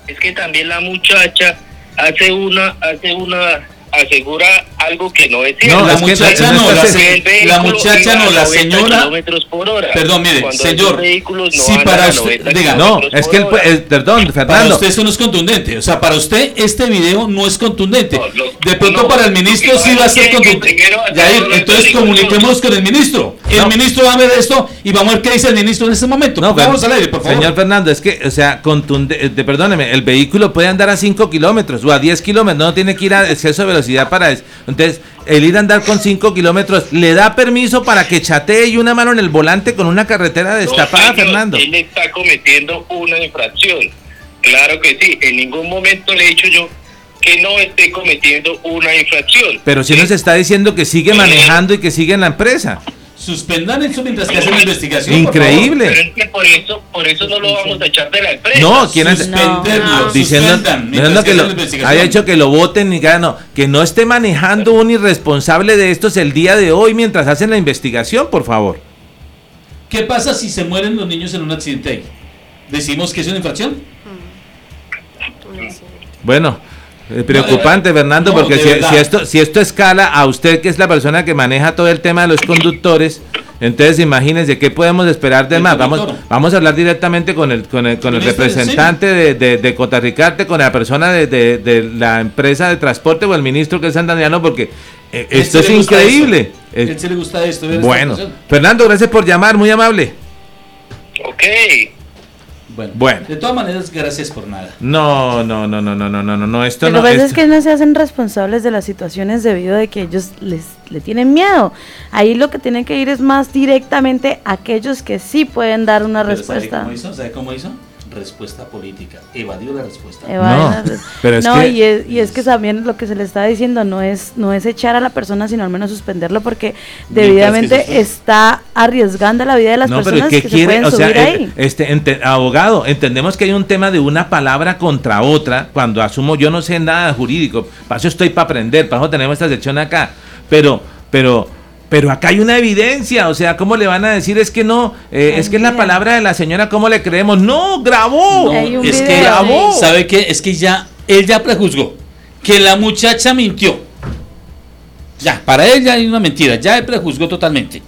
Es 0.07 0.20
que 0.20 0.32
también 0.34 0.70
la 0.70 0.80
muchacha 0.80 1.57
hace 1.97 2.32
una, 2.32 2.76
hace 2.82 3.14
una, 3.14 3.68
asegura 3.93 4.47
algo 4.77 5.11
que 5.13 5.29
no 5.29 5.45
es 5.45 5.55
cierto. 5.59 5.79
No, 5.79 5.87
la 5.87 5.97
muchacha 5.97 6.51
no, 6.51 6.71
la, 6.71 6.85
se- 6.85 7.15
El 7.15 7.21
vehículo 7.21 7.53
la 7.55 7.63
muchacha 7.63 8.01
iba 8.01 8.15
no, 8.15 8.21
a 8.29 8.31
la 8.31 8.43
90 8.43 8.59
señora. 8.59 8.97
kilómetros 8.99 9.45
por 9.45 9.69
hora, 9.69 9.87
Perdón, 9.93 10.21
mire, 10.23 10.51
señor, 10.51 11.01
no 11.31 11.51
si 11.51 11.77
para 11.85 12.07
usted, 12.09 12.39
90 12.41 12.59
diga, 12.59 12.75
No, 12.75 12.99
es 13.11 13.27
que 13.27 13.37
el, 13.37 13.45
eh, 13.63 13.85
perdón, 13.87 14.21
Para 14.25 14.33
Fernando. 14.33 14.75
usted 14.75 14.87
eso 14.87 15.03
no 15.03 15.09
es 15.09 15.17
contundente. 15.17 15.77
O 15.77 15.81
sea, 15.81 15.99
para 16.01 16.15
usted 16.15 16.51
este 16.55 16.85
video 16.87 17.27
no 17.27 17.47
es 17.47 17.57
contundente. 17.57 18.19
De 18.65 18.75
pronto 18.75 19.07
para 19.07 19.25
el 19.25 19.31
ministro 19.31 19.77
sí 19.79 19.95
va 19.95 20.05
a 20.05 20.09
ser 20.09 20.31
contundente. 20.31 20.75
Yair, 21.15 21.43
entonces 21.53 21.91
comuniquémonos 21.91 22.61
con 22.61 22.73
el 22.73 22.81
ministro. 22.83 23.37
El 23.49 23.67
ministro 23.67 24.03
va 24.05 24.13
a 24.13 24.17
ver 24.17 24.31
esto 24.37 24.69
y 24.83 24.91
vamos 24.91 25.13
a 25.13 25.15
ver 25.17 25.21
qué 25.21 25.31
dice 25.31 25.47
el 25.49 25.55
ministro 25.55 25.87
en 25.87 25.93
este 25.93 26.07
momento. 26.07 26.41
No, 26.41 26.53
vamos 26.53 26.83
al 26.83 26.91
aire, 26.93 27.07
por 27.07 27.21
favor. 27.21 27.37
Señor 27.37 27.55
Fernando, 27.55 27.91
es 27.91 28.01
que, 28.01 28.19
o 28.25 28.31
sea, 28.31 28.61
contunde, 28.61 29.17
eh, 29.21 29.43
perdóneme, 29.43 29.91
el 29.91 30.01
vehículo 30.01 30.51
puede 30.51 30.67
andar 30.67 30.89
a 30.89 30.97
5 30.97 31.29
kilómetros 31.29 31.83
o 31.85 31.91
a 31.91 31.99
10 31.99 32.21
kilómetros, 32.21 32.57
no 32.67 32.73
tiene 32.73 32.95
que 32.95 33.05
ir 33.05 33.13
a 33.13 33.29
exceso 33.29 33.61
de 33.61 33.67
velocidad 33.67 33.82
para 34.09 34.31
eso. 34.31 34.43
Entonces, 34.67 35.01
el 35.25 35.43
ir 35.45 35.55
a 35.55 35.59
andar 35.59 35.84
con 35.84 35.99
5 35.99 36.34
kilómetros, 36.34 36.91
¿le 36.91 37.13
da 37.13 37.36
permiso 37.36 37.84
para 37.84 38.07
que 38.07 38.21
chatee 38.21 38.67
y 38.67 38.77
una 38.77 38.93
mano 38.93 39.11
en 39.11 39.19
el 39.19 39.29
volante 39.29 39.75
con 39.75 39.88
una 39.88 40.05
carretera 40.05 40.55
destapada, 40.55 41.13
Fernando? 41.13 41.57
Él 41.57 41.73
está 41.73 42.11
cometiendo 42.11 42.86
una 42.89 43.17
infracción. 43.19 43.89
Claro 44.41 44.79
que 44.81 44.97
sí. 44.99 45.17
En 45.21 45.38
ningún 45.38 45.69
momento 45.69 46.13
le 46.13 46.25
he 46.25 46.27
dicho 46.29 46.47
yo 46.47 46.67
que 47.21 47.41
no 47.41 47.57
esté 47.57 47.91
cometiendo 47.91 48.59
una 48.63 48.93
infracción. 48.93 49.61
Pero 49.63 49.84
si 49.84 49.95
nos 49.95 50.11
está 50.11 50.34
diciendo 50.34 50.75
que 50.75 50.84
sigue 50.84 51.13
manejando 51.13 51.73
y 51.73 51.77
que 51.77 51.91
sigue 51.91 52.13
en 52.13 52.21
la 52.21 52.27
empresa. 52.27 52.81
Suspendan 53.24 53.82
eso 53.84 54.03
mientras 54.03 54.28
que 54.28 54.38
hacen 54.38 54.51
la 54.51 54.61
investigación. 54.63 55.24
por 55.24 55.36
Increíble. 55.36 55.86
Pero 55.88 56.01
es 56.01 56.13
que 56.13 56.26
por 56.26 56.45
eso, 56.45 56.84
por 56.91 57.07
eso 57.07 57.26
no 57.30 57.39
lo 57.39 57.53
vamos 57.53 57.82
a 57.82 57.86
echar 57.86 58.11
de 58.11 58.21
la 58.21 58.32
empresa. 58.32 58.59
No, 58.59 58.89
¿quién 58.91 59.07
hace? 59.07 59.24
Suspenderlo, 59.24 60.11
Diciendo, 60.11 60.47
suspendan 60.49 60.89
mientras 60.89 61.13
diciendo 61.13 61.24
que 61.24 61.24
que 61.24 61.32
hacen 61.32 61.38
lo, 61.38 61.43
la 61.45 61.51
investigación. 61.51 61.91
haya 61.91 62.03
hecho 62.03 62.26
que 62.26 62.36
lo 62.36 62.49
voten 62.49 62.89
ni 62.89 62.99
que 62.99 63.17
no, 63.19 63.38
que 63.55 63.67
no 63.69 63.82
esté 63.82 64.05
manejando 64.05 64.74
un 64.74 64.91
irresponsable 64.91 65.78
de 65.78 65.91
estos 65.91 66.17
el 66.17 66.34
día 66.34 66.57
de 66.57 66.74
hoy 66.74 66.93
mientras 66.93 67.28
hacen 67.28 67.49
la 67.49 67.55
investigación, 67.55 68.28
por 68.30 68.43
favor. 68.43 68.82
¿Qué 69.88 70.03
pasa 70.03 70.34
si 70.34 70.49
se 70.49 70.65
mueren 70.65 70.97
los 70.97 71.07
niños 71.07 71.34
en 71.34 71.43
un 71.43 71.51
accidente 71.51 71.89
ahí? 71.89 72.03
¿Decimos 72.69 73.13
que 73.13 73.21
es 73.21 73.28
una 73.28 73.38
infracción? 73.38 73.82
Bueno, 76.24 76.59
eh, 77.09 77.23
preocupante, 77.23 77.89
No, 77.89 77.95
Fernando, 77.95 78.31
no, 78.31 78.39
porque 78.39 78.57
si, 78.57 78.69
esto 78.97 79.25
si 79.25 79.39
esto 79.39 79.59
escala 79.59 80.07
a 80.07 80.25
usted 80.25 80.61
que 80.61 80.69
es 80.69 80.77
la 80.79 80.87
persona 80.87 81.25
que 81.25 81.33
maneja 81.33 81.75
todo 81.75 81.87
el 81.89 81.99
tema 81.99 82.21
de 82.23 82.29
los 82.29 82.41
conductores, 82.41 83.21
entonces 83.59 83.99
imagínense 83.99 84.57
qué 84.57 84.71
podemos 84.71 85.07
esperar 85.07 85.47
de 85.47 85.57
El 85.57 85.63
más. 85.63 85.77
Vamos 85.77 86.13
vamos 86.29 86.53
a 86.53 86.57
hablar 86.57 86.75
directamente 86.75 87.35
con 87.35 87.51
el 87.51 87.63
con 87.63 87.85
el, 87.87 87.99
con 87.99 88.15
el 88.15 88.21
representante 88.21 89.05
de, 89.05 89.33
de, 89.35 89.57
de 89.57 89.75
Cotarricarte, 89.75 90.45
con 90.47 90.59
la 90.59 90.71
persona 90.71 91.11
de, 91.11 91.27
de- 91.27 91.57
de 91.59 91.83
la 91.83 92.19
empresa 92.21 92.69
de 92.69 92.77
transporte 92.77 93.25
o 93.25 93.35
el 93.35 93.41
ministro 93.43 93.79
que 93.81 93.87
es 93.87 93.93
santandiano, 93.93 94.41
porque 94.41 94.69
eh, 95.11 95.27
esto 95.29 95.59
es 95.59 95.69
increíble. 95.69 96.51
esto. 96.73 96.99
Sí 97.01 97.09
le 97.09 97.15
gusta 97.15 97.43
esto. 97.45 97.67
bueno. 97.79 98.17
Fernando, 98.49 98.85
gracias 98.85 99.09
por 99.09 99.25
llamar, 99.25 99.57
muy 99.57 99.69
amable. 99.69 100.13
Ok. 101.25 101.43
Bueno, 102.76 102.93
bueno, 102.95 103.28
de 103.28 103.36
todas 103.36 103.55
maneras, 103.55 103.91
gracias 103.91 104.32
por 104.32 104.47
nada. 104.47 104.69
No, 104.80 105.43
no, 105.43 105.67
no, 105.67 105.82
no, 105.82 105.95
no, 105.95 106.09
no, 106.09 106.24
no, 106.24 106.38
no, 106.38 106.47
no 106.47 106.65
esto 106.65 106.88
Pero 106.88 106.97
no. 106.97 107.01
Pues 107.01 107.13
lo 107.13 107.17
que 107.17 107.24
pasa 107.24 107.28
es 107.28 107.34
que 107.34 107.47
no 107.47 107.61
se 107.61 107.71
hacen 107.71 107.95
responsables 107.95 108.63
de 108.63 108.71
las 108.71 108.86
situaciones 108.86 109.43
debido 109.43 109.78
a 109.78 109.86
que 109.88 110.01
ellos 110.01 110.32
les 110.41 110.63
le 110.93 111.01
tienen 111.01 111.34
miedo. 111.34 111.74
Ahí 112.11 112.36
lo 112.36 112.49
que 112.49 112.59
tienen 112.59 112.86
que 112.86 112.97
ir 112.99 113.09
es 113.09 113.19
más 113.19 113.51
directamente 113.51 114.39
a 114.45 114.53
aquellos 114.53 115.01
que 115.01 115.19
sí 115.19 115.43
pueden 115.43 115.86
dar 115.86 116.03
una 116.03 116.24
Pero 116.24 116.36
respuesta. 116.36 116.69
¿Sabe 116.69 116.84
cómo 116.84 116.93
hizo? 116.93 117.13
¿Sabe 117.13 117.32
cómo 117.32 117.53
hizo? 117.53 117.71
Respuesta 118.16 118.66
política. 118.66 119.20
Evadió 119.34 119.74
la 119.74 119.84
respuesta. 119.84 120.32
Evaden 120.32 120.59
No, 120.59 120.84
res- 120.91 121.01
pero 121.22 121.38
es 121.38 121.45
no, 121.45 121.59
que- 121.59 121.68
y, 121.70 121.82
es, 121.82 122.07
y 122.09 122.20
es 122.20 122.32
que 122.32 122.43
también 122.43 122.86
lo 122.86 122.95
que 122.95 123.07
se 123.07 123.16
le 123.16 123.24
está 123.24 123.43
diciendo 123.45 123.84
no 123.84 124.01
es 124.01 124.34
no 124.36 124.53
es 124.53 124.66
echar 124.66 124.95
a 124.95 124.99
la 124.99 125.09
persona, 125.09 125.47
sino 125.47 125.64
al 125.64 125.70
menos 125.70 125.89
suspenderlo 125.89 126.41
porque 126.41 126.76
debidamente 127.09 127.84
se- 127.86 127.99
está 127.99 128.61
arriesgando 128.74 129.45
la 129.45 129.55
vida 129.55 129.72
de 129.72 129.78
las 129.78 129.89
no, 129.89 130.03
personas 130.03 130.30
¿qué 130.30 130.41
que 130.41 130.49
se 130.49 130.55
quiere? 130.55 130.66
pueden 130.66 130.86
O 130.86 130.91
sea, 130.91 131.07
subir 131.07 131.18
eh, 131.18 131.22
ahí. 131.22 131.53
este, 131.55 131.91
ente- 131.91 132.20
abogado, 132.24 132.86
entendemos 132.86 133.38
que 133.38 133.45
hay 133.45 133.53
un 133.53 133.66
tema 133.66 133.91
de 133.91 133.99
una 133.99 134.30
palabra 134.30 134.78
contra 134.78 135.22
otra. 135.22 135.70
Cuando 135.74 136.01
asumo, 136.01 136.36
yo 136.36 136.49
no 136.49 136.61
sé 136.61 136.80
nada 136.80 137.14
jurídico, 137.14 137.68
para 137.88 137.97
eso 137.99 138.07
estoy 138.07 138.30
para 138.30 138.45
aprender, 138.45 138.88
para 138.89 139.01
eso 139.01 139.09
tenemos 139.09 139.34
esta 139.34 139.49
sección 139.49 139.78
acá. 139.78 140.11
Pero, 140.49 140.82
pero, 141.09 141.47
pero 141.93 142.09
acá 142.09 142.29
hay 142.29 142.39
una 142.39 142.57
evidencia, 142.57 143.29
o 143.29 143.35
sea, 143.35 143.55
¿cómo 143.55 143.77
le 143.77 143.85
van 143.85 144.03
a 144.03 144.09
decir? 144.09 144.39
Es 144.39 144.49
que 144.49 144.63
no, 144.63 144.95
eh, 145.11 145.35
es 145.37 145.47
que 145.47 145.57
es 145.57 145.61
la 145.61 145.77
palabra 145.77 146.15
de 146.15 146.21
la 146.21 146.33
señora, 146.33 146.67
¿cómo 146.67 146.89
le 146.89 147.03
creemos? 147.03 147.39
No, 147.39 147.83
grabó, 147.83 148.51
No, 148.51 148.81
es 148.81 148.99
que 148.99 149.19
grabó. 149.19 149.71
¿Sabe 149.79 150.07
qué? 150.07 150.25
Es 150.27 150.41
que 150.41 150.55
ya, 150.55 150.87
él 151.07 151.27
ya 151.27 151.43
prejuzgó 151.43 151.93
que 152.41 152.59
la 152.59 152.77
muchacha 152.77 153.35
mintió. 153.35 153.79
Ya, 155.19 155.39
para 155.45 155.67
él 155.67 155.83
ya 155.83 155.93
hay 155.93 156.07
una 156.07 156.19
mentira, 156.19 156.55
ya 156.55 156.79
él 156.79 156.85
prejuzgó 156.85 157.27
totalmente. 157.27 157.83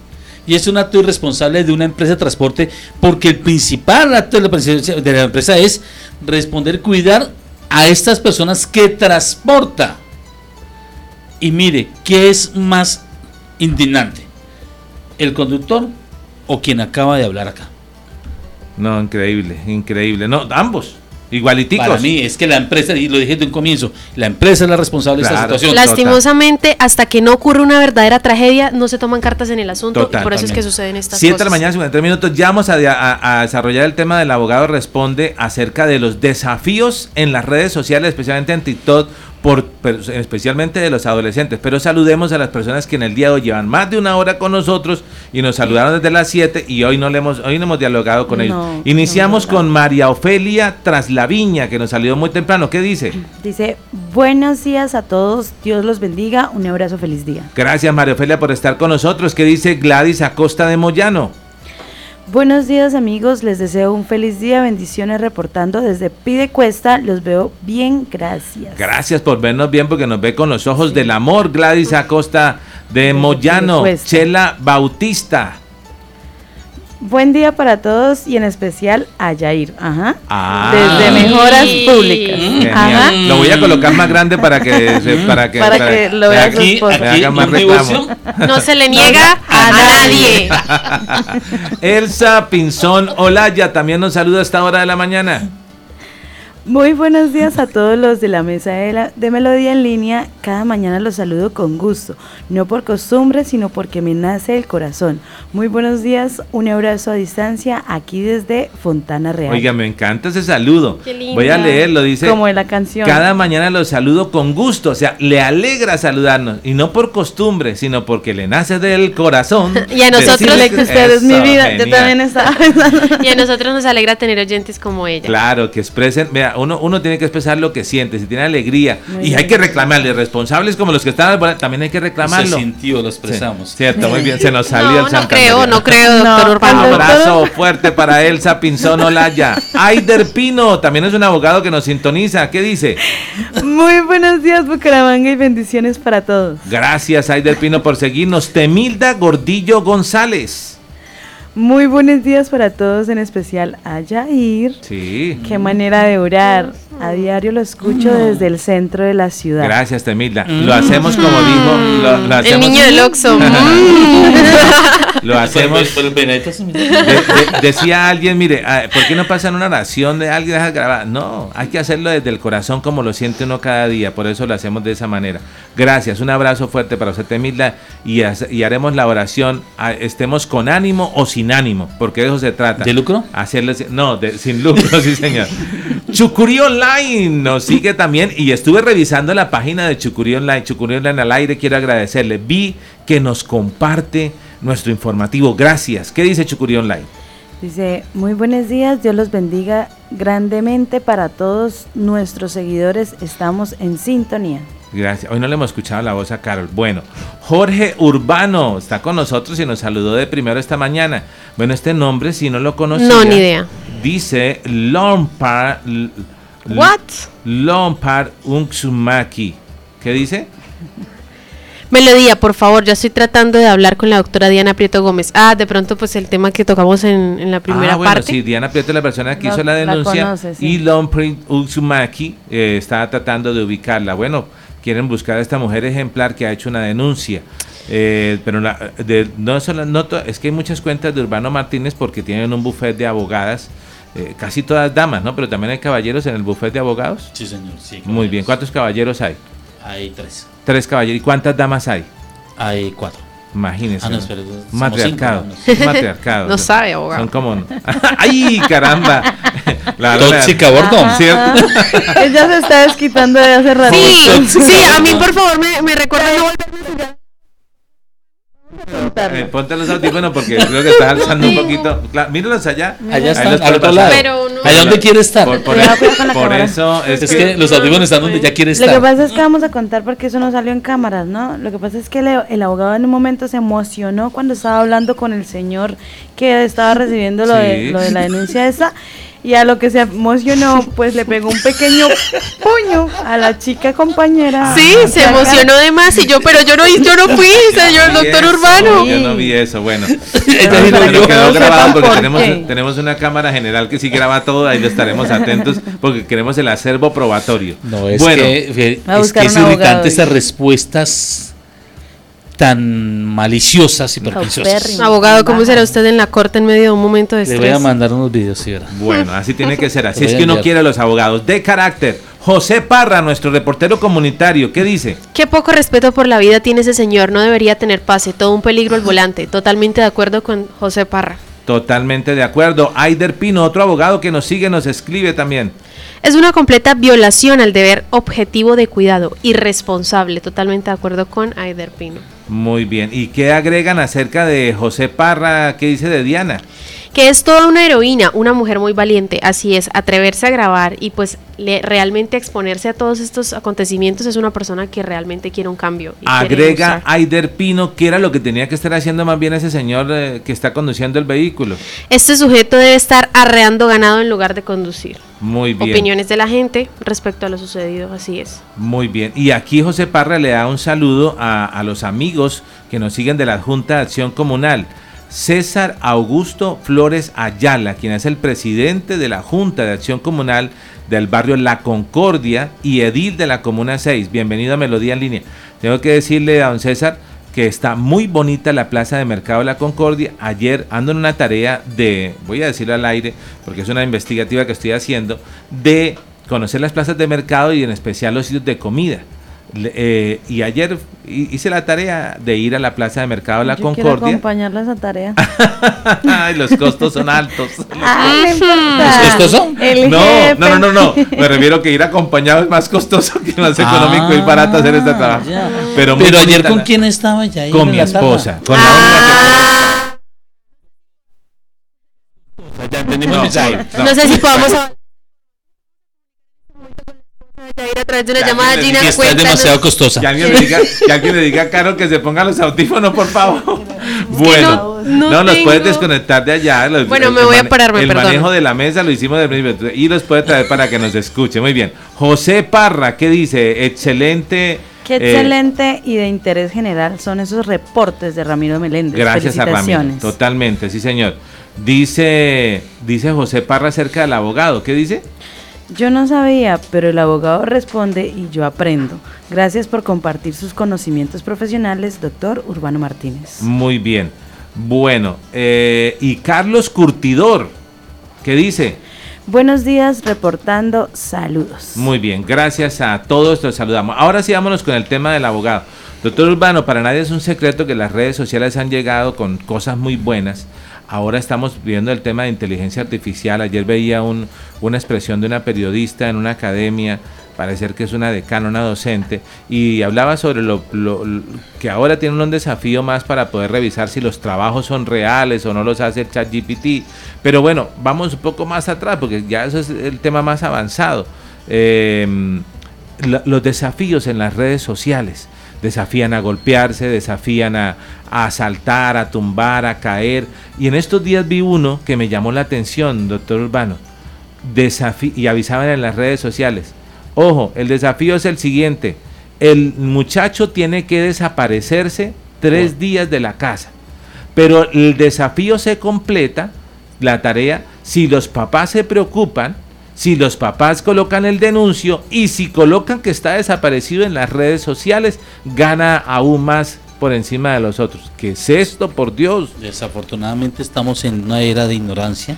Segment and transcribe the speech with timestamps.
[0.46, 4.48] Y es un acto irresponsable de una empresa de transporte porque el principal acto de
[4.48, 5.80] la, de la empresa es
[6.24, 7.32] responder, cuidar
[7.68, 9.96] a estas personas que transporta.
[11.40, 13.05] Y mire, ¿qué es más
[13.58, 14.22] indignante?
[15.18, 15.88] ¿El conductor
[16.46, 17.68] o quien acaba de hablar acá?
[18.76, 20.28] No, increíble, increíble.
[20.28, 20.96] No, ambos,
[21.30, 21.86] igualiticos.
[21.88, 24.70] Para mí es que la empresa, y lo dije desde un comienzo, la empresa es
[24.70, 25.74] la responsable de esta situación.
[25.74, 30.00] Lastimosamente, hasta que no ocurre una verdadera tragedia, no se toman cartas en el asunto
[30.02, 31.50] Total, y por eso es que suceden estas 7 de la cosas.
[31.52, 32.34] mañana, 53 minutos.
[32.34, 37.08] Ya vamos a, a- a desarrollar el tema del abogado responde acerca de los desafíos
[37.14, 39.08] en las redes sociales, especialmente en TikTok,
[39.46, 41.60] por, pero especialmente de los adolescentes.
[41.62, 44.16] Pero saludemos a las personas que en el día de hoy llevan más de una
[44.16, 47.56] hora con nosotros y nos saludaron desde las 7 y hoy no le hemos, hoy
[47.56, 48.56] no hemos dialogado con No, ellos.
[48.56, 52.68] no Iniciamos con María Ofelia Traslaviña, que nos salió muy temprano.
[52.70, 53.12] ¿Qué dice?
[53.44, 53.76] Dice,
[54.12, 57.48] buenos días a todos, Dios los bendiga, un abrazo, feliz día.
[57.54, 59.32] Gracias María Ofelia por estar con nosotros.
[59.32, 61.30] ¿Qué dice Gladys Acosta de Moyano?
[62.32, 68.04] Buenos días amigos, les deseo un feliz día, bendiciones reportando desde Pidecuesta, los veo bien,
[68.10, 68.76] gracias.
[68.76, 71.52] Gracias por vernos bien porque nos ve con los ojos del amor.
[71.52, 72.58] Gladys Acosta
[72.90, 74.08] de Moyano, Cuesta.
[74.08, 75.60] Chela Bautista.
[77.08, 80.16] Buen día para todos y en especial a Yair, ajá.
[80.28, 80.72] Ah.
[80.74, 82.36] Desde Mejoras Públicas.
[82.36, 82.72] Genial.
[82.74, 83.12] Ajá.
[83.12, 86.50] Lo voy a colocar más grande para que se- para que, Para que lo vea
[86.50, 87.12] su aquí, esposa.
[87.12, 87.48] haga más.
[88.48, 90.48] No se le niega a nadie.
[91.80, 95.48] Elsa Pinzón Olaya también nos saluda a esta hora de la mañana.
[96.66, 100.26] Muy buenos días a todos los de la mesa de, la- de Melodía en línea.
[100.40, 102.16] Cada mañana los saludo con gusto,
[102.48, 105.20] no por costumbre, sino porque me nace el corazón.
[105.52, 109.52] Muy buenos días, un abrazo a distancia aquí desde Fontana Real.
[109.52, 110.98] Oiga, me encanta ese saludo.
[111.04, 111.34] Qué linda.
[111.36, 112.26] Voy a leerlo, dice.
[112.28, 113.06] Como en la canción.
[113.06, 117.76] Cada mañana los saludo con gusto, o sea, le alegra saludarnos, y no por costumbre,
[117.76, 119.72] sino porque le nace del corazón.
[119.96, 121.70] Y a nosotros decirle que usted es mi vida.
[121.76, 121.90] Yo genial.
[121.90, 122.50] también estaba
[123.22, 125.26] Y a nosotros nos alegra tener oyentes como ella.
[125.26, 129.00] Claro, que expresen, vea, uno, uno tiene que expresar lo que siente, si tiene alegría,
[129.08, 132.56] Muy y hay que reclamarle, responsables como los que están, también hay que reclamarlo.
[132.56, 133.70] Se sintió, lo expresamos.
[133.70, 136.88] Sí, cierto, muy bien, se nos salió No, el no creo, no creo, doctor Urbano.
[136.88, 139.56] Un abrazo fuerte para Elsa Pinzón Olaya.
[139.74, 142.50] Aider Pino, también es un abogado que nos sintoniza.
[142.50, 142.96] ¿Qué dice?
[143.64, 146.58] Muy buenos días, Bucaramanga, y bendiciones para todos.
[146.66, 148.52] Gracias, Aider Pino, por seguirnos.
[148.52, 150.75] Temilda Gordillo González.
[151.56, 154.74] Muy buenos días para todos, en especial a Yair.
[154.82, 155.40] Sí.
[155.48, 156.74] Qué manera de orar.
[157.00, 159.64] A diario lo escucho desde el centro de la ciudad.
[159.64, 160.44] Gracias, Temilda.
[160.46, 161.78] Lo hacemos como dijo.
[162.02, 163.38] Lo, lo El hacemos, niño del Oxxo.
[165.22, 165.80] Lo hacemos.
[165.94, 170.70] De- de- decía alguien, mire, ah, ¿por qué no pasan una oración de alguien deja
[170.70, 171.06] grabar?
[171.06, 174.46] No, hay que hacerlo desde el corazón como lo siente uno cada día, por eso
[174.46, 175.40] lo hacemos de esa manera.
[175.76, 177.74] Gracias, un abrazo fuerte para usted, Temilda,
[178.04, 182.38] y, y haremos la oración, ah, estemos con ánimo o sin ánimo, porque de eso
[182.38, 182.82] se trata.
[182.84, 183.24] ¿De lucro?
[183.34, 185.46] Hacerlo, si- no, de- sin lucro, sí señor.
[186.10, 190.64] Chucurí Online nos sigue también y estuve revisando la página de Chucurí Online.
[190.64, 192.38] Chucurí Online al aire, quiero agradecerle.
[192.38, 192.74] Vi
[193.06, 195.54] que nos comparte nuestro informativo.
[195.54, 196.10] Gracias.
[196.10, 197.04] ¿Qué dice Chucurí Online?
[197.60, 203.14] Dice, muy buenos días, Dios los bendiga grandemente para todos nuestros seguidores.
[203.20, 204.60] Estamos en sintonía.
[204.96, 205.30] Gracias.
[205.30, 206.68] Hoy no le hemos escuchado la voz a Carol.
[206.72, 207.02] Bueno,
[207.42, 211.22] Jorge Urbano está con nosotros y nos saludó de primero esta mañana.
[211.56, 213.06] Bueno, este nombre, si no lo conocía.
[213.08, 213.66] No, ni idea.
[214.02, 215.82] Dice Lompar.
[216.68, 217.00] What?
[217.44, 219.54] Lompar Unksumaki.
[220.02, 220.48] ¿Qué dice?
[221.88, 225.30] Melodía, por favor, ya estoy tratando de hablar con la doctora Diana Prieto Gómez.
[225.34, 228.32] Ah, de pronto pues el tema que tocamos en, en la primera ah, bueno, parte.
[228.32, 230.66] sí, Diana Prieto es la persona que La- hizo la la denuncia conoce, sí.
[230.66, 234.14] y Lompri Utsumaki eh, está tratando de ubicarla.
[234.14, 234.46] Bueno,
[234.86, 237.42] quieren buscar a esta mujer ejemplar que ha hecho una denuncia.
[237.88, 241.92] Eh, pero la- de- no solo, no es que hay muchas cuentas de Urbano Martínez
[241.94, 243.68] porque tienen un buffet de abogadas,
[244.14, 245.34] eh, casi todas damas, ¿no?
[245.34, 247.30] Pero también hay caballeros en el buffet de abogados.
[247.32, 248.00] Sí, señor, sí.
[248.04, 249.34] Muy bien, ¿cuántos caballeros hay?
[249.84, 250.46] Hay tres.
[250.64, 251.16] Tres caballeros.
[251.20, 252.04] ¿Y cuántas damas hay?
[252.56, 253.25] Hay cuatro.
[253.56, 254.06] Imagínense.
[254.06, 254.18] Ah, no,
[254.72, 255.46] matriarcado.
[255.64, 255.86] cinco, ¿no?
[255.86, 256.48] matriarcado.
[256.50, 257.22] No sabe, abogado.
[257.22, 257.64] Son como.
[258.18, 259.22] ¡Ay, caramba!
[259.98, 261.10] La- la- Tóxica, Bordón.
[261.16, 261.66] ¿Cierto?
[262.20, 263.94] Ella se está desquitando de hace rato.
[263.96, 267.15] Sí, sí, a mí por favor me, me recuerda no volverme a
[269.16, 269.36] jugar.
[269.36, 272.02] Eh, ponte los audífonos porque creo que estás alzando un poquito.
[272.12, 272.96] Claro, míralos allá.
[273.10, 274.08] Allá están, los al otro lado.
[274.08, 274.22] pasar.
[274.22, 275.44] Pero no- ¿Allá dónde quiere estar?
[275.46, 279.00] Por, eso es, Es que los audífonos están donde ya quiere Lo que estar.
[279.00, 281.56] pasa es que vamos a contar porque eso no salió en cámaras, ¿no?
[281.58, 284.80] Lo que pasa es que el, el abogado en un momento se emocionó cuando estaba
[284.80, 285.96] hablando con el señor
[286.34, 288.92] que estaba recibiendo lo, de, lo de la denuncia esa
[289.42, 292.08] y a lo que se emocionó pues le pegó un pequeño
[292.62, 294.74] puño a la chica compañera.
[294.74, 295.30] Sí, se Acá.
[295.30, 298.54] emocionó de más y yo, pero yo no, yo no fui, señor vi doctor eso,
[298.54, 299.06] Urbano.
[299.06, 300.06] Yo no vi eso, bueno.
[300.08, 304.66] Pero pero quedó grabado porque ¿por tenemos, tenemos una cámara general que sí graba todo,
[304.66, 307.76] ahí lo estaremos atentos porque queremos el acervo probatorio.
[307.82, 311.54] No, es bueno, que, es, que es irritante esas respuestas
[312.56, 314.20] tan maliciosas y.
[314.20, 315.02] Paupérrimo.
[315.02, 317.64] Abogado, ¿cómo será usted en la corte en medio de un momento de Le voy
[317.64, 317.82] a estrés?
[317.82, 318.86] mandar unos videos, sí, verá.
[318.98, 320.06] Bueno, así tiene que ser.
[320.06, 322.20] Así es que uno quiere a los abogados de carácter.
[322.40, 325.16] José Parra, nuestro reportero comunitario, ¿qué dice?
[325.34, 328.62] Qué poco respeto por la vida tiene ese señor, no debería tener pase, todo un
[328.62, 329.48] peligro al volante.
[329.48, 331.38] Totalmente de acuerdo con José Parra.
[331.66, 332.92] Totalmente de acuerdo.
[332.94, 335.72] Aider Pino, otro abogado que nos sigue, nos escribe también.
[336.22, 340.40] Es una completa violación al deber objetivo de cuidado, irresponsable.
[340.40, 342.20] Totalmente de acuerdo con Aider Pino.
[342.48, 343.10] Muy bien.
[343.12, 345.76] ¿Y qué agregan acerca de José Parra?
[345.76, 346.60] ¿Qué dice de Diana?
[347.16, 351.08] Que es toda una heroína, una mujer muy valiente, así es, atreverse a grabar y
[351.08, 355.76] pues le- realmente exponerse a todos estos acontecimientos es una persona que realmente quiere un
[355.76, 356.14] cambio.
[356.20, 357.00] y Agrega.
[357.06, 360.42] Aider Pino, que era lo que tenía que estar haciendo más bien ese señor eh,
[360.44, 361.76] que está conduciendo el vehículo.
[362.10, 365.16] Este sujeto debe estar arreando ganado en lugar de conducir.
[365.40, 365.92] Muy bien.
[365.92, 368.60] Opiniones de la gente respecto a lo sucedido, así es.
[368.76, 369.32] Muy bien.
[369.34, 373.38] Y aquí José Parra le da un saludo a, a los amigos que nos siguen
[373.38, 374.86] de la Junta de Acción Comunal.
[375.28, 380.70] César Augusto Flores Ayala, quien es el presidente de la Junta de Acción Comunal
[381.10, 384.30] del barrio La Concordia y edil de la Comuna 6.
[384.30, 385.42] Bienvenido a Melodía en Línea.
[385.80, 387.18] Tengo que decirle a don César
[387.54, 390.32] que está muy bonita la plaza de mercado de la Concordia.
[390.38, 394.66] Ayer ando en una tarea de, voy a decirlo al aire, porque es una investigativa
[394.66, 396.18] que estoy haciendo, de
[396.48, 399.22] conocer las plazas de mercado y en especial los sitios de comida.
[399.74, 400.96] Eh, y ayer
[401.26, 404.10] hi- hice la tarea de ir a la plaza de mercado de la Yo quiero
[404.10, 404.28] Concordia.
[404.36, 405.34] acompañarla a esa tarea.
[406.28, 407.68] Ay, los costos son altos.
[408.02, 408.44] Ah.
[409.80, 410.56] El No, jefe.
[410.58, 411.14] no, no, no, no.
[411.36, 415.12] Me refiero que ir acompañado es más costoso que más económico y barato hacer este
[415.14, 415.44] trabajo.
[415.96, 418.60] Pero, Pero ayer con la- quién estaba ya Con mi esposa.
[418.64, 420.16] Con la única
[422.90, 423.86] Ya entendimos No, el mensaje.
[423.98, 424.04] no.
[424.04, 424.72] No sé si podamos
[428.24, 429.78] de una llamada alguien le Gina Que cuéntanos.
[429.80, 430.20] costosa.
[430.20, 433.12] Que alguien, le diga, que alguien le diga a Carol que se ponga los audífonos,
[433.14, 433.82] por favor.
[434.28, 436.88] Bueno, no no, nos tengo- puedes desconectar de allá.
[436.88, 438.24] los- Bueno, el- me voy a pararme, El perdón.
[438.24, 441.14] manejo de la mesa lo hicimos del principio y los puede traer para que nos
[441.14, 441.60] escuche.
[441.60, 441.92] Muy bien.
[442.16, 443.84] José Parra, ¿qué dice?
[443.86, 444.80] Excelente.
[445.04, 449.18] Qué eh, excelente y de interés general son esos reportes de Ramiro Meléndez.
[449.20, 450.02] Gracias a Ramiro.
[450.20, 451.36] Totalmente, sí, señor.
[451.76, 454.82] Dice, dice José Parra acerca del abogado.
[454.82, 455.22] ¿Qué dice?
[455.94, 459.20] Yo no sabía, pero el abogado responde y yo aprendo.
[459.50, 463.62] Gracias por compartir sus conocimientos profesionales, doctor Urbano Martínez.
[463.62, 464.30] Muy bien.
[464.74, 467.68] Bueno, eh, y Carlos Curtidor,
[468.42, 468.96] ¿qué dice?
[469.46, 471.92] Buenos días, reportando saludos.
[471.94, 474.16] Muy bien, gracias a todos, los saludamos.
[474.18, 475.84] Ahora sí, vámonos con el tema del abogado.
[476.22, 479.96] Doctor Urbano, para nadie es un secreto que las redes sociales han llegado con cosas
[479.96, 480.66] muy buenas.
[481.08, 483.60] Ahora estamos viendo el tema de inteligencia artificial.
[483.60, 484.48] Ayer veía un-
[484.80, 487.20] una expresión de una periodista en una academia,
[487.56, 490.82] parecer que es una decana, una docente, y hablaba sobre lo,
[491.80, 495.72] que ahora tienen un desafío más para poder revisar si los trabajos son reales o
[495.72, 497.04] no los hace el chat GPT.
[497.42, 501.26] Pero bueno, vamos un poco más atrás, porque ya eso es el tema más avanzado.
[501.68, 502.60] Eh,
[503.46, 505.48] los desafíos en las redes sociales.
[505.86, 507.96] Desafían a golpearse, desafían a,
[508.28, 510.46] a asaltar, a tumbar, a caer.
[510.80, 513.96] Y en estos días vi uno que me llamó la atención, doctor Urbano.
[514.74, 516.92] Desafi- y avisaban en las redes sociales.
[517.36, 519.14] Ojo, el desafío es el siguiente.
[519.60, 523.90] El muchacho tiene que desaparecerse tres días de la casa.
[524.56, 526.72] Pero el desafío se completa,
[527.20, 529.76] la tarea, si los papás se preocupan,
[530.16, 534.82] si los papás colocan el denuncio y si colocan que está desaparecido en las redes
[534.82, 538.32] sociales, gana aún más por encima de los otros.
[538.36, 539.70] ¿Qué es esto, por Dios?
[539.80, 542.56] Desafortunadamente estamos en una era de ignorancia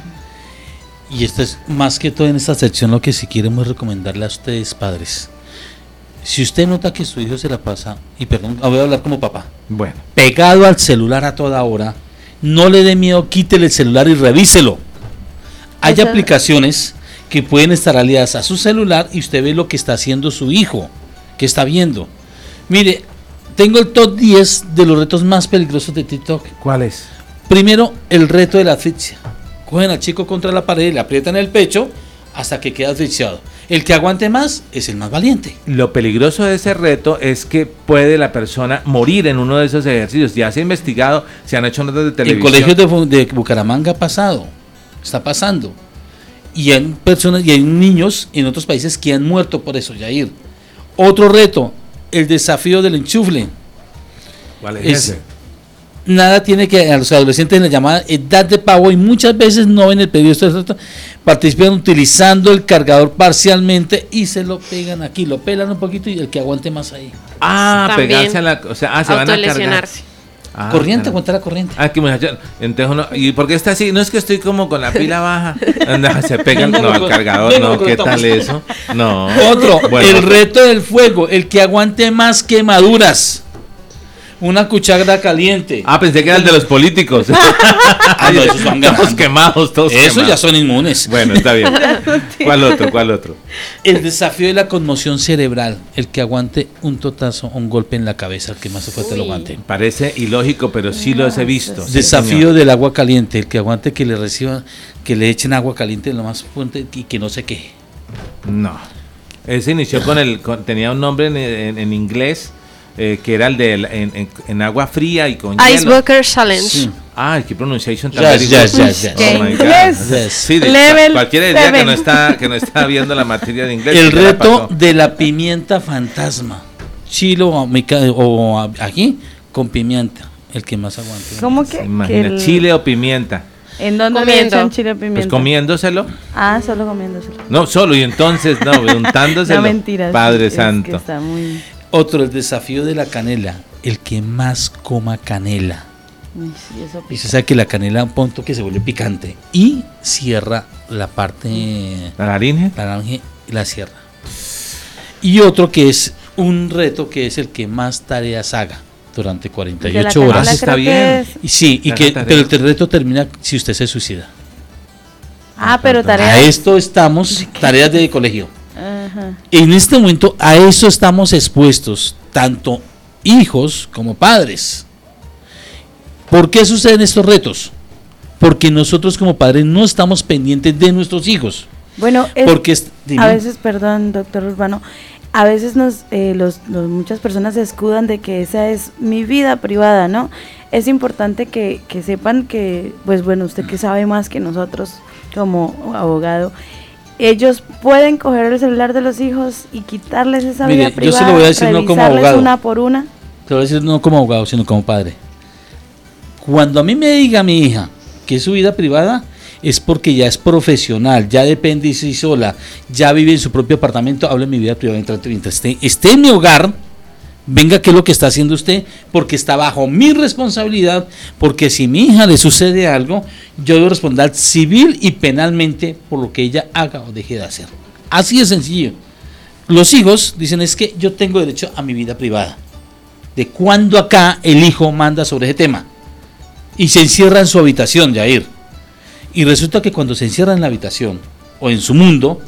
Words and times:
y 1.10 1.24
esto 1.24 1.42
es 1.42 1.58
más 1.68 1.98
que 1.98 2.10
todo 2.10 2.28
en 2.28 2.36
esta 2.36 2.54
sección 2.54 2.90
lo 2.90 3.00
que 3.00 3.12
si 3.12 3.26
queremos 3.26 3.66
recomendarle 3.66 4.24
a 4.24 4.28
ustedes 4.28 4.74
padres. 4.74 5.28
Si 6.22 6.42
usted 6.42 6.66
nota 6.68 6.92
que 6.92 7.04
su 7.04 7.20
hijo 7.20 7.38
se 7.38 7.48
la 7.48 7.58
pasa, 7.58 7.96
y 8.18 8.26
perdón, 8.26 8.58
voy 8.60 8.78
a 8.78 8.82
hablar 8.82 9.02
como 9.02 9.18
papá, 9.18 9.46
Bueno, 9.68 9.94
pegado 10.14 10.66
al 10.66 10.78
celular 10.78 11.24
a 11.24 11.34
toda 11.34 11.62
hora, 11.62 11.94
no 12.42 12.68
le 12.68 12.82
dé 12.84 12.94
miedo, 12.96 13.28
quítele 13.28 13.66
el 13.66 13.72
celular 13.72 14.06
y 14.08 14.14
revíselo. 14.14 14.78
Hay 15.80 15.94
Esa- 15.94 16.02
aplicaciones 16.02 16.94
que 17.28 17.42
pueden 17.42 17.72
estar 17.72 17.96
aliadas 17.96 18.34
a 18.34 18.42
su 18.42 18.56
celular 18.56 19.08
y 19.12 19.18
usted 19.20 19.42
ve 19.42 19.54
lo 19.54 19.68
que 19.68 19.76
está 19.76 19.92
haciendo 19.94 20.30
su 20.30 20.50
hijo, 20.52 20.88
que 21.36 21.46
está 21.46 21.64
viendo. 21.64 22.08
Mire, 22.68 23.02
tengo 23.56 23.78
el 23.78 23.88
top 23.88 24.16
10 24.16 24.74
de 24.74 24.86
los 24.86 24.98
retos 24.98 25.24
más 25.24 25.46
peligrosos 25.48 25.94
de 25.94 26.04
TikTok. 26.04 26.44
¿cuál 26.62 26.82
es? 26.82 27.04
Primero, 27.48 27.92
el 28.10 28.28
reto 28.28 28.58
de 28.58 28.64
la 28.64 28.72
asfixia. 28.74 29.18
Cogen 29.68 29.90
al 29.90 29.98
chico 30.00 30.26
contra 30.26 30.52
la 30.52 30.64
pared, 30.64 30.92
le 30.92 31.00
aprietan 31.00 31.36
el 31.36 31.48
pecho 31.48 31.88
hasta 32.34 32.60
que 32.60 32.72
queda 32.72 32.90
asfixiado. 32.90 33.40
El 33.68 33.84
que 33.84 33.92
aguante 33.92 34.30
más 34.30 34.62
es 34.72 34.88
el 34.88 34.96
más 34.96 35.10
valiente. 35.10 35.54
Lo 35.66 35.92
peligroso 35.92 36.44
de 36.44 36.54
ese 36.54 36.72
reto 36.72 37.18
es 37.20 37.44
que 37.44 37.66
puede 37.66 38.16
la 38.16 38.32
persona 38.32 38.80
morir 38.86 39.26
en 39.26 39.36
uno 39.38 39.58
de 39.58 39.66
esos 39.66 39.84
ejercicios. 39.84 40.34
Ya 40.34 40.50
se 40.52 40.60
ha 40.60 40.62
investigado, 40.62 41.26
se 41.44 41.56
han 41.58 41.66
hecho 41.66 41.84
notas 41.84 42.04
de 42.04 42.08
En 42.10 42.16
televisión. 42.16 42.42
colegios 42.52 42.76
de, 42.76 42.88
Fu- 42.88 43.04
de 43.06 43.24
Bucaramanga 43.26 43.90
ha 43.90 43.94
pasado, 43.94 44.46
está 45.02 45.22
pasando. 45.22 45.72
Y 46.58 46.72
hay 46.72 46.92
personas 47.04 47.44
y 47.46 47.52
hay 47.52 47.62
niños 47.62 48.28
en 48.32 48.44
otros 48.46 48.66
países 48.66 48.98
que 48.98 49.12
han 49.12 49.22
muerto 49.22 49.60
por 49.62 49.76
eso, 49.76 49.94
Yair. 49.94 50.28
Otro 50.96 51.28
reto, 51.28 51.72
el 52.10 52.26
desafío 52.26 52.82
del 52.82 52.96
enchufle. 52.96 53.46
¿Cuál 54.60 54.78
es 54.78 54.86
Es- 54.86 55.08
ese? 55.10 55.18
Nada 56.04 56.42
tiene 56.42 56.66
que 56.66 56.90
a 56.90 56.96
los 56.96 57.12
adolescentes 57.12 57.58
en 57.58 57.62
la 57.62 57.68
llamada 57.68 58.02
edad 58.08 58.44
de 58.44 58.58
pago 58.58 58.90
y 58.90 58.96
muchas 58.96 59.36
veces 59.38 59.68
no 59.68 59.86
ven 59.86 60.00
el 60.00 60.08
pedido 60.08 60.34
participan 61.22 61.74
utilizando 61.74 62.50
el 62.50 62.64
cargador 62.64 63.12
parcialmente 63.12 64.08
y 64.10 64.26
se 64.26 64.42
lo 64.42 64.58
pegan 64.58 65.02
aquí, 65.02 65.26
lo 65.26 65.38
pelan 65.38 65.70
un 65.70 65.78
poquito 65.78 66.10
y 66.10 66.18
el 66.18 66.28
que 66.28 66.40
aguante 66.40 66.72
más 66.72 66.92
ahí. 66.92 67.12
Ah, 67.40 67.88
También 67.90 68.08
pegarse 68.08 68.38
a 68.38 68.42
la... 68.42 68.60
O 68.68 68.74
sea, 68.74 68.98
ah, 68.98 69.04
se 69.04 69.12
van 69.14 69.30
a 69.30 69.40
cargar. 69.42 69.88
Ah, 70.60 70.70
corriente, 70.72 71.02
claro. 71.04 71.10
aguanta 71.10 71.32
la 71.32 71.40
corriente. 71.40 71.74
Ah, 71.78 71.88
que 71.90 72.00
muchacho, 72.00 72.36
entonces 72.60 72.90
uno, 72.92 73.06
¿y 73.12 73.30
por 73.30 73.46
qué 73.46 73.54
está 73.54 73.70
así? 73.70 73.92
No 73.92 74.00
es 74.00 74.10
que 74.10 74.18
estoy 74.18 74.38
como 74.38 74.68
con 74.68 74.80
la 74.80 74.90
pila 74.92 75.20
baja. 75.20 75.54
Anda, 75.86 76.20
se 76.20 76.36
pegan, 76.40 76.72
no, 76.72 76.90
al 76.90 77.08
cargador, 77.08 77.60
no, 77.60 77.78
¿qué 77.78 77.96
tal 77.96 78.24
eso? 78.24 78.62
No. 78.94 79.28
Otro, 79.50 79.80
Bueno, 79.88 80.08
el 80.18 80.22
reto 80.24 80.64
del 80.64 80.80
fuego, 80.82 81.28
el 81.28 81.46
que 81.48 81.62
aguante 81.62 82.10
más 82.10 82.42
quemaduras. 82.42 83.44
Una 84.40 84.68
cuchara 84.68 85.20
caliente. 85.20 85.82
Ah, 85.84 85.98
pensé 85.98 86.22
que 86.22 86.28
era 86.30 86.38
el 86.38 86.44
de 86.44 86.52
los 86.52 86.64
políticos. 86.64 87.26
Ah, 88.20 88.32
no, 88.32 88.42
esos 88.42 88.64
van 88.64 89.16
quemados, 89.16 89.72
todos 89.72 89.92
Esos 89.92 90.26
ya 90.26 90.36
son 90.36 90.54
inmunes. 90.56 91.08
Bueno, 91.08 91.34
está 91.34 91.52
bien. 91.54 91.72
¿Cuál 92.44 92.64
otro? 92.64 92.90
¿Cuál 92.90 93.10
otro? 93.10 93.36
El 93.84 94.02
desafío 94.02 94.48
de 94.48 94.54
la 94.54 94.66
conmoción 94.68 95.18
cerebral, 95.18 95.78
el 95.94 96.08
que 96.08 96.20
aguante 96.20 96.66
un 96.82 96.98
totazo, 96.98 97.48
un 97.54 97.70
golpe 97.70 97.96
en 97.96 98.04
la 98.04 98.16
cabeza, 98.16 98.52
el 98.52 98.58
que 98.58 98.68
más 98.70 98.84
fuerte 98.90 99.16
lo 99.16 99.22
aguante. 99.22 99.58
Parece 99.66 100.12
ilógico, 100.16 100.72
pero 100.72 100.92
sí 100.92 101.14
los 101.14 101.38
he 101.38 101.44
visto. 101.44 101.86
sí, 101.86 101.92
Desafío 101.92 102.30
señor. 102.38 102.52
del 102.54 102.70
agua 102.70 102.92
caliente, 102.92 103.38
el 103.38 103.46
que 103.46 103.58
aguante 103.58 103.92
que 103.92 104.04
le 104.04 104.16
reciba, 104.16 104.64
que 105.04 105.14
le 105.16 105.30
echen 105.30 105.52
agua 105.52 105.74
caliente 105.74 106.12
lo 106.12 106.24
más 106.24 106.42
fuerte 106.42 106.86
y 106.92 107.04
que 107.04 107.18
no 107.18 107.28
se 107.28 107.44
queje. 107.44 107.70
No. 108.48 108.78
Ese 109.46 109.70
inició 109.70 110.02
con 110.02 110.18
el. 110.18 110.40
con- 110.40 110.64
tenía 110.64 110.90
un 110.92 111.00
nombre 111.00 111.26
en, 111.28 111.36
en- 111.36 111.78
en 111.78 111.92
inglés 111.92 112.50
eh, 112.98 113.20
que 113.22 113.34
era 113.34 113.46
el 113.46 113.56
de 113.56 113.74
en, 113.74 113.84
en- 114.14 114.28
en 114.48 114.62
agua 114.62 114.86
fría 114.86 115.28
y 115.28 115.36
con 115.36 115.56
hielo. 115.56 115.70
Icebreaker 115.74 116.24
Challenge. 116.24 116.68
Sí. 116.68 116.90
Ah, 117.20 117.40
qué 117.46 117.54
pronunciation 117.54 118.12
tan 118.12 118.22
Yes, 118.38 118.48
yes, 118.48 118.72
yes, 118.76 119.02
yes. 119.02 119.12
¡Qué 119.16 119.36
Oh 119.36 119.42
my 119.42 119.50
God. 119.56 119.60
inglés! 119.64 120.08
Yes. 120.10 120.32
Sí, 120.32 120.58
de- 120.60 120.68
Level 120.70 121.12
cualquiera 121.12 121.46
diría 121.46 121.72
que 121.72 121.84
no 121.84 121.92
está 121.92 122.36
que 122.36 122.48
no 122.48 122.54
está 122.54 122.86
viendo 122.86 123.14
la 123.14 123.24
materia 123.24 123.64
de 123.66 123.74
inglés. 123.74 123.96
El 123.96 124.10
¿qué 124.10 124.16
le 124.16 124.22
reto 124.32 124.68
pasó? 124.68 124.74
de 124.74 124.94
la 124.94 125.16
pimienta 125.16 125.80
fantasma, 125.80 126.62
chilo 127.08 127.48
o 127.50 128.60
aquí 128.80 129.18
con 129.52 129.68
pimienta, 129.68 130.28
el 130.54 130.62
que 130.64 130.76
más 130.76 130.98
aguante. 130.98 131.36
¿Cómo 131.40 131.64
que? 131.64 131.78
que 131.78 131.84
Imagina, 131.84 132.28
el- 132.28 132.38
chile 132.38 132.72
o 132.72 132.84
pimienta. 132.84 133.42
¿En 133.80 133.96
dónde 133.96 134.18
Comiendo. 134.20 134.68
chile 134.70 134.90
o 134.90 134.94
pimienta? 134.94 135.20
Pues 135.20 135.26
comiéndoselo. 135.28 136.06
Ah, 136.34 136.60
solo 136.64 136.84
comiéndoselo. 136.86 137.36
No, 137.48 137.64
solo 137.66 137.94
y 137.94 138.02
entonces, 138.02 138.58
no, 138.64 138.72
untándoselo. 138.96 139.60
No, 139.60 139.62
mentira. 139.68 140.10
Padre 140.10 140.46
es 140.46 140.52
que 140.52 140.56
Santo. 140.56 140.96
está 140.96 141.20
muy... 141.20 141.62
Otro, 141.90 142.22
el 142.22 142.30
desafío 142.30 142.84
de 142.84 142.94
la 142.94 143.06
canela, 143.06 143.56
el 143.82 143.98
que 143.98 144.20
más 144.22 144.70
coma 144.70 145.16
canela. 145.18 145.84
Uy, 146.34 146.52
sí, 146.56 146.82
eso 146.82 147.02
Y 147.08 147.16
se 147.16 147.28
sabe 147.28 147.44
que 147.44 147.54
la 147.54 147.64
canela 147.64 148.00
a 148.00 148.04
un 148.04 148.10
punto 148.10 148.44
que 148.44 148.54
se 148.54 148.62
vuelve 148.62 148.80
picante 148.80 149.36
y 149.52 149.82
cierra 150.02 150.66
la 150.90 151.06
parte 151.06 152.12
¿La 152.18 152.26
laringe? 152.26 152.70
laringe 152.76 153.20
la 153.50 153.64
cierra. 153.64 153.94
Y 155.22 155.40
otro 155.40 155.72
que 155.72 155.88
es 155.88 156.12
un 156.36 156.70
reto 156.70 157.08
que 157.08 157.26
es 157.26 157.38
el 157.38 157.48
que 157.48 157.66
más 157.66 158.02
tareas 158.02 158.54
haga 158.54 158.78
durante 159.16 159.50
48 159.50 160.22
horas. 160.22 160.52
Está 160.52 160.74
bien. 160.76 161.26
Y 161.42 161.48
sí, 161.48 161.80
y 161.82 161.88
La 161.90 161.94
que, 161.96 162.12
pero 162.12 162.40
el 162.40 162.48
reto 162.60 162.88
termina 162.88 163.26
si 163.40 163.56
usted 163.56 163.74
se 163.74 163.86
suicida. 163.86 164.28
Ah, 165.56 165.80
pero 165.82 166.00
A 166.00 166.02
tareas. 166.04 166.38
esto 166.38 166.76
estamos, 166.76 167.44
tareas 167.60 167.90
de 167.90 168.08
colegio. 168.08 168.48
Ajá. 169.10 169.32
En 169.50 169.72
este 169.72 169.98
momento 169.98 170.34
a 170.38 170.56
eso 170.56 170.86
estamos 170.86 171.32
expuestos, 171.32 172.14
tanto 172.32 172.80
hijos 173.24 173.88
como 173.92 174.14
padres. 174.14 174.86
¿Por 176.30 176.50
qué 176.50 176.64
suceden 176.64 177.00
estos 177.00 177.24
retos? 177.24 177.72
Porque 178.38 178.70
nosotros 178.70 179.16
como 179.18 179.36
padres 179.36 179.64
no 179.64 179.84
estamos 179.84 180.22
pendientes 180.22 180.78
de 180.78 180.92
nuestros 180.92 181.26
hijos. 181.26 181.66
Bueno, 181.96 182.28
es- 182.34 182.44
Porque 182.46 182.72
es- 182.72 182.90
a 183.18 183.26
veces, 183.26 183.56
perdón, 183.60 184.12
doctor 184.12 184.44
Urbano, 184.44 184.80
a 185.32 185.44
veces 185.44 185.74
nos, 185.74 186.04
eh, 186.10 186.34
los, 186.36 186.60
los- 186.68 186.88
muchas 186.88 187.18
personas 187.18 187.54
se 187.54 187.62
escudan 187.62 188.06
de 188.06 188.18
que 188.18 188.42
esa 188.42 188.68
es 188.68 188.92
mi 188.98 189.24
vida 189.24 189.56
privada, 189.56 190.06
¿no? 190.06 190.30
Es 190.70 190.86
importante 190.86 191.46
que, 191.46 191.80
que 191.88 192.02
sepan 192.02 192.46
que, 192.46 192.94
pues 193.04 193.24
bueno, 193.24 193.44
usted 193.46 193.66
que 193.66 193.78
sabe 193.78 194.06
más 194.06 194.28
que 194.28 194.38
nosotros 194.38 194.90
como 195.34 195.92
abogado, 195.94 196.52
ellos 197.18 197.62
pueden 197.82 198.16
coger 198.16 198.52
el 198.52 198.58
celular 198.58 198.92
de 198.92 199.00
los 199.00 199.20
hijos 199.20 199.64
y 199.72 199.80
quitarles 199.80 200.44
esa 200.44 200.66
Mire, 200.66 200.78
vida 200.78 200.88
yo 200.90 200.94
privada. 200.94 201.18
se 201.18 201.26
lo 201.26 201.32
voy 201.32 201.42
a 201.42 201.46
decir 201.46 201.70
no 201.70 201.84
como 201.84 202.02
abogado. 202.02 202.38
una 202.38 202.56
por 202.56 202.78
una. 202.78 203.02
Te 203.46 203.54
lo 203.54 203.56
voy 203.56 203.66
a 203.66 203.68
decir 203.68 203.82
no 203.82 204.00
como 204.00 204.18
abogado, 204.18 204.46
sino 204.46 204.64
como 204.64 204.82
padre. 204.82 205.14
Cuando 206.44 206.80
a 206.80 206.82
mí 206.82 206.94
me 206.94 207.10
diga 207.12 207.42
mi 207.42 207.58
hija 207.58 207.88
que 208.26 208.36
es 208.36 208.42
su 208.42 208.52
vida 208.52 208.76
privada, 208.76 209.24
es 209.62 209.80
porque 209.80 210.14
ya 210.14 210.26
es 210.26 210.38
profesional, 210.38 211.28
ya 211.28 211.44
depende 211.44 211.88
de 211.88 211.94
sí 211.94 212.14
sola, 212.14 212.54
ya 212.90 213.12
vive 213.12 213.32
en 213.32 213.38
su 213.38 213.50
propio 213.50 213.76
apartamento, 213.76 214.28
hablo 214.30 214.44
de 214.44 214.50
mi 214.50 214.58
vida 214.58 214.74
privada 214.74 215.02
mientras 215.24 215.54
esté, 215.54 215.78
esté 215.80 216.12
en 216.12 216.20
mi 216.20 216.30
hogar, 216.30 216.72
venga 217.48 217.80
qué 217.80 217.90
es 217.90 217.96
lo 217.96 218.04
que 218.04 218.12
está 218.12 218.26
haciendo 218.26 218.54
usted, 218.54 218.84
porque 219.10 219.34
está 219.34 219.56
bajo 219.56 219.88
mi 219.88 220.12
responsabilidad, 220.12 221.08
porque 221.38 221.70
si 221.70 221.88
mi 221.88 222.06
hija 222.06 222.26
le 222.26 222.36
sucede 222.36 222.86
algo, 222.86 223.24
yo 223.64 223.74
debo 223.74 223.88
responder 223.88 224.34
civil 224.34 224.98
y 225.00 225.12
penalmente 225.12 225.96
por 226.08 226.20
lo 226.20 226.32
que 226.32 226.42
ella 226.42 226.68
haga 226.74 227.00
o 227.00 227.10
deje 227.10 227.36
de 227.36 227.44
hacer. 227.44 227.66
Así 228.10 228.38
de 228.38 228.46
sencillo. 228.46 228.92
Los 229.66 229.92
hijos 229.94 230.34
dicen 230.38 230.60
es 230.60 230.76
que 230.76 230.94
yo 230.98 231.12
tengo 231.12 231.40
derecho 231.40 231.70
a 231.74 231.82
mi 231.82 231.94
vida 231.94 232.16
privada. 232.16 232.56
De 233.34 233.48
cuando 233.48 233.98
acá 233.98 234.40
el 234.42 234.62
hijo 234.62 234.92
manda 234.92 235.24
sobre 235.24 235.46
ese 235.46 235.54
tema. 235.54 235.86
Y 236.76 236.88
se 236.88 237.00
encierra 237.00 237.40
en 237.40 237.46
su 237.46 237.58
habitación, 237.58 238.14
Jair. 238.14 238.46
Y 239.34 239.44
resulta 239.44 239.82
que 239.82 239.92
cuando 239.92 240.14
se 240.14 240.24
encierra 240.24 240.52
en 240.52 240.60
la 240.60 240.68
habitación 240.68 241.20
o 241.60 241.70
en 241.70 241.80
su 241.80 241.94
mundo, 241.94 242.40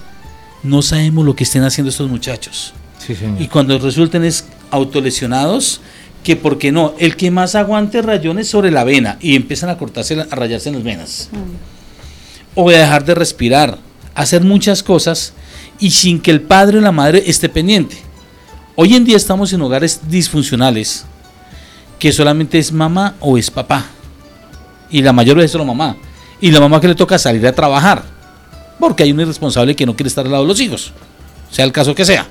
no 0.63 0.83
sabemos 0.83 1.25
lo 1.25 1.35
que 1.35 1.45
estén 1.45 1.63
haciendo 1.63 1.91
estos 1.91 2.09
muchachos. 2.09 2.73
Sí, 3.05 3.15
señor. 3.15 3.41
Y 3.41 3.49
cuando 3.49 3.79
resulten 3.79 4.25
es 4.25 4.45
autolesionados, 4.71 5.81
que 6.23 6.37
porque 6.37 6.73
no, 6.73 6.95
el 6.99 7.17
que 7.17 7.31
más 7.31 7.55
aguante 7.55 8.03
rayones 8.03 8.49
sobre 8.49 8.71
la 8.71 8.85
vena 8.85 9.17
y 9.21 9.37
empiezan 9.37 9.71
a 9.71 9.79
cortarse, 9.79 10.21
a 10.21 10.35
rayarse 10.35 10.69
en 10.69 10.75
las 10.77 10.85
venas. 10.85 11.31
O 12.55 12.69
a 12.69 12.73
dejar 12.73 13.05
de 13.05 13.15
respirar, 13.15 13.79
hacer 14.15 14.43
muchas 14.43 14.83
cosas 14.83 15.33
y 15.79 15.91
sin 15.91 16.21
que 16.21 16.31
el 16.31 16.43
padre 16.43 16.79
o 16.79 16.81
la 16.81 16.93
madre 16.93 17.23
esté 17.27 17.49
pendiente. 17.49 17.97
Hoy 18.77 18.95
en 18.95 19.05
día 19.05 19.17
estamos 19.17 19.53
en 19.53 19.63
hogares 19.63 20.01
disfuncionales, 20.09 21.05
que 21.99 22.13
solamente 22.13 22.59
es 22.59 22.73
mamá 22.73 23.15
o 23.21 23.39
es 23.39 23.51
papá. 23.51 23.87
Y 24.91 25.03
la 25.03 25.13
mayor 25.13 25.37
vez 25.37 25.47
es 25.47 25.53
solo 25.53 25.65
mamá. 25.65 25.97
Y 26.41 26.51
la 26.51 26.61
mamá 26.61 26.81
que 26.81 26.89
le 26.89 26.95
toca 26.95 27.19
salir 27.19 27.47
a 27.47 27.53
trabajar. 27.53 28.03
Porque 28.79 29.03
hay 29.03 29.13
un 29.13 29.21
irresponsable 29.21 29.77
que 29.77 29.87
no 29.87 29.95
quiere 29.95 30.09
estar 30.09 30.25
al 30.25 30.33
lado 30.33 30.45
de 30.45 30.49
los 30.49 30.61
hijos. 30.61 30.93
Sea 31.51 31.65
el 31.65 31.73
caso 31.73 31.95
que 31.95 32.05
sea. 32.05 32.27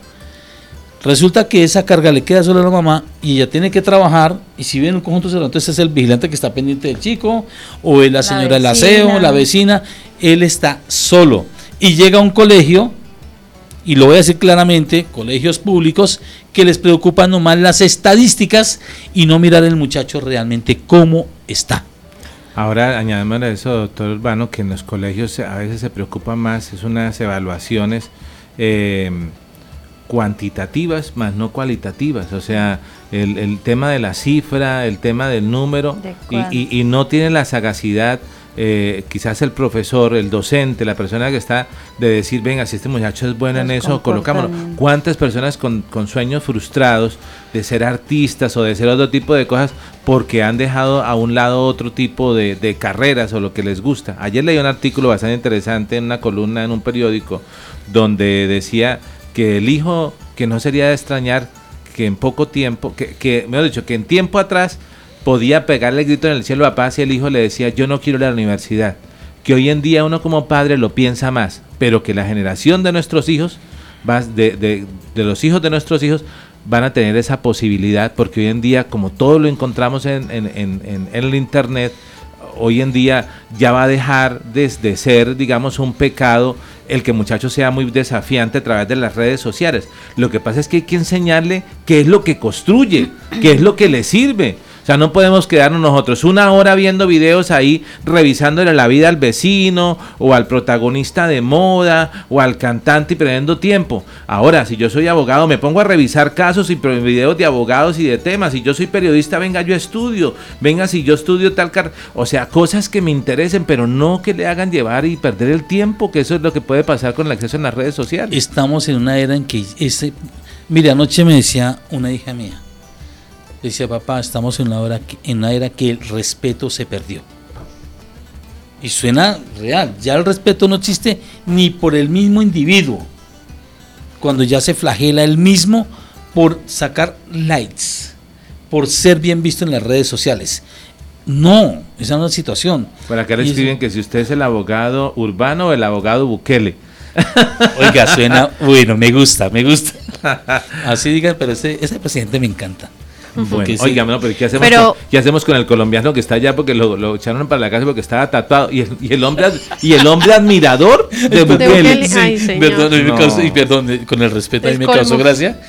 Resulta 1.02 1.48
que 1.48 1.64
esa 1.64 1.86
carga 1.86 2.12
le 2.12 2.24
queda 2.24 2.44
solo 2.44 2.60
a 2.60 2.64
la 2.64 2.70
mamá 2.70 3.04
y 3.22 3.36
ella 3.36 3.50
tiene 3.50 3.72
que 3.72 3.82
trabajar. 3.82 4.38
Y 4.58 4.66
si 4.66 4.80
viene 4.80 4.98
un 4.98 5.04
conjunto 5.04 5.30
cerrado, 5.30 5.46
entonces 5.46 5.70
es 5.70 5.80
el 5.80 5.90
vigilante 5.90 6.28
que 6.28 6.36
está 6.36 6.54
pendiente 6.54 6.90
del 6.90 7.00
chico, 7.00 7.46
o 7.84 8.02
es 8.02 8.12
la 8.12 8.22
señora 8.22 8.56
del 8.56 8.66
aseo, 8.66 9.20
la 9.20 9.32
vecina. 9.32 9.84
Él 10.20 10.44
está 10.44 10.82
solo. 10.88 11.46
Y 11.80 11.96
llega 11.96 12.20
a 12.20 12.22
un 12.22 12.32
colegio, 12.32 12.92
y 13.86 13.96
lo 13.96 14.08
voy 14.08 14.16
a 14.16 14.18
decir 14.18 14.38
claramente, 14.38 15.06
colegios 15.10 15.58
públicos, 15.58 16.20
que 16.52 16.66
les 16.66 16.78
preocupan 16.78 17.32
nomás 17.32 17.58
las 17.58 17.80
estadísticas 17.80 18.82
y 19.14 19.26
no 19.26 19.40
mirar 19.40 19.64
el 19.64 19.78
muchacho 19.78 20.20
realmente 20.20 20.82
cómo 20.86 21.28
está. 21.48 21.86
Ahora, 22.56 23.00
añadimos 23.00 23.42
a 23.42 23.48
eso, 23.48 23.70
doctor 23.70 24.10
Urbano, 24.10 24.50
que 24.50 24.64
en 24.64 24.70
los 24.70 24.84
colegios 24.84 25.40
a 25.40 25.60
veces 25.60 25.80
se 25.80 25.90
preocupa 25.90 26.36
más, 26.36 26.74
es 26.74 26.84
unas 26.84 27.22
evaluaciones 27.22 28.10
eh, 28.58 29.10
cuantitativas 30.10 31.14
más 31.16 31.36
no 31.36 31.52
cualitativas, 31.52 32.34
o 32.34 32.42
sea, 32.42 32.80
el, 33.12 33.38
el 33.38 33.60
tema 33.60 33.90
de 33.92 34.00
la 34.00 34.14
cifra, 34.14 34.86
el 34.88 34.98
tema 34.98 35.28
del 35.30 35.50
número, 35.52 35.98
De 36.02 36.16
y, 36.30 36.36
y- 36.52 36.80
y 36.80 36.84
no 36.84 37.06
tiene 37.08 37.30
la 37.30 37.46
sagacidad, 37.46 38.20
eh, 38.58 39.04
quizás 39.08 39.42
el 39.44 39.52
profesor, 39.52 40.16
el 40.16 40.30
docente, 40.32 40.84
la 40.84 40.96
persona 40.96 41.30
que 41.30 41.38
está, 41.38 41.68
de 42.00 42.10
decir, 42.10 42.42
venga, 42.42 42.66
si 42.66 42.76
este 42.76 42.90
muchacho 42.90 43.28
es 43.30 43.38
bueno 43.38 43.60
en 43.60 43.70
eso, 43.72 44.02
colocámoslo. 44.02 44.50
¿Cuántas 44.76 45.16
personas 45.16 45.58
con, 45.58 45.84
con 45.84 46.08
sueños 46.08 46.44
frustrados 46.44 47.18
de 47.54 47.64
ser 47.64 47.84
artistas 47.84 48.58
o 48.58 48.64
de 48.64 48.76
ser 48.76 48.88
otro 48.90 49.10
tipo 49.10 49.34
de 49.36 49.46
cosas 49.48 49.72
porque 50.06 50.42
han 50.44 50.58
dejado 50.58 51.04
a 51.04 51.14
un 51.16 51.36
lado 51.36 51.66
otro 51.66 51.92
tipo 51.92 52.34
de, 52.34 52.56
de 52.56 52.76
carreras 52.76 53.32
o 53.34 53.40
lo 53.40 53.54
que 53.54 53.64
les 53.64 53.80
gusta? 53.82 54.18
Ayer 54.20 54.44
leí 54.44 54.58
un 54.58 54.66
artículo 54.66 55.10
bastante 55.10 55.36
interesante 55.36 55.98
en 55.98 56.06
una 56.06 56.20
columna 56.20 56.64
en 56.64 56.72
un 56.72 56.82
periódico 56.82 57.42
donde 57.94 58.48
decía 58.48 59.00
que 59.34 59.58
el 59.58 59.70
hijo 59.70 60.14
que 60.36 60.48
no 60.48 60.60
sería 60.60 60.88
de 60.88 60.94
extrañar 60.94 61.50
que 61.96 62.06
en 62.06 62.16
poco 62.16 62.48
tiempo, 62.48 62.96
que, 62.96 63.16
que 63.16 63.46
mejor 63.50 63.66
dicho, 63.66 63.86
que 63.86 63.94
en 63.96 64.04
tiempo 64.06 64.40
atrás 64.40 64.80
podía 65.24 65.66
pegarle 65.66 66.06
grito 66.06 66.28
en 66.28 66.34
el 66.34 66.44
cielo 66.44 66.66
a 66.66 66.76
paz 66.76 66.98
y 66.98 67.02
el 67.02 67.12
hijo 67.12 67.30
le 67.30 67.40
decía 67.40 67.70
yo 67.70 67.88
no 67.88 68.00
quiero 68.00 68.20
ir 68.20 68.26
a 68.26 68.28
la 68.30 68.34
universidad. 68.34 68.96
Que 69.44 69.54
hoy 69.54 69.70
en 69.70 69.82
día 69.82 70.04
uno 70.04 70.22
como 70.22 70.48
padre 70.48 70.78
lo 70.78 70.94
piensa 70.96 71.32
más, 71.32 71.62
pero 71.78 72.04
que 72.04 72.14
la 72.14 72.26
generación 72.26 72.84
de 72.84 72.92
nuestros 72.92 73.28
hijos, 73.30 73.58
de, 74.36 74.86
los 75.16 75.44
hijos 75.44 75.62
de 75.62 75.70
nuestros 75.70 76.04
hijos, 76.04 76.24
van 76.66 76.84
a 76.84 76.94
tener 76.94 77.16
esa 77.16 77.42
posibilidad, 77.42 78.14
porque 78.16 78.42
hoy 78.42 78.48
en 78.48 78.62
día, 78.62 78.86
como 78.86 79.10
todo 79.12 79.40
lo 79.40 79.48
encontramos 79.48 80.06
en, 80.06 80.30
en- 80.30 80.48
en- 80.56 80.82
en- 80.86 81.08
en 81.14 81.24
el 81.24 81.36
Internet, 81.36 81.94
hoy 82.58 82.82
en 82.82 82.92
día 82.92 83.28
ya 83.58 83.72
va 83.72 83.84
a 83.84 83.88
dejar 83.88 84.42
de, 84.44 84.68
de 84.82 84.98
ser, 84.98 85.36
digamos, 85.36 85.80
un 85.80 85.94
pecado 85.94 86.56
el 86.88 87.04
que 87.04 87.14
muchacho 87.14 87.50
sea 87.50 87.72
muy 87.72 87.90
desafiante 87.92 88.58
a 88.58 88.64
través 88.64 88.88
de 88.88 88.96
las 88.96 89.16
redes 89.16 89.40
sociales. 89.40 89.88
Lo 90.16 90.30
que 90.30 90.40
pasa 90.40 90.60
es 90.60 90.68
que 90.68 90.78
hay 90.78 90.82
que 90.84 90.96
enseñarle 90.96 91.64
qué 91.86 92.02
es 92.02 92.08
lo 92.08 92.24
que 92.24 92.40
construye, 92.40 93.12
qué 93.42 93.52
es 93.52 93.62
lo 93.62 93.76
que 93.76 93.88
le 93.88 94.04
sirve. 94.04 94.58
Sea, 94.90 94.98
no 94.98 95.14
podemos 95.14 95.46
quedarnos 95.46 95.82
nosotros 95.82 96.24
una 96.24 96.52
hora 96.52 96.74
viendo 96.74 97.06
videos 97.06 97.52
ahí, 97.52 97.84
revisándole 98.06 98.74
la 98.74 98.88
vida 98.88 99.08
al 99.08 99.18
vecino 99.18 100.00
o 100.18 100.34
al 100.34 100.48
protagonista 100.48 101.28
de 101.28 101.42
moda 101.42 102.26
o 102.28 102.42
al 102.42 102.58
cantante 102.58 103.14
y 103.14 103.18
perdiendo 103.18 103.60
tiempo. 103.60 104.04
Ahora, 104.26 104.66
si 104.66 104.78
yo 104.78 104.90
soy 104.90 105.08
abogado, 105.08 105.46
me 105.46 105.60
pongo 105.60 105.80
a 105.80 105.84
revisar 105.84 106.34
casos 106.34 106.72
y 106.72 106.76
videos 106.76 107.38
de 107.38 107.46
abogados 107.46 108.00
y 108.00 108.04
de 108.06 108.18
temas. 108.18 108.54
Si 108.54 108.64
yo 108.64 108.74
soy 108.74 108.88
periodista, 108.88 109.38
venga, 109.38 109.62
yo 109.62 109.76
estudio. 109.76 110.34
Venga, 110.60 110.88
si 110.88 111.04
yo 111.04 111.14
estudio 111.14 111.54
tal 111.54 111.70
car... 111.70 111.92
O 112.16 112.26
sea, 112.26 112.48
cosas 112.48 112.90
que 112.90 113.00
me 113.00 113.12
interesen, 113.12 113.66
pero 113.66 113.86
no 113.86 114.24
que 114.24 114.34
le 114.34 114.48
hagan 114.48 114.72
llevar 114.72 115.06
y 115.06 115.18
perder 115.18 115.52
el 115.52 115.68
tiempo, 115.68 116.10
que 116.10 116.22
eso 116.22 116.34
es 116.34 116.42
lo 116.42 116.52
que 116.52 116.62
puede 116.62 116.84
pasar 116.84 117.14
con 117.14 117.28
el 117.28 117.34
acceso 117.34 117.58
en 117.58 117.62
las 117.62 117.76
redes 117.76 117.94
sociales. 117.94 118.36
Estamos 118.36 118.90
en 118.90 118.96
una 118.96 119.20
era 119.20 119.36
en 119.36 119.46
que 119.46 119.64
ese... 119.78 120.14
Mire, 120.68 120.90
anoche 120.90 121.24
me 121.24 121.36
decía 121.36 121.78
una 121.92 122.12
hija 122.12 122.34
mía, 122.34 122.60
decía 123.64 123.88
papá, 123.88 124.20
estamos 124.20 124.60
en 124.60 124.68
una, 124.68 124.80
hora 124.80 125.00
que, 125.00 125.18
en 125.24 125.40
una 125.40 125.52
era 125.52 125.70
que 125.70 125.90
el 125.90 126.00
respeto 126.00 126.70
se 126.70 126.86
perdió. 126.86 127.22
Y 128.82 128.90
suena 128.90 129.38
real, 129.58 129.94
ya 130.02 130.16
el 130.16 130.24
respeto 130.26 130.68
no 130.68 130.76
existe 130.76 131.20
ni 131.46 131.70
por 131.70 131.96
el 131.96 132.08
mismo 132.10 132.42
individuo, 132.42 133.06
cuando 134.20 134.44
ya 134.44 134.62
se 134.62 134.74
flagela 134.74 135.24
él 135.24 135.38
mismo 135.38 135.86
por 136.34 136.60
sacar 136.66 137.18
likes, 137.32 138.12
por 138.70 138.88
ser 138.88 139.20
bien 139.20 139.42
visto 139.44 139.66
en 139.66 139.72
las 139.72 139.84
redes 139.84 140.08
sociales. 140.08 140.64
No, 141.26 141.84
esa 142.00 142.16
no 142.18 142.26
es 142.26 142.32
la 142.32 142.36
situación. 142.36 142.88
Por 143.08 143.20
acá 143.20 143.36
le 143.36 143.44
eso- 143.44 143.52
escriben 143.52 143.78
que 143.80 143.90
si 143.90 144.00
usted 144.00 144.20
es 144.20 144.32
el 144.32 144.42
abogado 144.42 145.14
urbano 145.16 145.68
o 145.68 145.74
el 145.74 145.84
abogado 145.84 146.26
Bukele. 146.26 146.76
Oiga, 147.80 148.08
suena, 148.08 148.50
bueno, 148.62 148.96
me 148.96 149.12
gusta, 149.12 149.50
me 149.50 149.64
gusta. 149.64 149.94
Así 150.86 151.10
digan, 151.12 151.36
pero 151.38 151.52
ese, 151.52 151.78
ese 151.82 152.00
presidente 152.00 152.40
me 152.40 152.46
encanta. 152.46 152.90
Bueno, 153.50 153.66
sí. 153.66 153.78
oiga, 153.82 154.06
no, 154.06 154.20
pero 154.20 154.36
¿qué 154.38 154.46
hacemos, 154.46 154.68
Pero- 154.68 154.94
con, 154.96 155.04
qué 155.12 155.18
hacemos 155.18 155.46
con 155.46 155.56
el 155.56 155.66
colombiano 155.66 156.14
que 156.14 156.20
está 156.20 156.36
allá 156.36 156.56
porque 156.56 156.74
lo, 156.74 156.98
lo 156.98 157.16
echaron 157.16 157.48
para 157.48 157.62
la 157.62 157.70
casa 157.70 157.86
porque 157.86 158.02
estaba 158.02 158.30
tatuado 158.32 158.72
y 158.72 158.82
el, 158.82 158.90
y 159.02 159.14
el 159.14 159.24
hombre 159.24 159.48
y 159.82 159.94
el 159.94 160.06
hombre 160.08 160.34
admirador 160.34 161.10
de 161.30 161.44
Bukele? 161.44 161.68
Bukele. 161.96 162.10
Ay. 162.20 162.58
Perdón, 162.60 163.08
No. 163.08 163.16
causó- 163.16 163.44
y 163.44 163.52
perdón, 163.52 163.90
eh, 163.90 164.02
con 164.06 164.22
el 164.22 164.32
respeto 164.32 164.68
a 164.68 164.72
mí 164.72 164.74
El 164.74 164.80
me 164.80 164.86
colmo. 164.86 165.00
causó 165.02 165.18
gracia, 165.18 165.60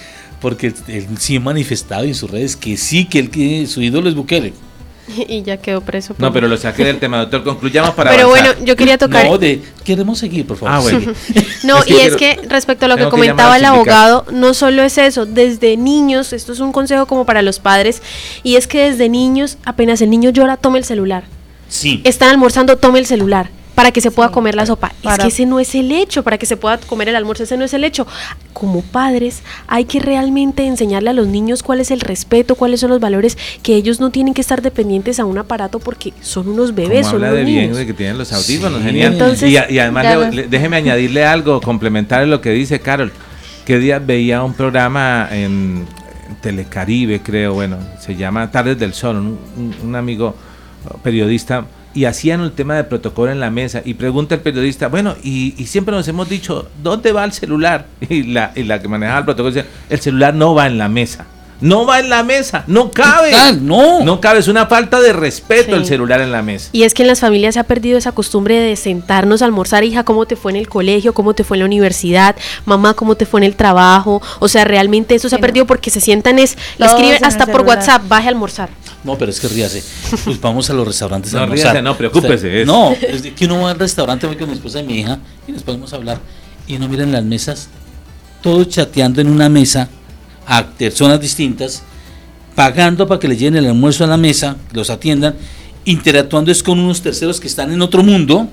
porque 0.41 0.73
él 0.89 1.07
sí 1.19 1.37
ha 1.37 1.41
manifestado 1.41 2.05
en 2.05 2.15
sus 2.15 2.31
redes 2.31 2.57
que 2.57 2.77
sí, 2.77 3.05
que, 3.05 3.19
él, 3.19 3.31
que 3.31 3.67
su 3.67 3.83
ídolo 3.83 4.09
es 4.09 4.15
Bukele. 4.15 4.53
y 5.29 5.43
ya 5.43 5.57
quedó 5.57 5.81
preso. 5.81 6.15
No, 6.19 6.33
pero 6.33 6.49
lo 6.49 6.57
saqué 6.57 6.85
del 6.85 6.99
tema, 6.99 7.19
doctor. 7.19 7.45
Concluyamos 7.45 7.95
para 7.95 8.11
Pero 8.11 8.29
avanzar. 8.29 8.55
bueno, 8.55 8.67
yo 8.67 8.77
quería 8.77 8.99
tocar. 8.99 9.27
No, 9.27 9.39
de, 9.39 9.63
queremos 9.85 10.19
seguir, 10.19 10.47
por 10.47 10.57
favor. 10.57 10.75
Ah, 10.75 10.81
bueno. 10.81 11.13
No, 11.65 11.79
Es 11.81 11.85
que 11.85 11.93
y 11.93 12.01
es 12.01 12.17
que 12.17 12.41
respecto 12.49 12.87
a 12.87 12.89
lo 12.89 12.95
que 12.95 13.01
tengo 13.01 13.11
que 13.11 13.17
comentaba 13.17 13.57
el 13.57 13.65
abogado, 13.65 14.25
no 14.33 14.55
solo 14.55 14.83
es 14.83 14.99
eso, 14.99 15.27
desde 15.27 15.77
niños, 15.77 16.33
esto 16.33 16.53
es 16.53 16.61
un 16.61 16.73
consejo 16.73 17.07
como 17.07 17.27
para 17.27 17.43
los 17.43 17.59
padres, 17.59 18.03
y 18.43 18.57
es 18.57 18.67
que 18.67 18.91
desde 18.91 19.09
niños, 19.09 19.59
apenas 19.65 20.01
el 20.01 20.11
niño 20.11 20.31
llora, 20.31 20.57
tome 20.57 20.79
el 20.79 20.85
celular. 20.85 21.25
Sí. 21.69 22.01
Están 22.05 22.31
almorzando, 22.31 22.79
tome 22.79 22.99
el 22.99 23.07
celular 23.07 23.51
para 23.81 23.93
que 23.93 24.03
se 24.03 24.11
pueda 24.11 24.31
comer 24.31 24.55
la 24.57 24.67
sopa. 24.67 24.93
Es 25.03 25.17
que 25.19 25.29
ese 25.29 25.47
no 25.47 25.59
es 25.59 25.75
el 25.75 25.91
hecho, 25.91 26.23
para 26.23 26.37
que 26.37 26.45
se 26.45 26.59
pueda 26.59 26.77
comer 26.77 27.09
el 27.09 27.17
almuerzo, 27.17 27.45
ese 27.45 27.57
no 27.57 27.65
es 27.65 27.73
el 27.73 27.83
hecho. 27.83 28.07
Como 28.53 28.83
padres, 28.83 29.43
hay 29.69 29.87
que 29.87 30.01
realmente 30.01 30.67
enseñarle 30.67 31.09
a 31.09 31.13
los 31.15 31.27
niños 31.29 31.63
cuál 31.63 31.81
es 31.81 31.91
el 31.91 32.01
respeto, 32.01 32.57
cuáles 32.57 32.81
son 32.81 32.91
los 32.91 33.01
valores, 33.01 33.39
que 33.63 33.75
ellos 33.77 33.99
no 33.99 34.11
tienen 34.11 34.35
que 34.35 34.43
estar 34.43 34.61
dependientes 34.61 35.19
a 35.19 35.25
un 35.25 35.39
aparato 35.39 35.79
porque 35.79 36.13
son 36.21 36.49
unos 36.51 36.75
bebés, 36.75 37.07
Como 37.07 37.11
son 37.13 37.15
habla 37.25 37.29
unos 37.29 37.39
de 37.39 37.45
bien 37.45 37.61
niños. 37.63 37.77
de 37.79 37.87
que 37.87 37.95
tienen 37.95 38.19
los 38.19 38.31
audífonos, 38.35 38.81
Sí. 38.81 38.85
genial. 38.89 39.13
Entonces, 39.15 39.51
y, 39.51 39.57
a- 39.57 39.71
y 39.71 39.79
además, 39.79 40.05
le- 40.05 40.43
le- 40.43 40.49
déjeme 40.49 40.77
añadirle 40.77 41.25
algo, 41.25 41.63
complementar 41.63 42.27
lo 42.27 42.43
que 42.43 42.51
dice 42.51 42.81
Carol. 42.81 43.11
Que 43.65 43.79
día 43.79 43.99
veía 43.99 44.43
un 44.43 44.53
programa 44.53 45.27
en, 45.33 45.87
Telecaribe, 46.43 47.21
creo, 47.23 47.55
bueno, 47.55 47.79
se 47.99 48.15
llama 48.15 48.51
Tardes 48.51 48.79
del 48.79 48.93
Sol, 48.93 49.17
un, 49.17 49.39
un- 49.57 49.75
un 49.89 49.97
amigo 49.97 50.35
periodista, 51.03 51.65
y 51.95 52.05
hacían 52.05 52.41
el 52.41 52.53
tema 52.53 52.75
de 52.77 52.85
protocolo 52.85 53.33
en 53.33 53.41
la 53.41 53.51
mesa, 53.51 53.83
y 53.85 53.95
pregunta 53.95 54.35
el 54.37 54.41
periodista, 54.43 54.89
bueno, 54.89 55.17
y, 55.25 55.55
y 55.59 55.67
siempre 55.67 55.95
nos 55.95 56.07
hemos 56.09 56.29
dicho, 56.29 56.69
¿dónde 56.83 57.13
va 57.13 57.25
el 57.25 57.33
celular? 57.33 57.87
Y 58.09 58.25
la, 58.25 58.53
y 58.55 58.63
la 58.65 58.81
que 58.81 58.89
manejaba 58.89 59.19
el 59.21 59.25
protocolo 59.25 59.55
decía, 59.55 59.71
el 59.89 60.01
celular 60.01 60.35
no 60.35 60.55
va 60.55 60.67
en 60.67 60.79
la 60.79 60.89
mesa. 60.89 61.27
No 61.61 61.85
va 61.85 62.01
en 62.01 62.09
la 62.09 62.23
mesa, 62.23 62.65
no 62.69 62.91
cabe. 62.91 63.33
No. 63.61 64.03
No 64.03 64.19
cabe, 64.19 64.39
es 64.39 64.49
una 64.49 64.67
falta 64.67 64.99
de 64.99 65.13
respeto 65.13 65.73
Sí. 65.73 65.77
el 65.77 65.85
celular 65.85 66.23
en 66.23 66.33
la 66.33 66.41
mesa. 66.41 66.71
Y 66.73 66.85
es 66.85 66.95
que 66.95 67.03
en 67.03 67.09
las 67.09 67.21
familias 67.21 67.53
se 67.53 67.61
ha 67.61 67.65
perdido 67.65 67.99
esa 67.99 68.13
costumbre 68.13 68.59
de 68.59 68.77
sentarnos 68.77 69.43
a 69.43 69.45
almorzar, 69.45 69.85
hija, 69.85 70.03
¿cómo 70.03 70.25
te 70.25 70.37
fue 70.37 70.53
en 70.53 70.57
el 70.57 70.69
colegio? 70.71 71.13
¿Cómo 71.13 71.35
te 71.35 71.45
fue 71.45 71.59
en 71.59 71.61
la 71.61 71.67
universidad? 71.67 72.35
Mamá, 72.65 72.95
¿cómo 72.95 73.15
te 73.15 73.27
fue 73.27 73.41
en 73.41 73.45
el 73.45 73.57
trabajo? 73.57 74.23
O 74.39 74.49
sea, 74.49 74.65
realmente 74.65 75.15
eso 75.15 75.29
se 75.29 75.35
ha 75.35 75.39
no. 75.39 75.43
perdido 75.43 75.67
porque 75.67 75.91
se 75.91 76.01
sientan 76.01 76.39
es, 76.39 76.57
le 76.79 76.87
escriben 76.87 77.23
hasta 77.27 77.45
por. 77.45 77.61
WhatsApp, 77.61 78.09
baje 78.09 78.29
a 78.29 78.31
almorzar. 78.31 78.71
No, 79.03 79.17
pero 79.17 79.31
es 79.31 79.41
que 79.41 79.49
ríase. 79.49 79.83
Pues 80.25 80.41
vamos 80.41 80.69
a 80.69 80.75
los 80.75 80.87
restaurantes 80.87 81.33
a 81.35 81.39
No, 81.39 81.43
almorzar. 81.45 81.73
ríase, 81.73 81.83
no, 81.83 81.97
preocúpese, 81.97 82.61
es- 82.63 82.67
No, 82.67 82.93
es 82.93 83.23
que 83.23 83.45
uno 83.47 83.63
va 83.63 83.71
al 83.71 83.79
restaurante, 83.79 84.27
voy 84.27 84.37
con 84.37 84.49
mi 84.49 84.55
esposa 84.55 84.81
y 84.81 84.85
mi 84.85 85.01
hija 85.01 85.19
y 85.49 85.53
nos 85.53 85.63
podemos 85.63 85.93
hablar. 85.93 86.19
Y 86.67 86.79
no 86.79 86.89
miran 86.89 87.11
las 87.13 87.25
mesas, 87.25 87.69
todos 88.43 88.69
chateando 88.69 89.21
en 89.21 89.29
una 89.29 89.49
mesa 89.49 89.89
a 90.47 90.65
personas 90.67 91.21
distintas, 91.21 91.83
pagando 92.55 93.07
para 93.07 93.19
que 93.19 93.29
les 93.29 93.39
lleven 93.39 93.57
el 93.57 93.67
almuerzo 93.67 94.05
a 94.05 94.07
la 94.07 94.17
mesa, 94.17 94.57
los 94.73 94.91
atiendan, 94.91 95.35
interactuando 95.85 96.53
es 96.53 96.63
con 96.63 96.79
unos 96.79 97.01
terceros 97.01 97.41
que 97.41 97.47
están 97.49 97.73
en 97.73 97.81
otro 97.83 98.03
mundo 98.03 98.49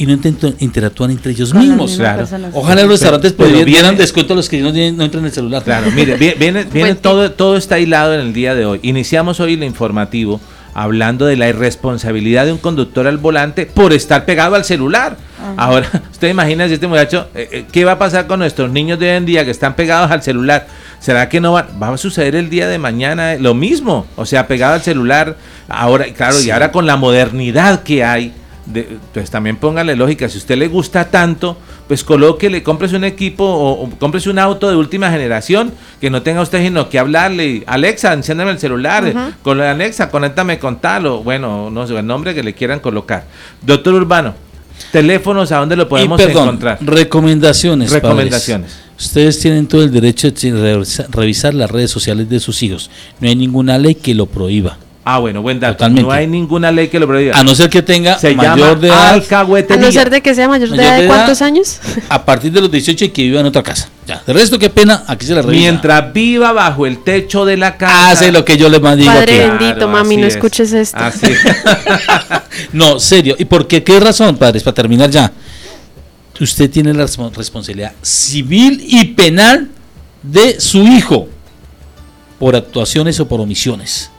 y 0.00 0.06
no 0.06 0.18
interactúan 0.58 1.10
entre 1.10 1.32
ellos 1.32 1.52
Con 1.52 1.60
mismos. 1.60 1.96
Claro. 1.96 2.26
Ojalá 2.54 2.82
los 2.82 2.90
restaurantes 2.92 3.32
pudieran- 3.34 3.96
descuento 3.96 4.32
a 4.32 4.36
los 4.36 4.48
que 4.48 4.60
no, 4.60 4.72
tienen- 4.72 4.96
no 4.96 5.04
entran 5.04 5.20
en 5.22 5.26
el 5.26 5.32
celular. 5.32 5.62
Claro, 5.62 5.90
mire, 5.94 6.16
vi- 6.16 6.32
viene, 6.38 6.64
viene 6.64 6.80
Buen 6.80 6.96
todo, 6.96 7.30
todo 7.32 7.56
está 7.58 7.78
hilado 7.78 8.14
en 8.14 8.20
el 8.20 8.32
día 8.32 8.54
de 8.54 8.64
hoy. 8.64 8.80
Iniciamos 8.82 9.40
hoy 9.40 9.54
el 9.54 9.62
informativo 9.62 10.40
hablando 10.72 11.26
de 11.26 11.36
la 11.36 11.48
irresponsabilidad 11.48 12.46
de 12.46 12.52
un 12.52 12.58
conductor 12.58 13.06
al 13.06 13.18
volante 13.18 13.66
por 13.66 13.92
estar 13.92 14.24
pegado 14.24 14.54
al 14.54 14.64
celular. 14.64 15.16
Ahora, 15.56 15.88
usted 16.12 16.28
imagina 16.30 16.66
si 16.68 16.74
este 16.74 16.86
muchacho, 16.86 17.28
eh, 17.34 17.48
eh, 17.52 17.64
¿qué 17.70 17.84
va 17.84 17.92
a 17.92 17.98
pasar 17.98 18.26
con 18.26 18.38
nuestros 18.38 18.70
niños 18.70 18.98
de 18.98 19.10
hoy 19.10 19.16
en 19.16 19.26
día 19.26 19.44
que 19.44 19.50
están 19.50 19.74
pegados 19.76 20.10
al 20.10 20.22
celular? 20.22 20.66
¿Será 21.00 21.28
que 21.28 21.40
no 21.40 21.52
va, 21.52 21.66
va 21.82 21.92
a 21.92 21.96
suceder 21.98 22.36
el 22.36 22.48
día 22.50 22.68
de 22.68 22.78
mañana 22.78 23.34
eh, 23.34 23.38
lo 23.38 23.52
mismo? 23.54 24.06
O 24.16 24.24
sea, 24.24 24.46
pegado 24.46 24.74
al 24.74 24.82
celular. 24.82 25.36
Ahora, 25.68 26.06
claro, 26.14 26.40
y 26.40 26.50
ahora 26.50 26.72
con 26.72 26.86
la 26.86 26.96
modernidad 26.96 27.82
que 27.82 28.04
hay, 28.04 28.32
de- 28.66 28.98
pues 29.12 29.30
también 29.30 29.56
póngale 29.56 29.96
lógica, 29.96 30.28
si 30.28 30.36
a 30.36 30.38
usted 30.38 30.56
le 30.58 30.68
gusta 30.68 31.08
tanto, 31.10 31.56
pues 31.88 32.04
colóquele, 32.04 32.62
cómprese 32.62 32.96
un 32.96 33.04
equipo 33.04 33.44
o, 33.44 33.84
o 33.84 33.90
cómprese 33.98 34.30
un 34.30 34.38
auto 34.38 34.68
de 34.70 34.76
última 34.76 35.10
generación, 35.10 35.72
que 36.00 36.10
no 36.10 36.22
tenga 36.22 36.40
usted 36.42 36.62
sino 36.62 36.88
que 36.88 36.98
hablarle, 36.98 37.64
Alexa, 37.66 38.12
enciéndame 38.12 38.50
el 38.52 38.58
celular, 38.58 39.06
eh, 39.06 39.14
con 39.42 39.58
la 39.58 39.70
Alexa, 39.72 40.10
conéctame 40.10 40.58
con 40.58 40.80
tal, 40.80 41.06
o 41.06 41.22
bueno, 41.22 41.70
no 41.70 41.86
sé, 41.86 41.96
el 41.98 42.06
nombre 42.06 42.34
que 42.34 42.42
le 42.42 42.54
quieran 42.54 42.80
colocar. 42.80 43.24
Doctor 43.62 43.94
Urbano, 43.94 44.34
teléfonos, 44.92 45.52
¿a 45.52 45.58
dónde 45.58 45.76
lo 45.76 45.88
podemos 45.88 46.20
y 46.20 46.24
perdón, 46.24 46.42
encontrar? 46.44 46.78
recomendaciones. 46.80 47.88
padres. 47.90 48.02
Recomendaciones. 48.02 48.78
Ustedes 48.98 49.38
tienen 49.40 49.66
todo 49.66 49.82
el 49.82 49.90
derecho 49.90 50.30
de 50.30 50.52
revisa- 50.52 51.06
revisar 51.10 51.54
las 51.54 51.70
redes 51.70 51.90
sociales 51.90 52.28
de 52.28 52.38
sus 52.40 52.62
hijos. 52.62 52.90
No 53.20 53.28
hay 53.28 53.34
ninguna 53.36 53.78
ley 53.78 53.94
que 53.94 54.14
lo 54.14 54.26
prohíba. 54.26 54.76
Ah, 55.02 55.18
bueno, 55.18 55.40
buen 55.40 55.58
dato. 55.58 55.74
Totalmente. 55.78 56.02
No 56.02 56.12
hay 56.12 56.26
ninguna 56.26 56.70
ley 56.70 56.88
que 56.88 57.00
lo 57.00 57.06
prohíba. 57.06 57.34
A 57.34 57.42
no 57.42 57.54
ser 57.54 57.70
que 57.70 57.80
tenga 57.80 58.18
Se 58.18 58.34
mayor 58.34 58.78
de 58.78 58.88
edad, 58.88 58.98
A 58.98 59.10
alcahuetería. 59.14 59.82
no 59.86 59.90
ser 59.90 60.10
de 60.10 60.20
que 60.20 60.34
sea 60.34 60.46
mayor 60.46 60.68
de 60.68 60.76
edad, 60.76 60.92
de 60.92 60.98
¿de 61.00 61.06
edad. 61.06 61.14
cuántos 61.16 61.40
años? 61.40 61.80
a 62.10 62.22
partir 62.24 62.52
de 62.52 62.60
los 62.60 62.70
18 62.70 63.06
y 63.06 63.08
que 63.08 63.22
viva 63.22 63.40
en 63.40 63.46
otra 63.46 63.62
casa. 63.62 63.88
Ya. 64.06 64.22
De 64.26 64.32
resto, 64.34 64.58
qué 64.58 64.68
pena, 64.68 65.02
aquí 65.06 65.24
se 65.24 65.34
la 65.34 65.40
revisa. 65.40 65.58
Mientras 65.58 66.12
viva 66.12 66.52
bajo 66.52 66.84
el 66.86 67.02
techo 67.02 67.46
de 67.46 67.56
la 67.56 67.78
casa. 67.78 68.10
Hace 68.10 68.30
lo 68.30 68.44
que 68.44 68.58
yo 68.58 68.68
les 68.68 68.80
más 68.82 68.96
digo 68.98 69.10
Padre 69.10 69.44
aquí. 69.46 69.64
bendito, 69.64 69.88
mami, 69.88 70.18
no 70.18 70.26
es. 70.26 70.34
escuches 70.34 70.72
esto. 70.72 70.98
Así 70.98 71.26
es. 71.26 71.38
No, 72.72 73.00
serio. 73.00 73.36
¿Y 73.38 73.44
por 73.46 73.66
qué? 73.66 73.82
¿Qué 73.82 73.98
razón, 74.00 74.36
padres? 74.36 74.62
Para 74.62 74.74
terminar 74.74 75.08
ya. 75.10 75.32
Usted 76.40 76.70
tiene 76.70 76.92
la 76.94 77.04
respo- 77.04 77.30
responsabilidad 77.34 77.92
civil 78.02 78.82
y 78.86 79.04
penal 79.06 79.68
de 80.22 80.58
su 80.60 80.82
hijo 80.82 81.28
por 82.38 82.56
actuaciones 82.56 83.18
o 83.20 83.28
por 83.28 83.40
omisiones. 83.40 84.10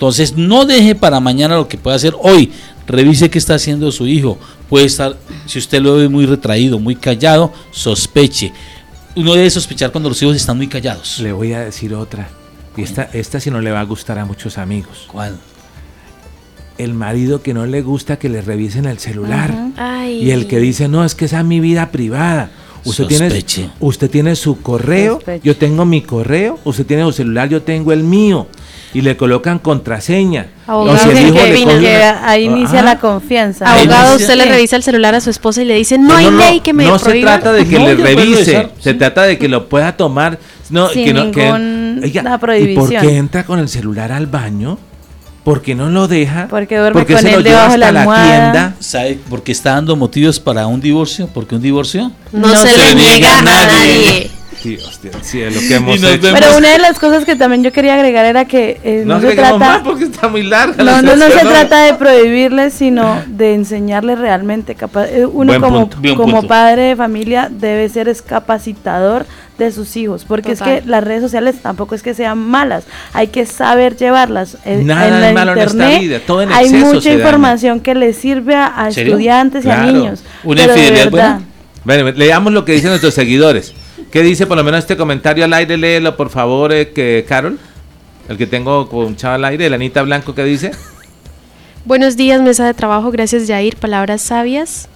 Entonces, 0.00 0.34
no 0.34 0.64
deje 0.64 0.94
para 0.94 1.20
mañana 1.20 1.56
lo 1.56 1.68
que 1.68 1.76
puede 1.76 1.94
hacer 1.94 2.14
hoy. 2.22 2.50
Revise 2.86 3.28
qué 3.28 3.36
está 3.36 3.56
haciendo 3.56 3.92
su 3.92 4.06
hijo. 4.06 4.38
Puede 4.70 4.86
estar, 4.86 5.14
si 5.44 5.58
usted 5.58 5.82
lo 5.82 5.96
ve 5.96 6.08
muy 6.08 6.24
retraído, 6.24 6.78
muy 6.78 6.96
callado, 6.96 7.52
sospeche. 7.70 8.50
Uno 9.14 9.34
debe 9.34 9.50
sospechar 9.50 9.92
cuando 9.92 10.08
los 10.08 10.22
hijos 10.22 10.36
están 10.36 10.56
muy 10.56 10.68
callados. 10.68 11.18
Le 11.18 11.32
voy 11.32 11.52
a 11.52 11.60
decir 11.60 11.92
otra. 11.92 12.30
Y 12.78 12.82
esta, 12.82 13.10
esta 13.12 13.40
sí 13.40 13.50
no 13.50 13.60
le 13.60 13.72
va 13.72 13.80
a 13.80 13.84
gustar 13.84 14.18
a 14.18 14.24
muchos 14.24 14.56
amigos. 14.56 15.04
¿Cuál? 15.06 15.36
El 16.78 16.94
marido 16.94 17.42
que 17.42 17.52
no 17.52 17.66
le 17.66 17.82
gusta 17.82 18.18
que 18.18 18.30
le 18.30 18.40
revisen 18.40 18.86
el 18.86 18.98
celular. 18.98 19.54
Ay. 19.76 20.24
Y 20.24 20.30
el 20.30 20.46
que 20.46 20.60
dice, 20.60 20.88
no, 20.88 21.04
es 21.04 21.14
que 21.14 21.26
esa 21.26 21.40
es 21.40 21.44
mi 21.44 21.60
vida 21.60 21.90
privada. 21.90 22.50
Usted 22.86 23.04
tiene, 23.04 23.28
Sospeche. 23.28 23.68
usted 23.80 24.10
tiene 24.10 24.34
su 24.34 24.62
correo, 24.62 25.16
Sospeche. 25.16 25.46
yo 25.46 25.54
tengo 25.58 25.84
mi 25.84 26.00
correo, 26.00 26.58
usted 26.64 26.86
tiene 26.86 27.02
su 27.02 27.12
celular, 27.12 27.50
yo 27.50 27.60
tengo 27.60 27.92
el 27.92 28.02
mío. 28.02 28.46
Y 28.92 29.02
le 29.02 29.16
colocan 29.16 29.58
contraseña. 29.60 30.46
Abogado, 30.66 30.98
si 30.98 31.08
el 31.10 31.16
sí, 31.16 31.22
hijo 31.26 31.34
que 31.36 31.44
le 31.46 31.52
vino, 31.52 31.70
coge 31.72 31.80
que 31.84 31.96
una- 31.96 32.28
ahí 32.28 32.44
inicia 32.44 32.82
la 32.82 32.98
confianza. 32.98 33.72
Ahí 33.72 33.82
Abogado, 33.86 34.16
usted 34.16 34.34
le 34.36 34.44
revisa 34.46 34.76
el 34.76 34.82
celular 34.82 35.14
a 35.14 35.20
su 35.20 35.30
esposa 35.30 35.62
y 35.62 35.64
le 35.66 35.74
dice, 35.76 35.96
no, 35.98 36.14
hay 36.16 36.30
ley 36.30 36.60
que 36.60 36.72
me 36.72 36.84
no 36.84 36.98
se 36.98 37.20
trata 37.20 37.52
de 37.52 37.66
que 37.66 37.78
No, 37.78 37.86
le 37.86 37.94
revise, 37.94 38.34
revisar, 38.52 38.70
se 38.80 38.92
sí. 38.92 38.98
trata 38.98 39.22
de 39.22 39.38
que 39.38 39.48
lo 39.48 39.68
pueda 39.68 39.96
tomar. 39.96 40.38
No, 40.70 40.88
Sin 40.88 41.04
que 41.04 41.14
no, 41.14 41.30
que- 41.30 41.50
Oiga, 42.02 42.22
¿Y 42.22 42.24
por 42.28 42.40
prohibición. 42.40 43.02
qué 43.06 43.16
entra 43.16 43.44
con 43.44 43.58
el 43.60 43.68
celular 43.68 44.10
al 44.12 44.26
baño? 44.26 44.78
¿Por 45.44 45.62
qué 45.62 45.74
no 45.74 45.88
lo 45.88 46.06
deja? 46.06 46.48
Porque 46.50 46.76
duerme 46.76 47.00
¿Por 47.00 47.06
qué 47.06 47.14
con 47.14 47.22
se 47.22 47.30
lo 47.32 47.38
él 47.38 47.44
lleva 47.44 47.56
debajo 47.68 47.72
de 47.72 47.78
la 47.78 47.86
hasta 47.86 47.92
la 47.92 48.00
almohada. 48.00 48.52
tienda? 48.52 48.74
¿Sabe 48.80 49.18
por 49.30 49.42
qué 49.42 49.52
está 49.52 49.70
dando 49.72 49.96
motivos 49.96 50.38
para 50.38 50.66
un 50.66 50.80
divorcio? 50.80 51.28
Porque 51.32 51.54
un 51.54 51.62
divorcio 51.62 52.12
No, 52.32 52.48
No 52.48 52.56
se, 52.56 52.68
se 52.68 52.76
le 52.76 52.88
le 52.88 52.94
niega 52.96 53.38
a 53.38 53.42
nadie. 53.42 54.30
Dios 54.62 55.00
del 55.02 55.14
cielo, 55.22 55.58
que 55.68 55.74
hemos 55.76 55.96
hecho. 56.02 56.22
vemos. 56.22 56.40
Pero 56.40 56.56
una 56.58 56.70
de 56.72 56.78
las 56.78 56.98
cosas 56.98 57.24
que 57.24 57.36
también 57.36 57.62
yo 57.62 57.72
quería 57.72 57.94
agregar 57.94 58.24
era 58.26 58.44
que 58.44 58.80
eh, 58.84 59.04
No, 59.06 59.20
no, 59.20 59.28
se 59.28 59.34
trata 59.34 59.56
más 59.58 59.80
porque 59.82 60.04
está 60.04 60.28
muy 60.28 60.42
larga. 60.42 60.74
no, 60.78 60.84
la 60.84 61.02
no, 61.02 61.16
no 61.16 61.26
se 61.26 61.40
trata 61.40 61.84
de 61.84 61.94
prohibirles, 61.94 62.74
sino 62.74 63.22
de 63.26 63.54
enseñarles 63.54 64.18
realmente. 64.18 64.74
Capa- 64.74 65.06
eh, 65.08 65.24
Uno 65.26 65.52
Buen 65.52 65.60
como, 65.60 65.88
punto, 65.90 66.14
como 66.16 66.32
punto. 66.38 66.48
padre 66.48 66.82
de 66.82 66.96
familia 66.96 67.48
debe 67.50 67.88
ser 67.88 68.14
capacitador 68.26 69.24
de 69.58 69.70
sus 69.72 69.94
hijos, 69.96 70.24
porque 70.26 70.52
es 70.52 70.62
que 70.62 70.82
las 70.86 71.04
redes 71.04 71.20
sociales 71.22 71.56
tampoco 71.62 71.94
es 71.94 72.02
que 72.02 72.14
sean 72.14 72.38
malas, 72.38 72.84
hay 73.12 73.28
que 73.28 73.44
saber 73.44 73.94
llevarlas. 73.94 74.56
Eh, 74.64 74.80
Nada 74.82 75.08
en 75.08 75.14
es 75.14 75.20
la 75.20 75.32
malo 75.32 75.52
en 75.52 75.58
esta 75.58 75.72
internet 75.72 76.00
vida, 76.00 76.20
todo 76.26 76.42
en 76.42 76.50
hay 76.52 76.70
mucha 76.70 77.10
daña. 77.10 77.12
información 77.14 77.80
que 77.80 77.94
les 77.94 78.16
sirve 78.16 78.54
a, 78.54 78.88
estudiantes 78.88 79.60
y 79.64 79.68
Claro. 79.68 79.82
a 79.82 79.92
niños. 79.92 80.24
¿Una 80.44 80.62
infidelidad 80.64 81.04
verdad, 81.10 81.10
buena? 81.10 81.42
Bueno, 82.02 82.10
leamos 82.18 82.52
lo 82.54 82.64
que 82.64 82.72
dicen 82.72 82.88
nuestros 82.88 83.12
seguidores. 83.12 83.74
¿Qué 84.10 84.22
dice 84.22 84.46
por 84.46 84.56
lo 84.56 84.64
menos 84.64 84.80
este 84.80 84.96
comentario 84.96 85.44
al 85.44 85.52
aire? 85.52 85.76
Léelo, 85.76 86.16
por 86.16 86.30
favor, 86.30 86.72
eh, 86.72 86.90
que 86.92 87.24
Carol. 87.28 87.58
El 88.28 88.36
que 88.36 88.46
tengo 88.46 88.88
con 88.88 89.16
chava 89.16 89.36
al 89.36 89.44
aire, 89.44 89.66
el 89.66 89.74
Anita 89.74 90.02
Blanco, 90.02 90.34
¿qué 90.34 90.44
dice? 90.44 90.72
Buenos 91.84 92.16
días, 92.16 92.40
mesa 92.42 92.66
de 92.66 92.74
trabajo. 92.74 93.10
Gracias, 93.10 93.46
Jair. 93.46 93.76
Palabras 93.76 94.22
sabias. 94.22 94.88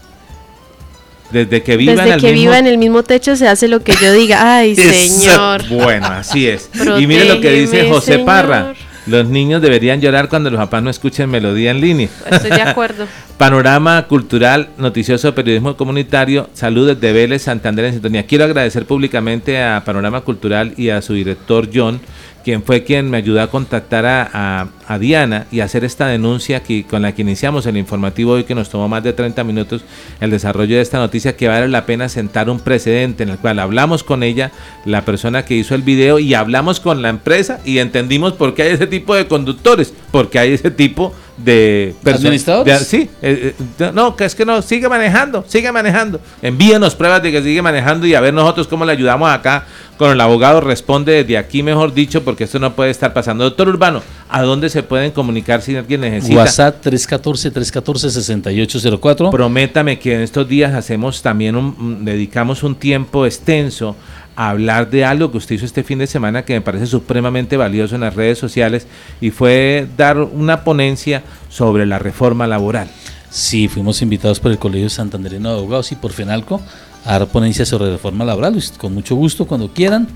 Desde 1.31 1.63
que 1.63 1.77
viva 1.77 1.93
en 1.93 2.13
el 2.13 2.21
que 2.21 2.33
mismo... 2.33 2.41
viva 2.41 2.59
en 2.59 2.67
el 2.67 2.79
mismo 2.79 3.03
techo 3.03 3.35
se 3.35 3.49
hace 3.49 3.67
lo 3.67 3.83
que 3.83 3.95
yo 4.01 4.13
diga. 4.13 4.57
Ay, 4.57 4.77
señor. 4.77 5.67
Bueno, 5.69 6.07
así 6.07 6.47
es. 6.47 6.71
y 6.99 7.07
mire 7.07 7.25
lo 7.25 7.41
que 7.41 7.51
dice 7.51 7.89
José 7.89 8.13
Señor. 8.13 8.27
Parra. 8.27 8.75
Los 9.07 9.29
niños 9.29 9.61
deberían 9.61 10.01
llorar 10.01 10.29
cuando 10.29 10.51
los 10.51 10.59
papás 10.59 10.83
no 10.83 10.91
escuchen 10.91 11.29
melodía 11.29 11.71
en 11.71 11.81
línea. 11.81 12.09
Estoy 12.31 12.51
de 12.51 12.63
acuerdo. 12.63 13.07
Panorama 13.39 14.07
cultural, 14.07 14.71
noticioso, 14.79 15.35
periodismo 15.35 15.77
comunitario. 15.77 16.49
Saludos 16.55 17.01
de 17.01 17.13
Vélez, 17.13 17.43
Santander 17.43 17.85
en 17.87 17.93
sintonía. 17.95 18.27
Quiero 18.27 18.45
agradecer 18.45 18.87
públicamente 18.87 19.63
a 19.63 19.83
Panorama 19.85 20.23
Cultural 20.23 20.73
y 20.77 20.89
a 20.89 21.03
su 21.03 21.15
director 21.15 21.69
John 21.73 22.01
quien 22.45 22.63
fue 22.63 22.85
quien 22.85 23.09
me 23.11 23.17
ayudó 23.17 23.41
a 23.41 23.49
contactar 23.49 24.05
a, 24.07 24.69
Diana 25.01 25.47
y 25.51 25.61
hacer 25.61 25.83
esta 25.83 26.07
denuncia 26.07 26.63
que, 26.63 26.85
con 26.85 27.03
la 27.03 27.15
que 27.15 27.23
iniciamos 27.23 27.65
el 27.65 27.79
informativo 27.79 28.33
hoy, 28.33 28.45
que 28.45 28.55
nos 28.55 28.69
tomó 28.69 28.87
más 28.87 29.03
de 29.03 29.15
30 29.15 29.43
minutos 29.43 29.83
el 30.21 30.31
desarrollo 30.31 30.77
de 30.77 30.83
esta 30.83 30.99
noticia, 30.99 31.37
que 31.37 31.49
vale 31.49 31.69
la 31.69 31.87
pena 31.87 32.11
sentar 32.11 32.51
un 32.51 32.61
precedente 32.61 33.23
en 33.23 33.31
el 33.31 33.39
cual 33.39 33.59
hablamos 33.59 34.05
con 34.05 34.23
ella, 34.23 34.53
la 34.85 35.07
persona 35.07 35.47
que 35.47 35.55
hizo 35.55 35.75
el 35.75 35.83
video, 35.83 36.19
y 36.19 36.35
hablamos 36.35 36.81
con 36.81 37.01
la 37.01 37.09
empresa 37.09 37.61
y 37.65 37.79
entendimos 37.79 38.35
por 38.35 38.55
qué 38.55 38.65
hay 38.65 38.73
ese 38.73 38.87
tipo 38.87 39.15
de 39.15 39.27
conductores, 39.27 39.95
porque 40.11 40.39
hay 40.39 40.53
ese 40.53 40.71
tipo 40.71 41.15
de 41.37 41.95
administradores. 42.05 42.87
sí, 42.87 43.11
eh, 43.21 43.55
eh, 43.79 43.91
no, 43.93 44.17
que 44.17 44.25
es 44.25 44.35
que 44.35 44.45
no, 44.45 44.63
sigue 44.63 44.89
manejando, 44.89 45.45
sigue 45.47 45.71
manejando. 45.73 46.21
Envíenos 46.43 46.95
pruebas 46.95 47.23
de 47.23 47.33
que 47.33 47.43
sigue 47.43 47.63
manejando 47.63 48.07
y 48.07 48.15
a 48.15 48.21
ver 48.21 48.33
nosotros 48.33 48.69
cómo 48.69 48.85
le 48.85 48.93
ayudamos 48.93 49.29
acá 49.31 49.67
con 49.99 50.11
el 50.11 50.21
abogado. 50.21 50.61
Responde 50.61 51.25
desde 51.25 51.39
aquí, 51.39 51.63
mejor 51.63 51.95
dicho, 51.95 52.23
porque 52.23 52.45
esto 52.45 52.59
no 52.59 52.75
puede 52.75 52.91
estar 52.91 53.13
pasando. 53.13 53.45
Doctor 53.45 53.69
Urbano, 53.69 54.03
¿a 54.29 54.43
dónde 54.43 54.71
se 54.71 54.83
pueden 54.83 55.11
comunicar 55.11 55.63
si 55.63 55.77
alguien 55.77 56.03
necesita? 56.03 56.37
WhatsApp 56.37 56.85
314-314-6804. 56.87 59.31
Prométame 59.31 59.99
que 59.99 60.15
en 60.15 60.21
estos 60.21 60.49
días 60.49 60.75
hacemos 60.75 61.23
también 61.23 61.57
un, 61.57 62.05
dedicamos 62.05 62.63
un 62.63 62.77
tiempo 62.77 63.27
extenso 63.27 63.97
hablar 64.37 64.91
de 64.91 65.05
algo 65.05 65.31
que 65.31 65.39
usted 65.39 65.55
hizo 65.57 65.67
este 65.67 65.85
fin 65.85 65.99
de 65.99 66.07
semana 66.07 66.45
que 66.45 66.55
me 66.55 66.61
parece 66.61 66.87
supremamente 66.87 67.57
valioso 67.57 67.95
en 67.95 68.03
las 68.03 68.15
redes 68.15 68.39
sociales 68.39 68.87
y 69.21 69.31
fue 69.31 69.87
dar 69.97 70.19
una 70.19 70.65
ponencia 70.65 71.23
sobre 71.49 71.87
la 71.87 71.99
reforma 71.99 72.47
laboral. 72.47 72.89
Sí, 73.31 73.69
fuimos 73.69 74.03
invitados 74.03 74.41
por 74.41 74.53
el 74.53 74.59
Colegio 74.59 74.91
Santanderino 74.91 75.51
de 75.51 75.57
Abogados 75.59 75.93
y 75.93 75.97
por 75.97 76.13
FENALCO 76.13 76.61
a 77.05 77.19
dar 77.19 77.29
ponencia 77.29 77.67
sobre 77.67 77.91
reforma 77.91 78.25
laboral. 78.25 78.63
Con 78.79 78.95
mucho 78.95 79.17
gusto, 79.17 79.47
cuando 79.47 79.73
quieran, 79.73 80.09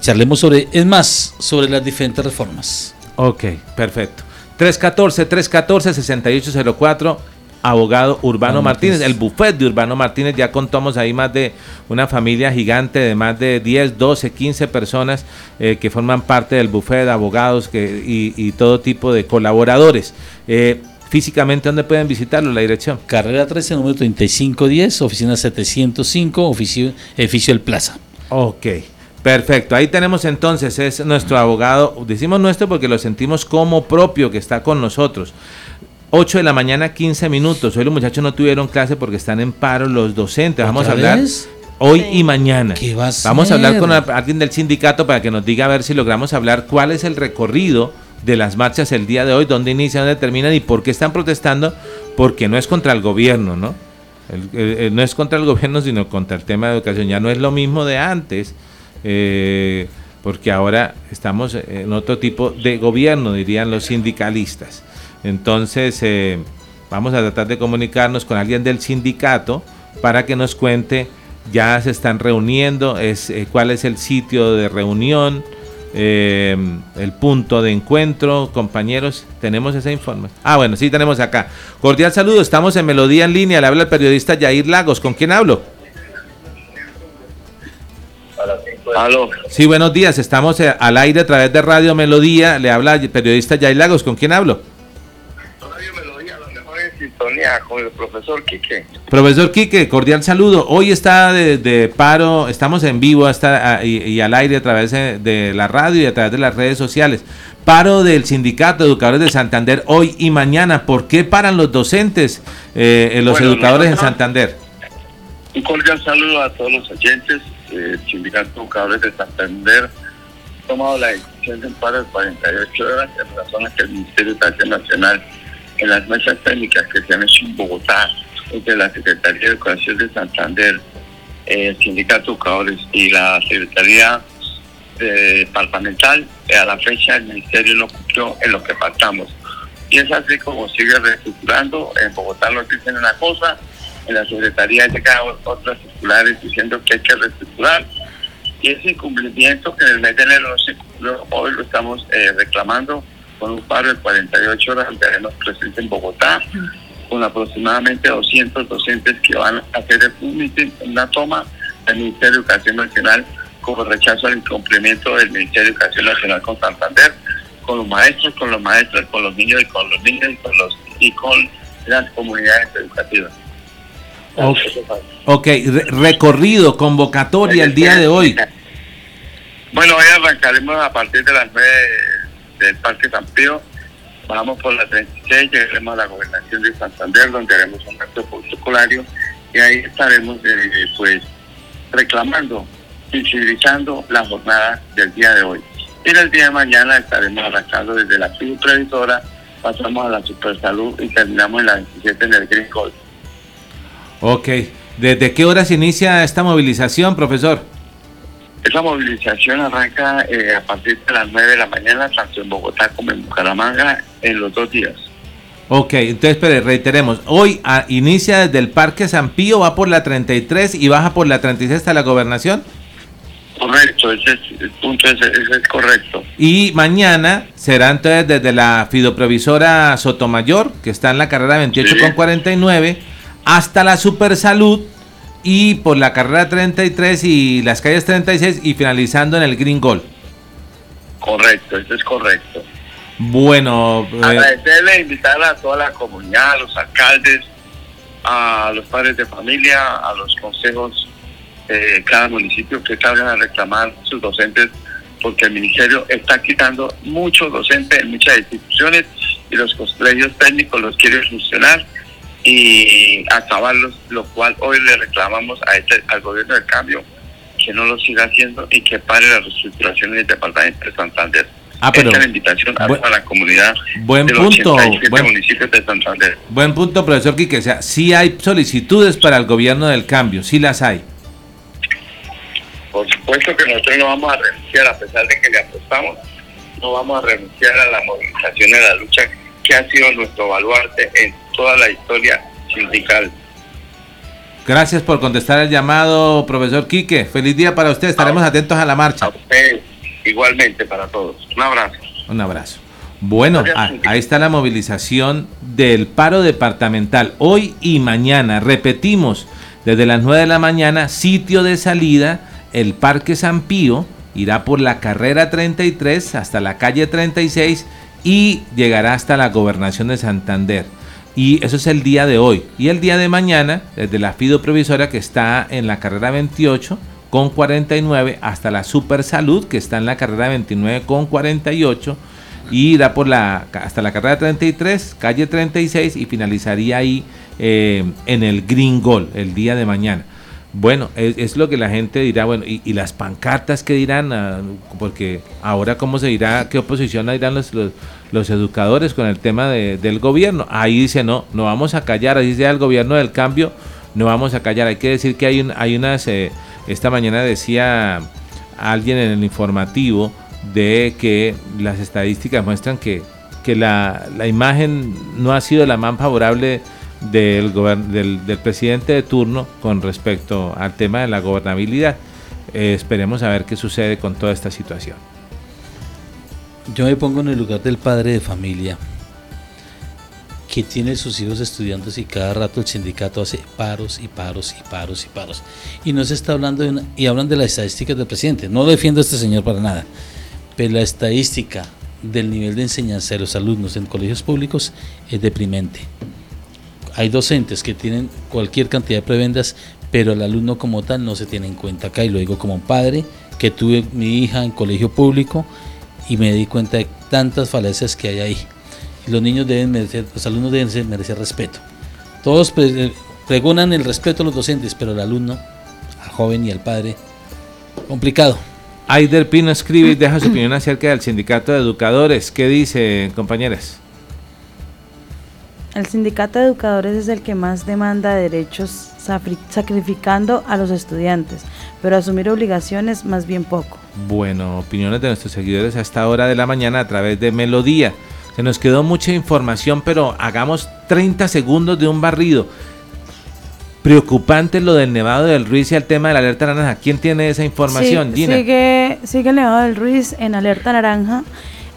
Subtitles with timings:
[0.00, 2.94] charlemos sobre, es más, sobre las diferentes reformas.
[3.16, 3.44] Ok,
[3.76, 4.22] perfecto.
[4.58, 7.18] 314-314-6804
[7.64, 9.00] abogado Urbano Martínez.
[9.00, 11.52] El buffet de Urbano Martínez, ya contamos ahí más de
[11.88, 15.24] una familia gigante de más de 10, 12, 15 personas
[15.58, 20.12] eh, que forman parte del buffet de abogados que, y, todo tipo de colaboradores.
[20.46, 22.52] Eh, físicamente, ¿dónde pueden visitarlo?
[22.52, 23.00] La dirección.
[23.06, 27.96] Carrera 13, número 3510, oficina 705, oficio, edificio El Plaza.
[28.28, 28.66] Ok.
[29.24, 34.36] Perfecto, ahí tenemos entonces, es nuestro abogado, decimos nuestro porque lo sentimos como propio que
[34.36, 35.32] está con nosotros.
[36.16, 37.76] 8 de la mañana, 15 minutos.
[37.76, 40.64] Hoy los muchachos no tuvieron clase porque están en paro los docentes.
[40.64, 41.18] Vamos a hablar
[41.78, 42.74] hoy y mañana.
[42.74, 45.68] ¿Qué va a Vamos a hablar con alguien del sindicato para que nos diga a
[45.68, 47.92] ver si logramos hablar cuál es el recorrido
[48.22, 51.12] de las marchas el día de hoy, dónde inician, dónde terminan y por qué están
[51.12, 51.74] protestando,
[52.16, 53.74] porque no es contra el gobierno, ¿no?
[54.92, 57.08] no es contra el gobierno, sino contra el tema de educación.
[57.08, 58.54] Ya no es lo mismo de antes,
[59.02, 59.88] eh,
[60.22, 64.84] porque ahora estamos en otro tipo de gobierno, dirían los sindicalistas.
[65.24, 66.38] Entonces, eh,
[66.90, 69.62] vamos a tratar de comunicarnos con alguien del sindicato
[70.00, 71.08] para que nos cuente,
[71.52, 75.42] ya se están reuniendo, es, eh, cuál es el sitio de reunión,
[75.94, 76.56] eh,
[76.96, 80.28] el punto de encuentro, compañeros, tenemos ese informe.
[80.42, 81.48] Ah, bueno, sí tenemos acá.
[81.80, 85.32] Cordial saludo, estamos en Melodía en línea, le habla el periodista Yair Lagos, ¿con quién
[85.32, 85.62] hablo?
[88.94, 89.30] Aló.
[89.48, 93.54] Sí, buenos días, estamos al aire a través de Radio Melodía, le habla el periodista
[93.54, 94.73] Yair Lagos, ¿con quién hablo?
[97.66, 98.84] Con el profesor Quique.
[99.08, 100.66] Profesor Quique, cordial saludo.
[100.68, 105.68] Hoy está de, paro, estamos en vivo hasta, y, al aire a través de, la
[105.68, 107.24] radio y a través de las redes sociales.
[107.64, 110.84] Paro del Sindicato de Educadores de Santander hoy y mañana.
[110.84, 112.42] ¿Por qué paran los docentes,
[112.74, 114.56] eh, los educadores en Santander?
[115.54, 117.40] Un cordial saludo a todos los oyentes.
[117.70, 123.10] El Sindicato de Educadores de Santander ha tomado la decisión de paro de 48 horas
[123.18, 125.22] en razón a que el Ministerio de Educación Nacional
[125.78, 128.10] en las mesas técnicas que se han hecho en Bogotá
[128.52, 130.80] entre la Secretaría de Educación de Santander,
[131.46, 134.20] el Sindicato de Educadores y la Secretaría
[134.98, 139.28] Departamental, eh, a la fecha el Ministerio no cumplió en lo que pactamos.
[139.90, 141.92] Y es así como sigue reestructurando.
[142.00, 143.58] En Bogotá nos dicen una cosa,
[144.06, 147.84] en la Secretaría llegado otras circulares diciendo que hay que reestructurar.
[148.62, 152.06] Y ese incumplimiento que en el mes de enero no se cumplió, hoy lo estamos
[152.12, 153.04] eh, reclamando
[153.44, 156.40] con un paro de 48 horas estaremos presentes en Bogotá,
[157.10, 160.50] con aproximadamente 200 docentes que van a hacer un
[160.80, 161.44] una toma
[161.84, 163.22] del Ministerio de Educación Nacional
[163.60, 167.12] como rechazo al incumplimiento del Ministerio de Educación Nacional con Santander,
[167.60, 170.56] con los maestros, con los maestros, con los niños y con los niños y con
[170.56, 171.50] los y con
[171.86, 173.32] las comunidades educativas.
[175.26, 175.48] Ok,
[175.88, 178.36] recorrido, convocatoria el día de hoy.
[179.72, 181.68] Bueno, hoy arrancaremos a partir de las 9
[182.58, 183.60] del Parque San Pío,
[184.26, 189.04] vamos por la 36, llegaremos a la gobernación de Santander, donde haremos un acto protocolario
[189.52, 191.22] y ahí estaremos eh, pues
[191.92, 192.66] reclamando,
[193.12, 195.60] visibilizando la jornada del día de hoy.
[196.04, 199.22] Y el día de mañana estaremos arrancando desde la tribu previsora,
[199.62, 202.92] pasamos a la Supersalud y terminamos en la 27 en el Green Gold.
[204.20, 204.48] Ok,
[204.98, 207.73] ¿desde qué hora se inicia esta movilización, profesor?
[208.64, 212.88] Esa movilización arranca eh, a partir de las 9 de la mañana, tanto en Bogotá
[212.96, 214.94] como en Bucaramanga, en los dos días.
[215.68, 217.20] Ok, entonces, espere, reiteremos.
[217.26, 221.26] Hoy ah, inicia desde el Parque San Pío, va por la 33 y baja por
[221.26, 222.62] la 36 hasta la gobernación.
[223.58, 226.22] Correcto, ese es, el punto ese, es correcto.
[226.38, 232.12] Y mañana será entonces desde la fidoprovisora Sotomayor, que está en la carrera 28 con
[232.12, 232.98] 49,
[233.44, 234.80] hasta la Super Salud,
[235.44, 240.02] y por la carrera 33 y las calles 36 y finalizando en el Green Gold.
[241.20, 242.64] Correcto, eso es correcto.
[243.18, 247.40] Bueno, eh, Agradecerle e invitar a toda la comunidad, a los alcaldes,
[248.24, 251.08] a los padres de familia, a los consejos
[251.68, 254.68] de cada municipio que salgan a reclamar sus docentes,
[255.22, 259.04] porque el ministerio está quitando muchos docentes en muchas instituciones
[259.50, 261.86] y los colegios técnicos los quiere funcionar
[262.44, 267.02] y acabarlos, lo cual hoy le reclamamos a este, al gobierno del cambio
[267.64, 271.46] que no lo siga haciendo y que pare la reestructuración en el departamento de Santander.
[271.80, 275.08] Ah, pero- Esta es la invitación a buen- la comunidad buen de los punto, 87
[275.10, 276.38] buen- municipios de Santander.
[276.50, 277.58] buen punto, profesor Quique.
[277.58, 281.02] O sea, sí hay solicitudes para el gobierno del cambio, sí las hay.
[282.92, 286.16] Por supuesto que nosotros no vamos a renunciar, a pesar de que le apostamos,
[286.80, 289.22] no vamos a renunciar a la movilización a la lucha
[289.62, 293.30] que ha sido nuestro baluarte en toda la historia sindical.
[294.66, 297.26] Gracias por contestar el llamado, profesor Quique.
[297.26, 298.08] Feliz día para usted.
[298.08, 299.28] Estaremos atentos a la marcha.
[299.28, 299.82] Ustedes,
[300.24, 301.36] igualmente para todos.
[301.54, 301.96] Un abrazo.
[302.28, 302.78] Un abrazo.
[303.20, 308.60] Bueno, ah, ahí está la movilización del paro departamental hoy y mañana.
[308.60, 309.46] Repetimos,
[309.84, 312.40] desde las 9 de la mañana, sitio de salida,
[312.72, 317.86] el Parque San Pío, irá por la carrera 33 hasta la calle 36
[318.24, 320.86] y llegará hasta la gobernación de Santander.
[321.36, 322.62] Y eso es el día de hoy.
[322.78, 326.98] Y el día de mañana, desde la Fido Provisoria que está en la carrera 28
[327.30, 332.16] con 49 hasta la Super Salud que está en la carrera 29 con 48
[332.70, 337.24] y irá por la hasta la carrera 33, calle 36 y finalizaría ahí
[337.58, 340.24] eh, en el Green Goal el día de mañana.
[340.76, 344.60] Bueno, es, lo que la gente dirá, bueno, y, las pancartas que dirán, Ah,
[344.98, 347.70] porque ahora cómo se dirá, qué oposición dirán los,
[348.34, 350.66] los educadores con el tema de- del gobierno.
[350.68, 353.72] Ahí dice, no, no vamos a callar, así sea el gobierno del cambio,
[354.14, 354.88] no vamos a callar.
[354.88, 356.50] Hay que decir que hay, un, hay unas, eh,
[356.88, 358.20] esta mañana decía
[358.76, 360.32] alguien en el informativo
[360.74, 363.22] de que las estadísticas muestran que,
[363.62, 366.80] que la, la imagen no ha sido la más favorable
[367.30, 367.72] del,
[368.10, 372.16] del, del presidente de turno con respecto al tema de la gobernabilidad.
[372.72, 375.16] Eh, esperemos a ver qué sucede con toda esta situación.
[376.92, 378.98] Yo me pongo en el lugar del padre de familia
[380.68, 384.82] que tiene sus hijos estudiando y cada rato el sindicato hace paros y paros y
[384.90, 385.62] paros y paros.
[386.04, 388.68] Y no se está hablando de una- y hablan de las estadísticas del presidente.
[388.68, 390.04] No defiendo a este señor para nada.
[390.76, 391.84] Pero la estadística
[392.22, 394.92] del nivel de enseñanza de los alumnos en colegios públicos
[395.30, 396.00] es deprimente.
[397.14, 399.76] Hay docentes que tienen cualquier cantidad de prebendas,
[400.10, 402.24] pero el alumno como tal no se tiene en cuenta acá.
[402.24, 403.24] Y lo digo como padre
[403.58, 405.64] que tuve mi hija en colegio público
[406.28, 408.58] y me di cuenta de tantas falencias que hay ahí.
[409.26, 411.78] Y los niños deben merecer, los alumnos deben merecer respeto.
[412.42, 413.12] Todos pre-
[413.48, 415.58] pregonan el respeto a los docentes, pero el alumno,
[416.22, 417.16] al joven y al padre,
[418.08, 418.58] complicado.
[419.06, 422.50] Aider Pino escribe y deja su opinión acerca del sindicato de educadores.
[422.50, 423.98] ¿Qué dice, compañeras?
[425.94, 431.64] El sindicato de educadores es el que más demanda derechos sacrificando a los estudiantes,
[432.02, 433.98] pero asumir obligaciones más bien poco.
[434.28, 438.12] Bueno, opiniones de nuestros seguidores a esta hora de la mañana a través de Melodía.
[438.56, 442.68] Se nos quedó mucha información, pero hagamos 30 segundos de un barrido.
[444.02, 446.96] Preocupante lo del Nevado del Ruiz y el tema de la alerta naranja.
[446.96, 448.56] ¿Quién tiene esa información, Sí, Gina?
[448.56, 451.42] Sigue, sigue el Nevado del Ruiz en alerta naranja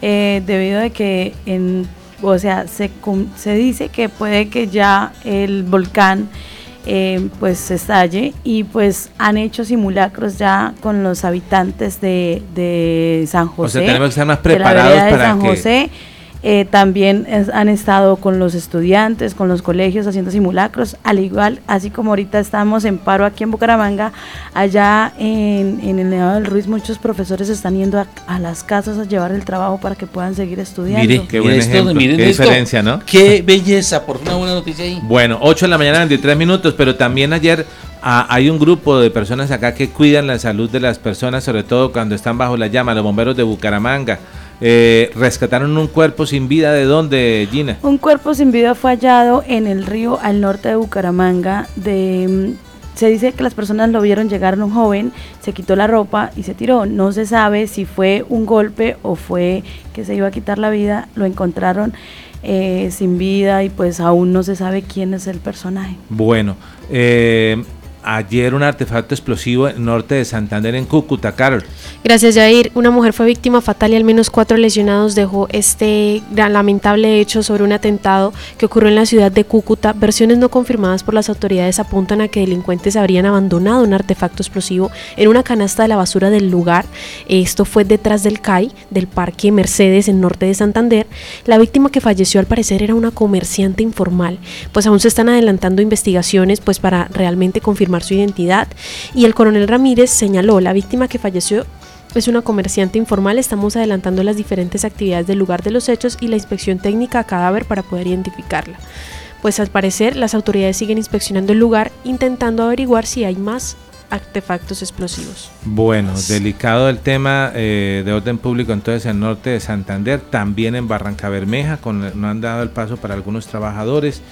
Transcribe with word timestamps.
eh, 0.00 0.42
debido 0.46 0.80
a 0.80 0.88
que, 0.88 1.34
en, 1.44 1.86
o 2.22 2.38
sea, 2.38 2.66
se, 2.66 2.90
se 3.36 3.54
dice 3.54 3.90
que 3.90 4.08
puede 4.08 4.48
que 4.48 4.68
ya 4.68 5.12
el 5.24 5.64
volcán 5.64 6.28
eh, 6.90 7.28
pues 7.38 7.58
se 7.58 7.74
estalle 7.74 8.32
y 8.44 8.64
pues 8.64 9.10
han 9.18 9.36
hecho 9.36 9.64
simulacros 9.64 10.38
ya 10.38 10.72
con 10.80 11.02
los 11.02 11.24
habitantes 11.24 12.00
de, 12.00 12.42
de 12.54 13.26
San 13.28 13.46
José. 13.46 13.80
tenemos 13.80 14.06
que 14.08 14.10
estar 14.10 14.26
más 14.26 14.42
de 14.42 14.48
la 14.50 14.56
preparados 14.56 15.04
de 15.04 15.10
para 15.10 15.24
San 15.26 15.40
que- 15.42 15.48
José. 15.48 15.90
Eh, 16.44 16.66
también 16.70 17.26
es- 17.28 17.48
han 17.48 17.68
estado 17.68 18.14
con 18.16 18.38
los 18.38 18.54
estudiantes, 18.54 19.34
con 19.34 19.48
los 19.48 19.60
colegios 19.60 20.06
haciendo 20.06 20.30
simulacros, 20.30 20.96
al 21.02 21.18
igual, 21.18 21.58
así 21.66 21.90
como 21.90 22.10
ahorita 22.12 22.38
estamos 22.38 22.84
en 22.84 22.98
paro 22.98 23.24
aquí 23.24 23.42
en 23.42 23.50
Bucaramanga, 23.50 24.12
allá 24.54 25.12
en, 25.18 25.80
en 25.82 25.98
el 25.98 26.10
Nevado 26.10 26.34
del 26.34 26.46
Ruiz 26.46 26.68
muchos 26.68 26.96
profesores 26.98 27.48
están 27.48 27.76
yendo 27.76 27.98
a, 27.98 28.06
a 28.28 28.38
las 28.38 28.62
casas 28.62 28.98
a 28.98 29.04
llevar 29.04 29.32
el 29.32 29.44
trabajo 29.44 29.78
para 29.80 29.96
que 29.96 30.06
puedan 30.06 30.36
seguir 30.36 30.60
estudiando. 30.60 31.00
Mire, 31.08 31.26
Qué 31.28 31.40
buen 31.40 31.56
esto, 31.56 31.72
ejemplo, 31.72 31.94
miren 31.94 32.16
qué 32.16 32.30
esto. 32.30 32.44
diferencia, 32.44 32.82
¿no? 32.84 33.00
Qué 33.04 33.42
belleza, 33.44 34.06
por 34.06 34.18
una 34.18 34.34
buena 34.36 34.54
noticia 34.54 34.84
ahí. 34.84 35.00
Bueno, 35.02 35.38
8 35.42 35.66
de 35.66 35.70
la 35.70 35.78
mañana, 35.78 35.98
23 35.98 36.36
minutos, 36.36 36.72
pero 36.78 36.94
también 36.94 37.32
ayer 37.32 37.66
ah, 38.00 38.26
hay 38.30 38.48
un 38.48 38.60
grupo 38.60 39.00
de 39.00 39.10
personas 39.10 39.50
acá 39.50 39.74
que 39.74 39.88
cuidan 39.90 40.28
la 40.28 40.38
salud 40.38 40.70
de 40.70 40.78
las 40.78 41.00
personas, 41.00 41.42
sobre 41.42 41.64
todo 41.64 41.90
cuando 41.92 42.14
están 42.14 42.38
bajo 42.38 42.56
la 42.56 42.68
llama, 42.68 42.94
los 42.94 43.02
bomberos 43.02 43.36
de 43.36 43.42
Bucaramanga. 43.42 44.20
Eh, 44.60 45.10
rescataron 45.14 45.76
un 45.76 45.86
cuerpo 45.86 46.26
sin 46.26 46.48
vida, 46.48 46.72
¿de 46.72 46.84
dónde, 46.84 47.48
Gina? 47.50 47.78
Un 47.82 47.98
cuerpo 47.98 48.34
sin 48.34 48.50
vida 48.50 48.74
fue 48.74 48.92
hallado 48.92 49.44
en 49.46 49.66
el 49.66 49.86
río 49.86 50.18
al 50.20 50.40
norte 50.40 50.68
de 50.68 50.76
Bucaramanga. 50.76 51.68
De, 51.76 52.26
mm, 52.28 52.98
se 52.98 53.08
dice 53.08 53.32
que 53.32 53.44
las 53.44 53.54
personas 53.54 53.90
lo 53.90 54.00
vieron 54.00 54.28
llegar 54.28 54.60
un 54.60 54.70
joven, 54.70 55.12
se 55.40 55.52
quitó 55.52 55.76
la 55.76 55.86
ropa 55.86 56.32
y 56.34 56.42
se 56.42 56.54
tiró. 56.54 56.84
No 56.86 57.12
se 57.12 57.26
sabe 57.26 57.68
si 57.68 57.84
fue 57.84 58.24
un 58.28 58.44
golpe 58.44 58.96
o 59.02 59.14
fue 59.14 59.62
que 59.92 60.04
se 60.04 60.16
iba 60.16 60.26
a 60.26 60.30
quitar 60.32 60.58
la 60.58 60.70
vida. 60.70 61.08
Lo 61.14 61.24
encontraron 61.24 61.92
eh, 62.42 62.90
sin 62.90 63.16
vida 63.16 63.62
y 63.62 63.68
pues 63.68 64.00
aún 64.00 64.32
no 64.32 64.42
se 64.42 64.56
sabe 64.56 64.82
quién 64.82 65.14
es 65.14 65.28
el 65.28 65.38
personaje. 65.38 65.96
Bueno, 66.08 66.56
eh, 66.90 67.62
ayer 68.02 68.54
un 68.54 68.62
artefacto 68.62 69.14
explosivo 69.14 69.68
en 69.68 69.84
norte 69.84 70.14
de 70.14 70.24
Santander, 70.24 70.74
en 70.74 70.84
Cúcuta, 70.84 71.32
Carol. 71.32 71.64
Gracias, 72.04 72.36
Jair. 72.36 72.70
Una 72.74 72.90
mujer 72.90 73.12
fue 73.12 73.26
víctima 73.26 73.60
fatal 73.60 73.92
y 73.92 73.96
al 73.96 74.04
menos 74.04 74.30
cuatro 74.30 74.56
lesionados 74.56 75.14
dejó 75.14 75.48
este 75.50 76.22
lamentable 76.34 77.20
hecho 77.20 77.42
sobre 77.42 77.64
un 77.64 77.72
atentado 77.72 78.32
que 78.56 78.66
ocurrió 78.66 78.88
en 78.88 78.94
la 78.94 79.06
ciudad 79.06 79.32
de 79.32 79.44
Cúcuta. 79.44 79.92
Versiones 79.92 80.38
no 80.38 80.48
confirmadas 80.48 81.02
por 81.02 81.14
las 81.14 81.28
autoridades 81.28 81.78
apuntan 81.78 82.20
a 82.20 82.28
que 82.28 82.40
delincuentes 82.40 82.96
habrían 82.96 83.26
abandonado 83.26 83.82
un 83.82 83.94
artefacto 83.94 84.42
explosivo 84.42 84.90
en 85.16 85.28
una 85.28 85.42
canasta 85.42 85.82
de 85.82 85.88
la 85.88 85.96
basura 85.96 86.30
del 86.30 86.50
lugar. 86.50 86.86
Esto 87.28 87.64
fue 87.64 87.84
detrás 87.84 88.22
del 88.22 88.40
CAI, 88.40 88.70
del 88.90 89.08
Parque 89.08 89.50
Mercedes, 89.50 90.08
en 90.08 90.20
norte 90.20 90.46
de 90.46 90.54
Santander. 90.54 91.06
La 91.46 91.58
víctima 91.58 91.90
que 91.90 92.00
falleció 92.00 92.38
al 92.40 92.46
parecer 92.46 92.82
era 92.82 92.94
una 92.94 93.10
comerciante 93.10 93.82
informal, 93.82 94.38
pues 94.72 94.86
aún 94.86 95.00
se 95.00 95.08
están 95.08 95.28
adelantando 95.28 95.82
investigaciones 95.82 96.60
pues 96.60 96.78
para 96.78 97.08
realmente 97.08 97.60
confirmar 97.60 97.87
su 98.02 98.14
identidad. 98.14 98.68
Y 99.14 99.24
el 99.24 99.34
coronel 99.34 99.68
Ramírez 99.68 100.10
señaló, 100.10 100.60
la 100.60 100.72
víctima 100.72 101.08
que 101.08 101.18
falleció 101.18 101.66
es 102.14 102.28
una 102.28 102.42
comerciante 102.42 102.98
informal, 102.98 103.38
estamos 103.38 103.76
adelantando 103.76 104.22
las 104.22 104.36
diferentes 104.36 104.84
actividades 104.84 105.26
del 105.26 105.38
lugar 105.38 105.62
de 105.62 105.70
los 105.70 105.88
hechos 105.88 106.16
y 106.20 106.28
la 106.28 106.36
inspección 106.36 106.78
técnica 106.78 107.20
a 107.20 107.24
cadáver 107.24 107.64
para 107.64 107.82
poder 107.82 108.06
identificarla. 108.06 108.78
Pues 109.42 109.60
al 109.60 109.68
parecer 109.68 110.16
las 110.16 110.34
autoridades 110.34 110.76
siguen 110.76 110.98
inspeccionando 110.98 111.52
el 111.52 111.58
lugar 111.58 111.92
intentando 112.04 112.64
averiguar 112.64 113.06
si 113.06 113.24
hay 113.24 113.36
más 113.36 113.76
artefactos 114.10 114.82
explosivos. 114.82 115.50
Bueno, 115.64 116.12
delicado 116.28 116.88
el 116.88 116.98
tema 116.98 117.52
eh, 117.54 118.02
de 118.04 118.12
orden 118.12 118.38
público 118.38 118.72
entonces 118.72 119.04
en 119.04 119.12
el 119.12 119.20
norte 119.20 119.50
de 119.50 119.60
Santander, 119.60 120.20
también 120.20 120.74
en 120.74 120.88
Barranca 120.88 121.28
Bermeja, 121.28 121.76
con, 121.76 122.20
no 122.20 122.28
han 122.28 122.40
dado 122.40 122.62
el 122.62 122.70
paso 122.70 122.96
para 122.96 123.14
algunos 123.14 123.46
trabajadores. 123.46 124.22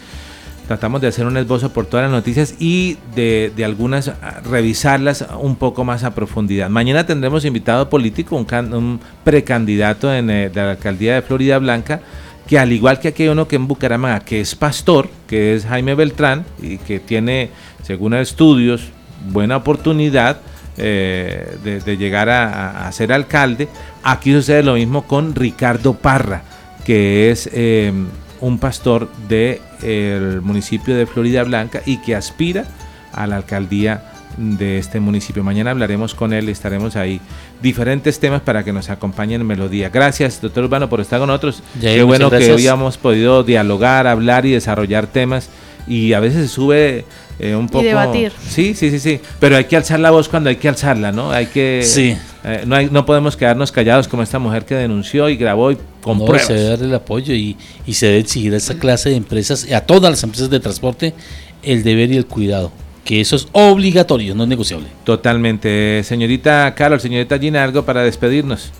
Tratamos 0.67 1.01
de 1.01 1.07
hacer 1.07 1.27
un 1.27 1.37
esbozo 1.37 1.73
por 1.73 1.87
todas 1.87 2.05
las 2.05 2.13
noticias 2.13 2.57
y 2.59 2.99
de, 3.15 3.53
algunas 3.65 4.09
ah, 4.09 4.41
revisarlas 4.45 5.25
un 5.39 5.55
poco 5.55 5.85
más 5.85 6.03
a 6.03 6.13
profundidad. 6.13 6.69
Mañana 6.69 7.07
tendremos 7.07 7.45
invitado 7.45 7.89
político, 7.89 8.35
un, 8.35 8.45
can- 8.45 8.75
un 8.75 8.99
precandidato 9.23 10.13
eh, 10.13 10.23
de 10.23 10.51
la 10.55 10.73
alcaldía 10.73 11.15
de 11.15 11.23
Florida 11.23 11.59
Blanca, 11.59 12.01
que 12.49 12.59
al 12.59 12.73
igual 12.73 12.99
que 12.99 13.09
aquí 13.09 13.23
hay 13.23 13.29
uno 13.29 13.47
que 13.47 13.55
en 13.55 13.69
Bucaramanga, 13.69 14.21
que 14.21 14.41
es 14.41 14.57
pastor, 14.57 15.09
que 15.29 15.55
es 15.55 15.65
Jaime 15.67 15.95
Beltrán, 15.95 16.45
y 16.61 16.79
que 16.79 16.99
tiene, 16.99 17.51
según 17.85 18.15
estudios, 18.15 18.89
buena 19.31 19.57
oportunidad 19.57 20.41
eh, 20.79 21.59
de, 21.63 21.97
llegar 21.97 22.29
a, 22.29 22.91
ser 22.91 23.13
alcalde. 23.13 23.69
Aquí 24.03 24.33
sucede 24.33 24.65
lo 24.65 24.75
mismo 24.75 25.07
con 25.07 25.35
Ricardo 25.35 25.95
Parra, 25.95 26.43
que 26.85 27.31
es 27.31 27.49
eh, 27.53 27.93
un 28.41 28.59
pastor 28.59 29.09
del 29.29 30.41
municipio 30.43 30.97
de 30.97 31.07
Florida 31.07 31.43
Blanca 31.45 31.83
y 31.85 31.99
que 31.99 32.15
aspira 32.15 32.65
a 33.13 33.27
la 33.27 33.37
alcaldía 33.37 34.13
de 34.37 34.79
este 34.79 35.01
municipio. 35.01 35.43
Mañana 35.43 35.71
hablaremos 35.71 36.15
con 36.15 36.33
él, 36.33 36.49
estaremos 36.49 36.97
ahí. 36.97 37.21
Diferentes 37.63 38.21
temas 38.21 38.43
para 38.43 38.65
que 38.65 38.73
nos 38.73 38.91
acompañen 38.91 39.41
en 39.41 39.47
Melodía. 39.47 39.89
Gracias, 39.89 40.41
doctor 40.41 40.65
Urbano, 40.65 40.89
por 40.89 41.01
estar 41.01 41.19
con 41.19 41.29
nosotros. 41.29 41.63
Yair, 41.81 41.99
Qué 41.99 42.03
bueno 42.03 42.31
que 42.31 42.53
hoy 42.53 42.67
hemos 42.67 42.99
podido 42.99 43.43
dialogar, 43.43 44.07
hablar 44.07 44.47
y 44.47 44.53
desarrollar 44.53 45.07
temas. 45.07 45.49
Y 45.89 46.13
a 46.15 46.21
veces 46.21 46.43
se 46.43 46.55
sube 46.55 47.05
eh, 47.39 47.55
un 47.55 47.69
poco. 47.69 47.85
debatir. 47.85 48.33
Sí, 48.49 48.75
sí, 48.75 48.91
sí, 48.91 48.99
sí. 48.99 49.21
Pero 49.39 49.57
hay 49.57 49.65
que 49.65 49.77
alzar 49.77 50.01
la 50.01 50.11
voz 50.11 50.29
cuando 50.29 50.51
hay 50.51 50.57
que 50.57 50.69
alzarla, 50.69 51.13
¿no? 51.13 51.31
Hay 51.31 51.47
que. 51.47 51.83
Sí. 51.85 52.17
eh, 52.45 52.65
no, 52.67 52.75
hay- 52.77 52.89
no 52.91 53.07
podemos 53.07 53.37
quedarnos 53.37 53.71
callados 53.73 54.09
como 54.09 54.23
esta 54.23 54.39
mujer 54.39 54.65
que 54.65 54.75
denunció 54.75 55.29
y 55.29 55.37
grabó 55.37 55.71
y 55.73 55.79
con 56.03 56.19
No, 56.19 56.25
pruebas. 56.25 56.47
se 56.47 56.55
debe 56.55 56.69
dar 56.71 56.83
el 56.83 56.95
apoyo 56.95 57.35
y, 57.35 57.57
y 57.87 57.95
se 57.95 58.07
debe 58.07 58.19
exigir 58.19 58.53
a 58.55 58.57
esta 58.57 58.75
clase 58.75 59.11
de 59.11 59.17
empresas, 59.17 59.67
y 59.69 59.75
a 59.75 59.81
todas 59.87 60.11
las 60.11 60.23
empresas 60.23 60.51
de 60.51 60.59
transporte, 60.61 61.15
el 61.63 61.83
deber 61.83 62.11
y 62.13 62.17
el 62.17 62.27
cuidado, 62.27 62.71
que 63.05 63.21
eso 63.21 63.37
es 63.37 63.49
obligatorio, 63.53 64.35
no 64.35 64.45
es 64.45 64.49
negociable. 64.49 64.87
Totalmente. 65.05 66.03
Señorita 66.05 66.75
Carol, 66.75 67.01
señorita 67.01 67.39
Gina, 67.39 67.63
algo 67.65 67.85
para 67.85 68.03
despedirnos. 68.03 68.73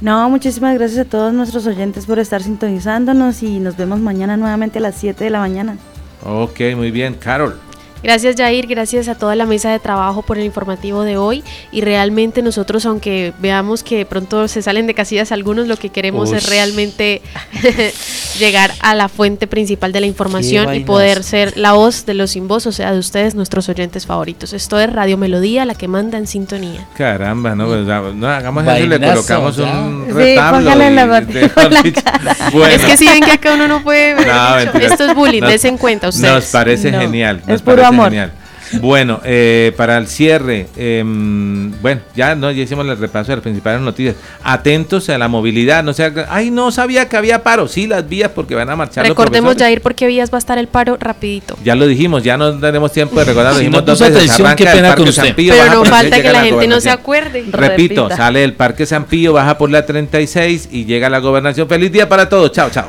No, 0.00 0.28
muchísimas 0.30 0.74
gracias 0.76 1.06
a 1.06 1.08
todos 1.08 1.32
nuestros 1.32 1.66
oyentes 1.66 2.06
por 2.06 2.18
estar 2.18 2.42
sintonizándonos 2.42 3.42
y 3.42 3.60
nos 3.60 3.76
vemos 3.76 4.00
mañana 4.00 4.36
nuevamente 4.36 4.78
a 4.78 4.80
las 4.82 4.96
7 4.96 5.22
de 5.24 5.30
la 5.30 5.38
mañana. 5.38 5.76
Ok, 6.24 6.60
muy 6.76 6.90
bien. 6.90 7.14
Carol. 7.14 7.58
Gracias 8.02 8.36
Jair, 8.36 8.66
gracias 8.66 9.08
a 9.08 9.14
toda 9.14 9.34
la 9.36 9.46
mesa 9.46 9.70
de 9.70 9.78
trabajo 9.78 10.22
por 10.22 10.36
el 10.38 10.44
informativo 10.44 11.02
de 11.04 11.16
hoy 11.16 11.44
y 11.70 11.82
realmente 11.82 12.42
nosotros 12.42 12.84
aunque 12.86 13.32
veamos 13.38 13.82
que 13.82 13.98
de 13.98 14.06
pronto 14.06 14.48
se 14.48 14.60
salen 14.62 14.86
de 14.86 14.94
casillas 14.94 15.30
algunos, 15.32 15.68
lo 15.68 15.76
que 15.76 15.88
queremos 15.90 16.32
es 16.32 16.48
realmente 16.48 17.22
llegar 18.38 18.72
a 18.80 18.94
la 18.94 19.08
fuente 19.08 19.46
principal 19.46 19.92
de 19.92 20.00
la 20.00 20.06
información 20.06 20.74
y 20.74 20.80
poder 20.80 21.22
ser 21.22 21.56
la 21.56 21.72
voz 21.72 22.06
de 22.06 22.14
los 22.14 22.30
sin 22.32 22.48
voz, 22.48 22.66
o 22.66 22.72
sea, 22.72 22.92
de 22.92 22.98
ustedes, 22.98 23.34
nuestros 23.34 23.68
oyentes 23.68 24.06
favoritos. 24.06 24.52
Esto 24.52 24.80
es 24.80 24.90
Radio 24.92 25.16
Melodía, 25.18 25.64
la 25.64 25.74
que 25.74 25.86
manda 25.88 26.18
en 26.18 26.26
sintonía. 26.26 26.86
Caramba, 26.96 27.54
no, 27.54 27.66
pues, 27.66 27.84
no, 27.86 28.26
hagamos 28.28 28.64
eso 28.64 28.78
y 28.78 28.82
le 28.88 28.98
Vainazo, 28.98 29.12
colocamos 29.26 29.56
ya. 29.56 29.64
un 29.80 30.06
Sí, 30.06 30.12
retablo. 30.12 30.58
póngale 30.58 30.90
y- 30.90 30.94
la 30.94 31.20
de- 31.20 31.40
la 31.42 32.50
Bueno. 32.52 32.74
Es 32.74 32.82
que 32.84 32.96
si 32.96 33.06
ven 33.06 33.20
que 33.22 33.32
acá 33.32 33.54
uno 33.54 33.68
no 33.68 33.82
puede 33.82 34.14
ver 34.14 34.26
No. 34.26 34.58
Esto 34.80 35.04
es 35.10 35.14
bullying, 35.14 35.42
des 35.42 35.64
en 35.64 35.76
cuenta 35.78 36.08
ustedes. 36.08 36.32
Nos 36.34 36.44
parece 36.46 36.90
No, 36.90 37.00
genial. 37.00 37.38
es 37.42 37.46
nos 37.48 37.62
puro 37.62 37.76
parece 37.76 37.91
amor. 37.92 38.08
genial. 38.10 38.32
Bueno, 38.80 39.20
eh, 39.24 39.72
para 39.76 39.98
el 39.98 40.06
cierre, 40.06 40.66
em, 40.76 41.70
bueno, 41.82 42.00
ya 42.16 42.34
no 42.34 42.50
ya 42.50 42.62
hicimos 42.62 42.86
el 42.86 42.96
repaso 42.96 43.32
de 43.32 43.36
las 43.36 43.42
principales 43.42 43.82
noticias. 43.82 44.16
Atentos 44.42 45.10
a 45.10 45.18
la 45.18 45.28
movilidad, 45.28 45.84
no 45.84 45.92
sea, 45.92 46.10
ay, 46.30 46.50
no 46.50 46.70
sabía 46.70 47.08
que 47.08 47.16
había 47.16 47.42
paro. 47.42 47.68
Sí, 47.68 47.86
las 47.86 48.08
vías 48.08 48.30
porque 48.34 48.54
van 48.54 48.70
a 48.70 48.76
marchar 48.76 49.06
Recordemos, 49.06 49.50
profesores. 49.50 49.62
Jair, 49.62 49.80
por 49.82 49.94
qué 49.94 50.06
vías 50.06 50.30
va 50.32 50.36
a 50.36 50.38
estar 50.38 50.56
el 50.56 50.68
paro 50.68 50.96
rapidito. 50.98 51.58
Ya 51.62 51.74
lo 51.74 51.86
dijimos, 51.86 52.22
ya 52.22 52.38
no 52.38 52.58
tenemos 52.58 52.92
tiempo 52.92 53.18
de 53.18 53.26
recordar. 53.26 53.52
Lo 53.52 53.58
Si 53.58 53.64
dijimos 53.66 53.82
no 53.82 53.86
dos 53.86 54.00
veces, 54.00 54.16
atención, 54.16 54.46
arranca 54.46 54.64
qué 54.64 54.70
pena 54.70 54.94
con 54.94 55.08
usted. 55.08 55.22
San 55.22 55.34
Pío, 55.34 55.54
Pero 55.54 55.74
no 55.74 55.84
falta 55.84 56.22
que 56.22 56.32
la 56.32 56.44
gente 56.44 56.68
no 56.68 56.80
se 56.80 56.90
acuerde. 56.90 57.44
Repito, 57.50 58.04
Repita. 58.04 58.16
sale 58.16 58.40
del 58.40 58.54
Parque 58.54 58.86
San 58.86 59.04
Pío, 59.04 59.34
baja 59.34 59.58
por 59.58 59.70
la 59.70 59.84
36 59.84 60.68
y 60.72 60.86
llega 60.86 61.08
a 61.08 61.10
la 61.10 61.18
gobernación. 61.18 61.68
Feliz 61.68 61.92
día 61.92 62.08
para 62.08 62.28
todos. 62.28 62.52
Chao, 62.52 62.70
chao. 62.70 62.88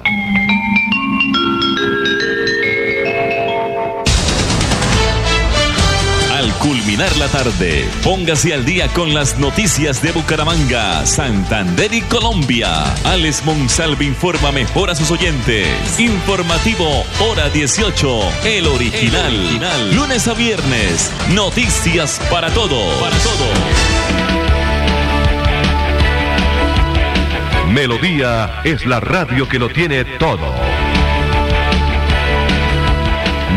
Al 6.91 6.97
culminar 6.97 7.17
la 7.17 7.27
tarde, 7.29 7.87
póngase 8.03 8.53
al 8.53 8.65
día 8.65 8.89
con 8.89 9.13
las 9.13 9.39
noticias 9.39 10.01
de 10.01 10.11
Bucaramanga, 10.11 11.05
Santander 11.05 11.93
y 11.93 12.01
Colombia. 12.01 12.83
Alex 13.05 13.45
Monsalve 13.45 14.03
informa 14.03 14.51
mejor 14.51 14.89
a 14.89 14.95
sus 14.95 15.09
oyentes. 15.09 15.69
Informativo 16.01 17.05
Hora 17.19 17.49
18, 17.49 18.19
el 18.43 18.67
original. 18.67 19.95
Lunes 19.95 20.27
a 20.27 20.33
viernes, 20.33 21.09
noticias 21.33 22.19
para 22.29 22.49
todos. 22.49 22.93
Para 22.99 23.15
Melodía 27.69 28.61
es 28.65 28.85
la 28.85 28.99
radio 28.99 29.47
que 29.47 29.59
lo 29.59 29.69
tiene 29.69 30.03
todo. 30.03 30.53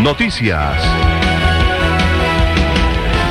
Noticias. 0.02 1.13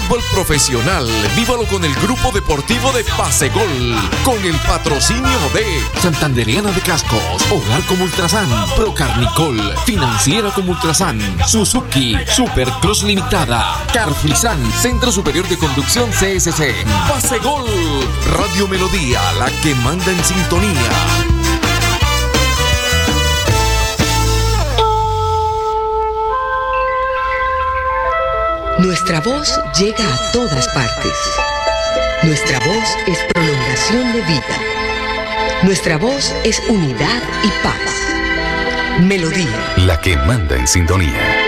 Fútbol 0.00 0.20
profesional, 0.30 1.08
vívalo 1.34 1.64
con 1.64 1.82
el 1.82 1.94
grupo 1.94 2.30
deportivo 2.30 2.92
de 2.92 3.02
Pase 3.16 3.48
Gol, 3.48 3.96
con 4.24 4.38
el 4.44 4.54
patrocinio 4.66 5.38
de 5.54 5.64
Santanderiana 6.00 6.70
de 6.72 6.82
Cascos, 6.82 7.42
Hogar 7.50 7.80
como 7.86 8.04
Ultrasan, 8.04 8.46
Procarnicol, 8.76 9.58
Financiera 9.86 10.50
como 10.50 10.72
Ultrasan, 10.72 11.18
Suzuki, 11.46 12.14
Supercross 12.26 13.04
Limitada, 13.04 13.86
Carflisan, 13.94 14.58
Centro 14.72 15.10
Superior 15.10 15.48
de 15.48 15.56
Conducción 15.56 16.10
CSC, 16.10 16.74
Pase 17.08 17.38
Gol, 17.38 17.64
Radio 18.32 18.68
Melodía, 18.68 19.20
la 19.38 19.50
que 19.62 19.74
manda 19.76 20.12
en 20.12 20.22
sintonía. 20.22 21.25
Nuestra 28.86 29.20
voz 29.20 29.60
llega 29.76 30.04
a 30.04 30.30
todas 30.30 30.68
partes. 30.68 31.12
Nuestra 32.22 32.60
voz 32.60 32.96
es 33.08 33.18
prolongación 33.34 34.12
de 34.12 34.20
vida. 34.20 35.62
Nuestra 35.64 35.98
voz 35.98 36.32
es 36.44 36.62
unidad 36.68 37.20
y 37.42 37.48
paz. 37.64 39.00
Melodía. 39.00 39.74
La 39.78 40.00
que 40.00 40.16
manda 40.16 40.54
en 40.56 40.68
sintonía. 40.68 41.45